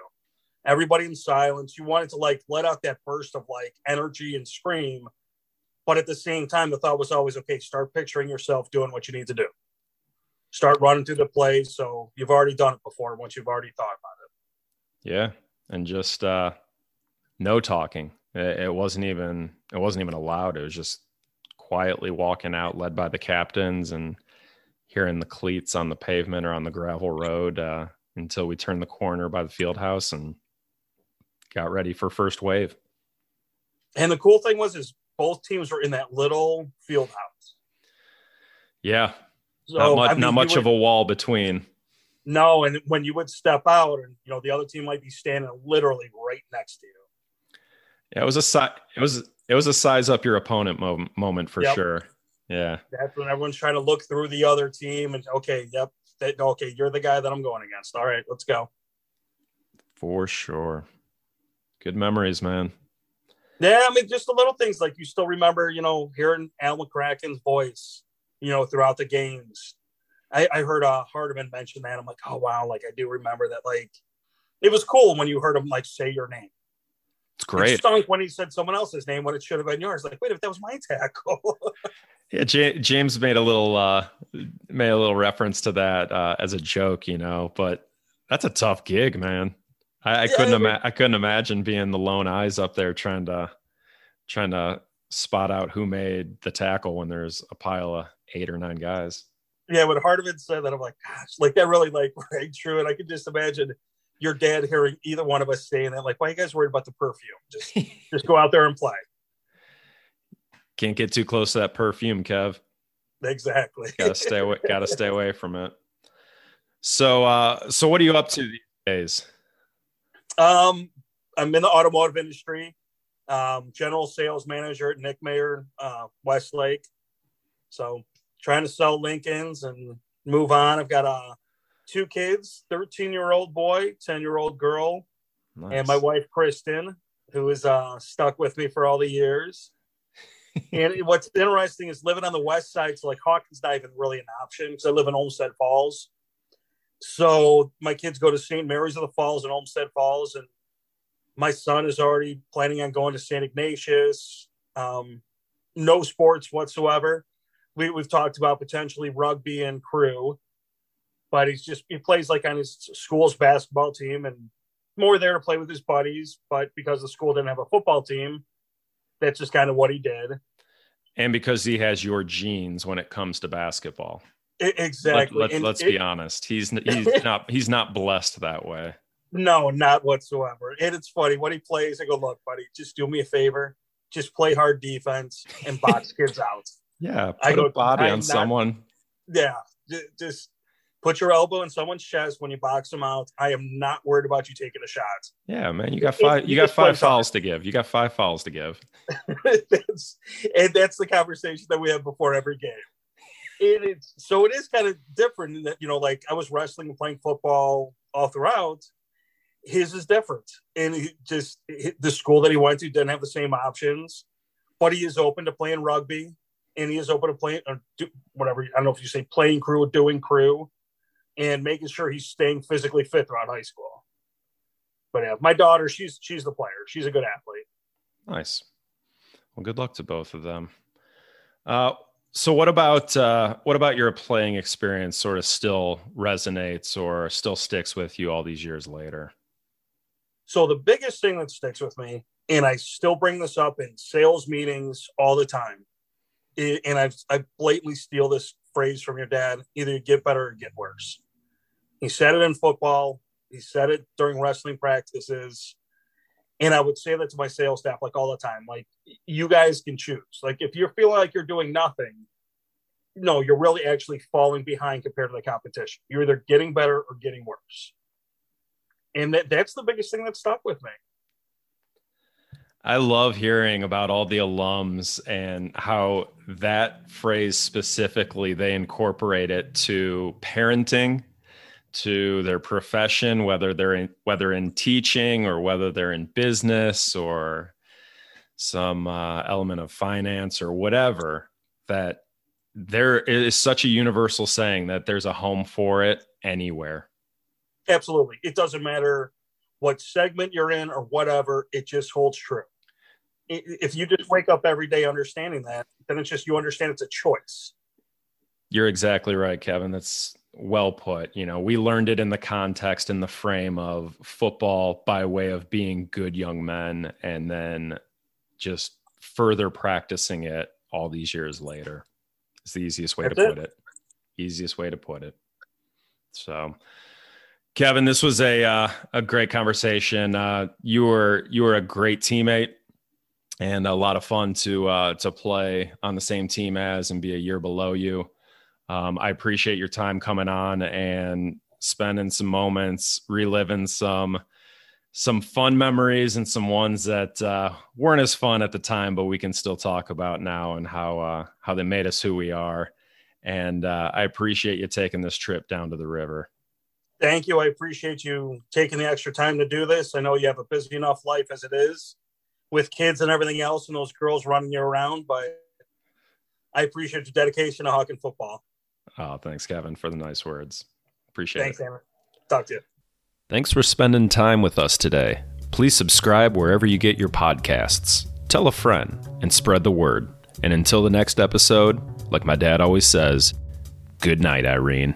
everybody 0.66 1.06
in 1.06 1.16
silence. 1.16 1.78
You 1.78 1.86
wanted 1.86 2.10
to 2.10 2.18
like 2.18 2.42
let 2.50 2.66
out 2.66 2.82
that 2.84 2.98
burst 3.06 3.36
of 3.36 3.46
like 3.50 3.74
energy 3.88 4.36
and 4.36 4.48
scream. 4.48 5.08
But 5.88 5.98
at 5.98 6.06
the 6.06 6.16
same 6.16 6.48
time, 6.48 6.70
the 6.70 6.78
thought 6.78 7.00
was 7.00 7.14
always 7.14 7.38
okay, 7.38 7.60
start 7.60 7.94
picturing 7.94 8.30
yourself 8.30 8.70
doing 8.70 8.92
what 8.92 9.08
you 9.08 9.18
need 9.18 9.28
to 9.28 9.34
do. 9.34 9.48
Start 10.52 10.80
running 10.82 11.06
through 11.06 11.16
the 11.16 11.26
plays. 11.26 11.76
So 11.76 12.12
you've 12.16 12.30
already 12.30 12.54
done 12.54 12.74
it 12.74 12.84
before 12.84 13.16
once 13.16 13.38
you've 13.38 13.48
already 13.48 13.72
thought 13.78 13.96
about 13.98 14.12
it. 14.24 15.10
Yeah. 15.10 15.32
And 15.70 15.88
just 15.88 16.24
uh 16.26 16.52
no 17.40 17.62
talking. 17.62 18.12
It, 18.36 18.60
it 18.60 18.74
wasn't 18.74 19.06
even 19.06 19.52
it 19.74 19.78
wasn't 19.78 20.02
even 20.02 20.14
allowed. 20.14 20.58
It 20.58 20.64
was 20.64 20.76
just 20.76 21.02
quietly 21.58 22.12
walking 22.12 22.54
out, 22.54 22.78
led 22.78 22.94
by 22.94 23.08
the 23.08 23.18
captains 23.18 23.94
and 23.94 24.18
hearing 24.88 25.20
the 25.20 25.26
cleats 25.26 25.74
on 25.74 25.88
the 25.88 25.96
pavement 25.96 26.46
or 26.46 26.54
on 26.54 26.64
the 26.64 26.72
gravel 26.72 27.12
road 27.12 27.60
uh, 27.60 27.88
until 28.18 28.46
we 28.46 28.56
turned 28.58 28.82
the 28.82 28.86
corner 28.86 29.30
by 29.30 29.44
the 29.44 29.50
field 29.50 29.78
house 29.78 30.12
and 30.12 30.36
got 31.54 31.72
ready 31.72 31.94
for 31.94 32.10
first 32.10 32.42
wave. 32.42 32.76
And 33.96 34.12
the 34.12 34.18
cool 34.18 34.40
thing 34.40 34.58
was 34.58 34.76
is 34.76 34.94
both 35.18 35.44
teams 35.44 35.72
were 35.72 35.82
in 35.82 35.92
that 35.92 36.14
little 36.14 36.72
field 36.82 37.10
house. 37.10 37.56
Yeah. 38.82 39.14
So, 39.66 39.78
not 39.78 39.96
much, 39.96 40.10
I 40.10 40.14
mean, 40.14 40.22
not 40.22 40.34
much 40.34 40.52
would, 40.52 40.60
of 40.60 40.66
a 40.66 40.72
wall 40.72 41.06
between. 41.06 41.66
No, 42.26 42.64
and 42.64 42.80
when 42.86 43.04
you 43.04 43.14
would 43.16 43.30
step 43.30 43.64
out 43.68 44.00
and 44.00 44.16
you 44.24 44.32
know 44.32 44.40
the 44.42 44.52
other 44.52 44.66
team 44.66 44.86
might 44.86 45.02
be 45.02 45.10
standing 45.10 45.50
literally 45.66 46.10
right 46.14 46.44
next 46.54 46.78
to 46.78 46.88
you. 46.88 46.94
Yeah, 48.16 48.22
it 48.22 48.26
was 48.26 48.38
a 48.38 48.42
si- 48.42 48.60
it 48.96 49.02
was 49.02 49.30
it 49.48 49.56
was 49.56 49.68
a 49.68 49.74
size 49.74 50.10
up 50.10 50.24
your 50.24 50.36
opponent 50.36 50.80
mo- 50.80 51.08
moment 51.18 51.50
for 51.50 51.64
yep. 51.64 51.76
sure. 51.76 52.04
Yeah. 52.50 52.78
That's 52.92 53.16
when 53.18 53.28
everyone's 53.28 53.58
trying 53.58 53.74
to 53.74 53.82
look 53.82 54.08
through 54.08 54.30
the 54.30 54.44
other 54.44 54.70
team 54.70 55.16
and 55.16 55.24
okay, 55.36 55.68
yep, 55.72 55.90
that, 56.20 56.40
okay, 56.40 56.74
you're 56.78 56.90
the 56.90 57.00
guy 57.00 57.20
that 57.20 57.32
I'm 57.32 57.42
going 57.42 57.64
against. 57.64 57.96
All 57.96 58.06
right, 58.06 58.24
let's 58.30 58.44
go. 58.44 58.70
For 59.96 60.28
sure. 60.28 60.86
Good 61.84 61.96
memories, 61.96 62.42
man. 62.42 62.72
Yeah, 63.60 63.86
I 63.90 63.94
mean, 63.94 64.08
just 64.08 64.26
the 64.26 64.34
little 64.34 64.54
things 64.54 64.80
like 64.80 64.98
you 64.98 65.06
still 65.06 65.28
remember, 65.28 65.70
you 65.70 65.82
know, 65.82 66.12
hearing 66.16 66.52
Al 66.62 66.78
McCracken's 66.78 67.40
voice, 67.44 68.04
you 68.40 68.50
know, 68.50 68.66
throughout 68.66 68.98
the 68.98 69.06
games. 69.06 69.76
I, 70.32 70.48
I 70.52 70.62
heard 70.62 70.84
uh, 70.84 71.04
Hardiman 71.06 71.50
mention 71.52 71.82
that. 71.84 71.98
I'm 71.98 72.06
like, 72.06 72.20
oh 72.28 72.38
wow, 72.38 72.68
like 72.68 72.82
I 72.88 72.92
do 72.96 73.10
remember 73.10 73.48
that. 73.50 73.62
Like, 73.66 73.92
it 74.62 74.72
was 74.72 74.84
cool 74.84 75.16
when 75.16 75.28
you 75.28 75.40
heard 75.40 75.56
him 75.56 75.68
like 75.68 75.86
say 75.86 76.10
your 76.10 76.28
name. 76.28 76.50
It's 77.38 77.46
great. 77.46 77.74
It 77.74 77.78
stunk 77.80 78.08
when 78.08 78.20
he 78.20 78.28
said 78.28 78.52
someone 78.52 78.76
else's 78.76 79.08
name 79.08 79.24
when 79.24 79.36
it 79.36 79.44
should 79.44 79.60
have 79.60 79.68
been 79.68 79.80
yours. 79.80 80.04
Like, 80.04 80.20
wait, 80.22 80.32
if 80.32 80.42
that 80.42 80.48
was 80.48 80.60
my 80.60 80.80
tackle. 80.88 81.58
yeah, 82.32 82.44
J- 82.44 82.80
James 82.80 83.20
made 83.20 83.38
a 83.38 83.42
little 83.42 83.76
uh, 83.76 84.08
made 84.70 84.90
a 84.90 84.98
little 84.98 85.16
reference 85.16 85.62
to 85.62 85.72
that 85.74 86.12
uh, 86.12 86.36
as 86.40 86.54
a 86.54 86.58
joke, 86.58 87.08
you 87.08 87.18
know. 87.18 87.54
But 87.56 87.90
that's 88.30 88.46
a 88.46 88.50
tough 88.50 88.84
gig, 88.86 89.20
man. 89.20 89.56
I, 90.04 90.24
I 90.24 90.28
couldn't 90.28 90.54
I, 90.54 90.58
ima- 90.58 90.82
I 90.84 90.92
couldn't 90.92 91.16
imagine 91.16 91.64
being 91.64 91.92
the 91.92 92.00
lone 92.00 92.28
eyes 92.28 92.60
up 92.60 92.76
there 92.76 92.94
trying 92.94 93.26
to 93.26 93.52
trying 94.28 94.52
to 94.52 94.82
spot 95.10 95.52
out 95.52 95.72
who 95.72 95.86
made 95.86 96.40
the 96.42 96.52
tackle 96.52 96.96
when 96.96 97.08
there's 97.08 97.44
a 97.52 97.56
pile 97.56 97.96
of 97.96 98.08
eight 98.34 98.50
or 98.50 98.58
nine 98.58 98.76
guys. 98.76 99.24
Yeah, 99.70 99.84
when 99.84 99.98
Hardiman 99.98 100.38
said 100.40 100.64
that, 100.64 100.74
I'm 100.74 100.80
like, 100.80 100.96
gosh, 101.06 101.36
like 101.40 101.56
that 101.56 101.68
really 101.68 101.90
like 101.90 102.14
rang 102.32 102.52
true. 102.56 102.80
And 102.80 102.88
I 102.88 102.94
could 102.94 103.10
just 103.10 103.28
imagine 103.28 103.74
your 104.20 104.34
dad 104.34 104.66
hearing 104.66 104.96
either 105.04 105.24
one 105.24 105.42
of 105.42 105.50
us 105.50 105.68
saying 105.68 105.92
that, 105.92 106.04
like, 106.04 106.20
why 106.20 106.28
are 106.28 106.30
you 106.32 106.36
guys 106.36 106.56
worried 106.56 106.70
about 106.70 106.86
the 106.86 106.94
perfume? 106.94 107.38
Just 107.52 107.74
just 108.12 108.26
go 108.26 108.38
out 108.38 108.52
there 108.52 108.66
and 108.66 108.76
play. 108.76 108.94
Can't 110.78 110.96
get 110.96 111.12
too 111.12 111.26
close 111.26 111.54
to 111.54 111.60
that 111.60 111.74
perfume, 111.74 112.24
Kev. 112.24 112.60
Exactly. 113.24 113.90
gotta 113.98 114.14
stay 114.14 114.40
away 114.40 114.58
gotta 114.68 114.86
stay 114.86 115.08
away 115.08 115.32
from 115.32 115.56
it. 115.56 115.74
So 116.82 117.24
uh 117.24 117.70
so 117.70 117.88
what 117.88 118.00
are 118.00 118.04
you 118.04 118.16
up 118.16 118.30
to 118.30 118.44
these 118.44 118.60
days? 118.86 119.26
Um, 120.38 120.90
I'm 121.38 121.54
in 121.54 121.62
the 121.62 121.70
automotive 121.70 122.18
industry. 122.18 122.76
Um, 123.28 123.72
general 123.74 124.08
sales 124.08 124.48
manager 124.48 124.92
at 124.92 125.00
Nick 125.00 125.18
Mayer, 125.22 125.66
uh, 125.80 126.08
Westlake. 126.24 126.86
So 127.70 128.04
trying 128.42 128.64
to 128.64 128.70
sell 128.70 129.02
Lincolns 129.02 129.64
and 129.64 129.98
move 130.26 130.52
on. 130.52 130.80
I've 130.80 130.90
got 130.90 131.06
uh, 131.06 131.36
two 131.88 132.06
kids, 132.06 132.64
13 132.70 133.12
year 133.12 133.32
old 133.32 133.54
boy, 133.54 133.96
10 134.02 134.22
year 134.22 134.38
old 134.38 134.58
girl, 134.58 135.06
nice. 135.56 135.72
and 135.74 135.88
my 135.88 135.98
wife, 135.98 136.30
Kristen, 136.30 136.96
who 137.34 137.50
is 137.50 137.66
uh, 137.66 138.00
stuck 138.00 138.40
with 138.40 138.58
me 138.58 138.68
for 138.68 138.86
all 138.86 138.98
the 138.98 139.10
years. 139.10 139.72
and 140.74 141.06
what's 141.06 141.30
interesting 141.36 141.90
is 141.90 142.04
living 142.04 142.24
on 142.24 142.34
the 142.34 142.42
west 142.42 142.72
side, 142.72 142.98
so 142.98 143.08
like 143.08 143.20
Hawken's 143.24 143.62
not 143.62 143.76
even 143.76 143.92
really 143.96 144.20
an 144.20 144.26
option 144.42 144.72
because 144.72 144.86
I 144.86 144.92
live 144.92 145.08
in 145.08 145.16
Olmsted 145.16 145.52
Falls. 145.58 146.10
So 147.02 147.72
my 147.80 147.94
kids 147.94 148.20
go 148.20 148.32
to 148.32 148.38
St. 148.38 148.68
Mary's 148.68 148.98
of 148.98 149.02
the 149.02 149.08
Falls 149.10 149.44
and 149.44 149.54
Olmsted 149.54 149.90
Falls, 149.94 150.36
and 150.36 150.48
my 151.36 151.52
son 151.52 151.86
is 151.86 152.00
already 152.00 152.42
planning 152.52 152.82
on 152.82 152.92
going 152.92 153.14
to 153.14 153.20
St. 153.20 153.44
Ignatius. 153.44 154.50
Um, 154.76 155.22
no 155.76 156.02
sports 156.02 156.52
whatsoever. 156.52 157.26
We, 157.76 157.92
we've 157.92 158.10
talked 158.10 158.38
about 158.38 158.60
potentially 158.60 159.10
rugby 159.10 159.64
and 159.64 159.84
crew, 159.84 160.40
but 161.32 161.48
he's 161.48 161.64
just 161.64 161.84
he 161.88 162.00
plays 162.00 162.30
like 162.30 162.46
on 162.46 162.58
his 162.58 162.90
school's 162.94 163.36
basketball 163.36 163.92
team 163.92 164.26
and 164.26 164.50
more 164.98 165.20
there 165.20 165.34
to 165.34 165.40
play 165.40 165.58
with 165.58 165.70
his 165.70 165.82
buddies. 165.82 166.40
But 166.50 166.72
because 166.76 167.02
the 167.02 167.08
school 167.08 167.34
didn't 167.36 167.50
have 167.50 167.60
a 167.60 167.66
football 167.66 168.02
team, 168.02 168.44
that's 169.22 169.38
just 169.38 169.54
kind 169.54 169.70
of 169.70 169.76
what 169.76 169.92
he 169.92 170.00
did. 170.00 170.40
And 171.16 171.32
because 171.32 171.64
he 171.64 171.78
has 171.78 172.04
your 172.04 172.24
genes 172.24 172.86
when 172.86 172.98
it 172.98 173.10
comes 173.10 173.40
to 173.42 173.48
basketball. 173.48 174.22
Exactly. 174.60 175.38
Let, 175.38 175.64
us 175.64 175.84
be 175.84 176.00
honest. 176.00 176.46
He's 176.46 176.70
he's 176.86 177.24
not 177.24 177.50
he's 177.50 177.70
not 177.70 177.94
blessed 177.94 178.40
that 178.42 178.66
way. 178.66 178.96
No, 179.32 179.70
not 179.70 180.04
whatsoever. 180.04 180.76
And 180.80 180.96
it's 180.96 181.10
funny 181.10 181.38
when 181.38 181.52
he 181.52 181.60
plays. 181.60 182.00
I 182.02 182.06
go, 182.06 182.18
look, 182.18 182.40
buddy, 182.46 182.64
just 182.76 182.96
do 182.96 183.08
me 183.08 183.20
a 183.20 183.26
favor. 183.26 183.76
Just 184.10 184.34
play 184.34 184.54
hard 184.54 184.82
defense 184.82 185.46
and 185.66 185.80
box 185.82 186.12
kids 186.18 186.40
out. 186.40 186.68
Yeah, 187.00 187.34
put 187.34 187.46
I 187.46 187.54
go, 187.54 187.70
body 187.70 188.06
on 188.06 188.20
not, 188.20 188.24
someone. 188.24 188.84
Yeah, 189.28 189.56
just 190.18 190.50
put 191.04 191.20
your 191.20 191.32
elbow 191.32 191.62
in 191.62 191.70
someone's 191.70 192.04
chest 192.04 192.38
when 192.40 192.50
you 192.50 192.58
box 192.58 192.90
them 192.90 193.04
out. 193.04 193.30
I 193.38 193.52
am 193.52 193.78
not 193.78 194.00
worried 194.06 194.26
about 194.26 194.50
you 194.50 194.56
taking 194.56 194.82
a 194.84 194.88
shot. 194.88 195.04
Yeah, 195.46 195.72
man, 195.74 195.94
you 195.94 196.00
got 196.00 196.16
five. 196.16 196.44
You, 196.44 196.52
you 196.52 196.56
got 196.56 196.72
five 196.72 196.98
fouls 196.98 197.30
to 197.32 197.42
give. 197.42 197.66
You 197.66 197.72
got 197.74 197.86
five 197.86 198.14
fouls 198.14 198.44
to 198.46 198.50
give. 198.50 198.80
that's, 199.70 200.18
and 200.56 200.74
that's 200.74 200.98
the 200.98 201.06
conversation 201.06 201.68
that 201.70 201.80
we 201.80 201.92
have 201.92 202.04
before 202.04 202.34
every 202.34 202.58
game 202.58 202.72
it 203.60 203.98
is 203.98 204.14
so 204.18 204.46
it 204.46 204.54
is 204.54 204.68
kind 204.68 204.88
of 204.88 204.98
different 205.14 205.66
that 205.66 205.78
you 205.80 205.88
know 205.88 205.98
like 205.98 206.24
i 206.30 206.34
was 206.34 206.52
wrestling 206.52 206.90
and 206.90 206.98
playing 206.98 207.18
football 207.18 207.94
all 208.14 208.28
throughout. 208.28 208.84
His 209.64 209.94
is 209.94 210.06
different 210.06 210.50
and 210.76 210.96
he 210.96 211.10
just 211.24 211.60
the 212.00 212.12
school 212.12 212.42
that 212.42 212.52
he 212.52 212.58
went 212.58 212.80
to 212.80 212.90
didn't 212.90 213.10
have 213.10 213.20
the 213.20 213.28
same 213.28 213.54
options 213.54 214.24
but 214.80 214.94
he 214.94 215.06
is 215.06 215.18
open 215.18 215.44
to 215.44 215.52
playing 215.52 215.82
rugby 215.82 216.34
and 216.78 216.90
he 216.90 216.98
is 216.98 217.10
open 217.10 217.30
to 217.30 217.36
playing 217.36 217.62
or 217.68 217.82
do, 217.98 218.08
whatever 218.32 218.64
i 218.64 218.68
don't 218.76 218.86
know 218.86 218.92
if 218.92 219.02
you 219.02 219.10
say 219.10 219.28
playing 219.30 219.60
crew 219.60 219.84
or 219.84 219.88
doing 219.88 220.22
crew 220.22 220.70
and 221.38 221.64
making 221.64 221.90
sure 221.90 222.10
he's 222.10 222.26
staying 222.26 222.62
physically 222.62 223.04
fit 223.04 223.28
throughout 223.28 223.50
high 223.50 223.62
school. 223.62 224.06
But 225.12 225.24
yeah 225.24 225.36
my 225.42 225.54
daughter 225.54 225.90
she's 225.90 226.18
she's 226.22 226.46
the 226.46 226.52
player. 226.54 226.86
She's 226.88 227.06
a 227.06 227.12
good 227.12 227.26
athlete. 227.26 227.68
Nice. 228.26 228.64
Well 229.56 229.66
good 229.66 229.78
luck 229.78 229.96
to 229.96 230.04
both 230.04 230.34
of 230.34 230.44
them. 230.44 230.70
Uh, 231.66 231.92
so 232.32 232.54
what 232.54 232.68
about 232.68 233.16
uh, 233.18 233.56
what 233.64 233.76
about 233.76 233.98
your 233.98 234.12
playing 234.12 234.56
experience? 234.56 235.18
Sort 235.18 235.38
of 235.38 235.46
still 235.46 236.02
resonates 236.16 236.96
or 236.96 237.30
still 237.30 237.56
sticks 237.56 237.96
with 237.96 238.20
you 238.20 238.32
all 238.32 238.44
these 238.44 238.64
years 238.64 238.88
later? 238.88 239.32
So 240.46 240.68
the 240.68 240.76
biggest 240.76 241.22
thing 241.22 241.38
that 241.40 241.52
sticks 241.52 241.82
with 241.82 241.98
me 241.98 242.24
and 242.50 242.66
I 242.66 242.76
still 242.78 243.16
bring 243.16 243.40
this 243.40 243.58
up 243.58 243.80
in 243.80 243.98
sales 243.98 244.48
meetings 244.48 245.08
all 245.18 245.36
the 245.36 245.46
time. 245.46 245.86
And 246.58 246.98
I 246.98 247.12
I 247.30 247.44
blatantly 247.60 247.96
steal 247.96 248.30
this 248.30 248.56
phrase 248.74 249.02
from 249.02 249.18
your 249.18 249.28
dad: 249.28 249.60
either 249.76 249.92
you 249.92 250.00
get 250.00 250.24
better 250.24 250.48
or 250.48 250.52
get 250.54 250.72
worse. 250.76 251.22
He 252.02 252.10
said 252.10 252.36
it 252.36 252.42
in 252.42 252.56
football. 252.56 253.22
He 253.50 253.60
said 253.60 253.90
it 253.90 254.08
during 254.18 254.40
wrestling 254.40 254.78
practices. 254.78 255.76
And 256.60 256.74
I 256.74 256.82
would 256.82 256.98
say 256.98 257.16
that 257.16 257.30
to 257.30 257.38
my 257.38 257.48
sales 257.48 257.82
staff 257.82 258.00
like 258.02 258.16
all 258.16 258.32
the 258.32 258.38
time. 258.38 258.66
Like, 258.68 258.88
you 259.26 259.48
guys 259.48 259.82
can 259.82 259.96
choose. 259.96 260.22
Like, 260.42 260.58
if 260.60 260.76
you're 260.76 260.94
feeling 260.96 261.18
like 261.18 261.34
you're 261.34 261.44
doing 261.44 261.72
nothing, 261.72 262.14
no, 263.16 263.42
you're 263.42 263.58
really 263.58 263.86
actually 263.86 264.20
falling 264.32 264.64
behind 264.64 265.04
compared 265.04 265.30
to 265.30 265.36
the 265.36 265.42
competition. 265.42 266.02
You're 266.10 266.24
either 266.24 266.44
getting 266.48 266.74
better 266.74 267.00
or 267.00 267.16
getting 267.22 267.46
worse. 267.46 267.94
And 269.16 269.34
that, 269.34 269.50
that's 269.50 269.74
the 269.74 269.84
biggest 269.84 270.12
thing 270.12 270.26
that 270.26 270.38
stuck 270.38 270.62
with 270.64 270.82
me. 270.84 270.92
I 272.84 272.98
love 272.98 273.36
hearing 273.36 273.84
about 273.84 274.10
all 274.10 274.26
the 274.26 274.38
alums 274.38 275.20
and 275.28 275.72
how 275.76 276.30
that 276.48 277.12
phrase 277.12 277.58
specifically 277.58 278.54
they 278.54 278.74
incorporate 278.76 279.52
it 279.52 279.74
to 279.76 280.36
parenting, 280.42 281.24
to 281.94 282.44
their 282.44 282.60
profession, 282.60 283.44
whether 283.44 283.74
they're 283.74 283.96
in 283.96 284.10
whether 284.24 284.54
in 284.54 284.72
teaching 284.72 285.46
or 285.46 285.60
whether 285.60 285.92
they're 285.92 286.14
in 286.14 286.26
business 286.26 287.16
or 287.16 287.74
some 288.56 289.08
uh, 289.08 289.44
element 289.44 289.82
of 289.82 289.92
finance 289.92 290.62
or 290.62 290.72
whatever. 290.72 291.50
That 291.88 292.24
there 292.76 293.20
is 293.20 293.56
such 293.56 293.86
a 293.86 293.90
universal 293.90 294.46
saying 294.46 294.88
that 294.88 295.06
there's 295.06 295.26
a 295.26 295.34
home 295.34 295.64
for 295.64 296.04
it 296.04 296.24
anywhere. 296.44 297.10
Absolutely, 297.90 298.40
it 298.44 298.56
doesn't 298.56 298.84
matter 298.84 299.32
what 299.80 300.02
segment 300.02 300.54
you're 300.54 300.72
in 300.72 300.90
or 300.90 301.04
whatever. 301.04 301.68
It 301.72 301.88
just 301.88 302.12
holds 302.12 302.38
true 302.38 302.64
if 303.50 303.96
you 303.96 304.06
just 304.06 304.30
wake 304.30 304.50
up 304.50 304.66
every 304.66 304.88
day 304.88 305.06
understanding 305.06 305.62
that, 305.64 305.88
then 306.08 306.20
it's 306.20 306.30
just 306.30 306.48
you 306.48 306.58
understand 306.58 306.92
it's 306.92 307.02
a 307.02 307.08
choice. 307.08 307.74
You're 308.70 308.88
exactly 308.88 309.36
right, 309.36 309.60
Kevin. 309.60 309.92
That's 309.92 310.36
well 310.60 310.92
put. 310.92 311.36
You 311.36 311.46
know, 311.46 311.60
we 311.60 311.78
learned 311.78 312.10
it 312.10 312.20
in 312.20 312.30
the 312.30 312.38
context 312.38 313.10
in 313.10 313.20
the 313.20 313.28
frame 313.28 313.78
of 313.78 314.18
football 314.24 315.04
by 315.06 315.26
way 315.26 315.50
of 315.50 315.70
being 315.70 316.10
good 316.12 316.36
young 316.36 316.64
men 316.64 317.14
and 317.24 317.50
then 317.50 318.00
just 318.58 318.94
further 319.20 319.70
practicing 319.70 320.44
it 320.44 320.70
all 320.92 321.10
these 321.10 321.34
years 321.34 321.62
later. 321.62 322.06
It's 322.64 322.74
the 322.74 322.82
easiest 322.82 323.18
way 323.18 323.26
That's 323.26 323.40
to 323.40 323.48
put 323.50 323.58
it. 323.60 323.64
it. 323.66 323.74
Easiest 324.38 324.78
way 324.78 324.90
to 324.90 324.98
put 324.98 325.24
it. 325.24 325.36
So, 326.32 326.76
Kevin, 327.76 328.06
this 328.06 328.22
was 328.22 328.42
a 328.42 328.64
uh, 328.64 328.90
a 329.14 329.22
great 329.22 329.50
conversation. 329.50 330.36
Uh, 330.36 330.68
you 330.82 331.06
were 331.06 331.48
you 331.50 331.64
were 331.64 331.76
a 331.76 331.82
great 331.82 332.22
teammate 332.22 332.74
and 333.60 333.88
a 333.88 333.94
lot 333.94 334.16
of 334.16 334.24
fun 334.24 334.54
to 334.54 334.88
uh, 334.88 335.14
to 335.16 335.32
play 335.32 335.92
on 336.04 336.16
the 336.16 336.22
same 336.22 336.48
team 336.48 336.78
as 336.78 337.12
and 337.12 337.22
be 337.22 337.34
a 337.34 337.38
year 337.38 337.60
below 337.60 337.94
you. 337.94 338.30
Um, 338.90 339.18
I 339.20 339.30
appreciate 339.30 339.78
your 339.78 339.88
time 339.88 340.20
coming 340.20 340.48
on 340.48 340.82
and 340.82 341.60
spending 341.80 342.30
some 342.30 342.48
moments 342.48 343.22
reliving 343.28 343.88
some 343.88 344.40
some 345.12 345.42
fun 345.42 345.76
memories 345.76 346.38
and 346.38 346.48
some 346.48 346.68
ones 346.68 347.04
that 347.06 347.42
uh, 347.42 347.72
weren't 347.96 348.22
as 348.22 348.36
fun 348.36 348.62
at 348.62 348.72
the 348.72 348.78
time, 348.78 349.16
but 349.16 349.26
we 349.26 349.40
can 349.40 349.52
still 349.52 349.76
talk 349.76 350.12
about 350.12 350.42
now 350.42 350.76
and 350.76 350.86
how 350.86 351.20
uh, 351.20 351.46
how 351.60 351.74
they 351.74 351.84
made 351.84 352.06
us 352.06 352.22
who 352.22 352.36
we 352.36 352.52
are. 352.52 352.92
And 353.42 353.84
uh, 353.84 354.12
I 354.14 354.24
appreciate 354.24 354.78
you 354.78 354.88
taking 354.88 355.22
this 355.22 355.36
trip 355.36 355.68
down 355.68 355.90
to 355.90 355.98
the 355.98 356.08
river. 356.08 356.52
Thank 357.20 357.48
you. 357.48 357.60
I 357.60 357.66
appreciate 357.66 358.24
you 358.24 358.62
taking 358.72 359.00
the 359.00 359.10
extra 359.10 359.34
time 359.34 359.58
to 359.58 359.68
do 359.68 359.86
this. 359.88 360.14
I 360.14 360.20
know 360.20 360.36
you 360.36 360.48
have 360.48 360.60
a 360.60 360.66
busy 360.66 360.96
enough 360.96 361.26
life 361.26 361.48
as 361.50 361.64
it 361.64 361.72
is 361.74 362.16
with 362.70 362.92
kids 362.92 363.22
and 363.22 363.32
everything 363.32 363.60
else 363.60 363.88
and 363.88 363.96
those 363.96 364.12
girls 364.12 364.46
running 364.46 364.72
you 364.72 364.80
around. 364.80 365.26
But 365.26 365.58
I 366.76 366.84
appreciate 366.84 367.26
your 367.26 367.32
dedication 367.34 367.86
to 367.86 368.06
and 368.08 368.22
football. 368.22 368.64
Oh, 369.18 369.38
thanks, 369.38 369.66
Kevin, 369.66 369.96
for 369.96 370.10
the 370.10 370.16
nice 370.16 370.46
words. 370.46 370.86
Appreciate 371.30 371.64
thanks, 371.64 371.80
it. 371.80 371.84
Thanks, 371.84 371.88
Hammer. 371.88 372.04
Talk 372.50 372.66
to 372.68 372.76
you. 372.76 372.80
Thanks 373.50 373.72
for 373.72 373.84
spending 373.84 374.30
time 374.30 374.62
with 374.62 374.78
us 374.78 374.98
today. 374.98 375.44
Please 375.72 375.94
subscribe 375.94 376.58
wherever 376.58 376.86
you 376.86 376.98
get 376.98 377.18
your 377.18 377.30
podcasts. 377.30 378.28
Tell 378.50 378.68
a 378.68 378.72
friend 378.72 379.20
and 379.42 379.52
spread 379.52 379.84
the 379.84 379.92
word. 379.92 380.30
And 380.64 380.74
until 380.74 381.04
the 381.04 381.10
next 381.10 381.40
episode, 381.40 382.02
like 382.32 382.46
my 382.46 382.56
dad 382.56 382.82
always 382.82 383.06
says, 383.06 383.54
good 384.20 384.42
night, 384.42 384.66
Irene. 384.66 385.16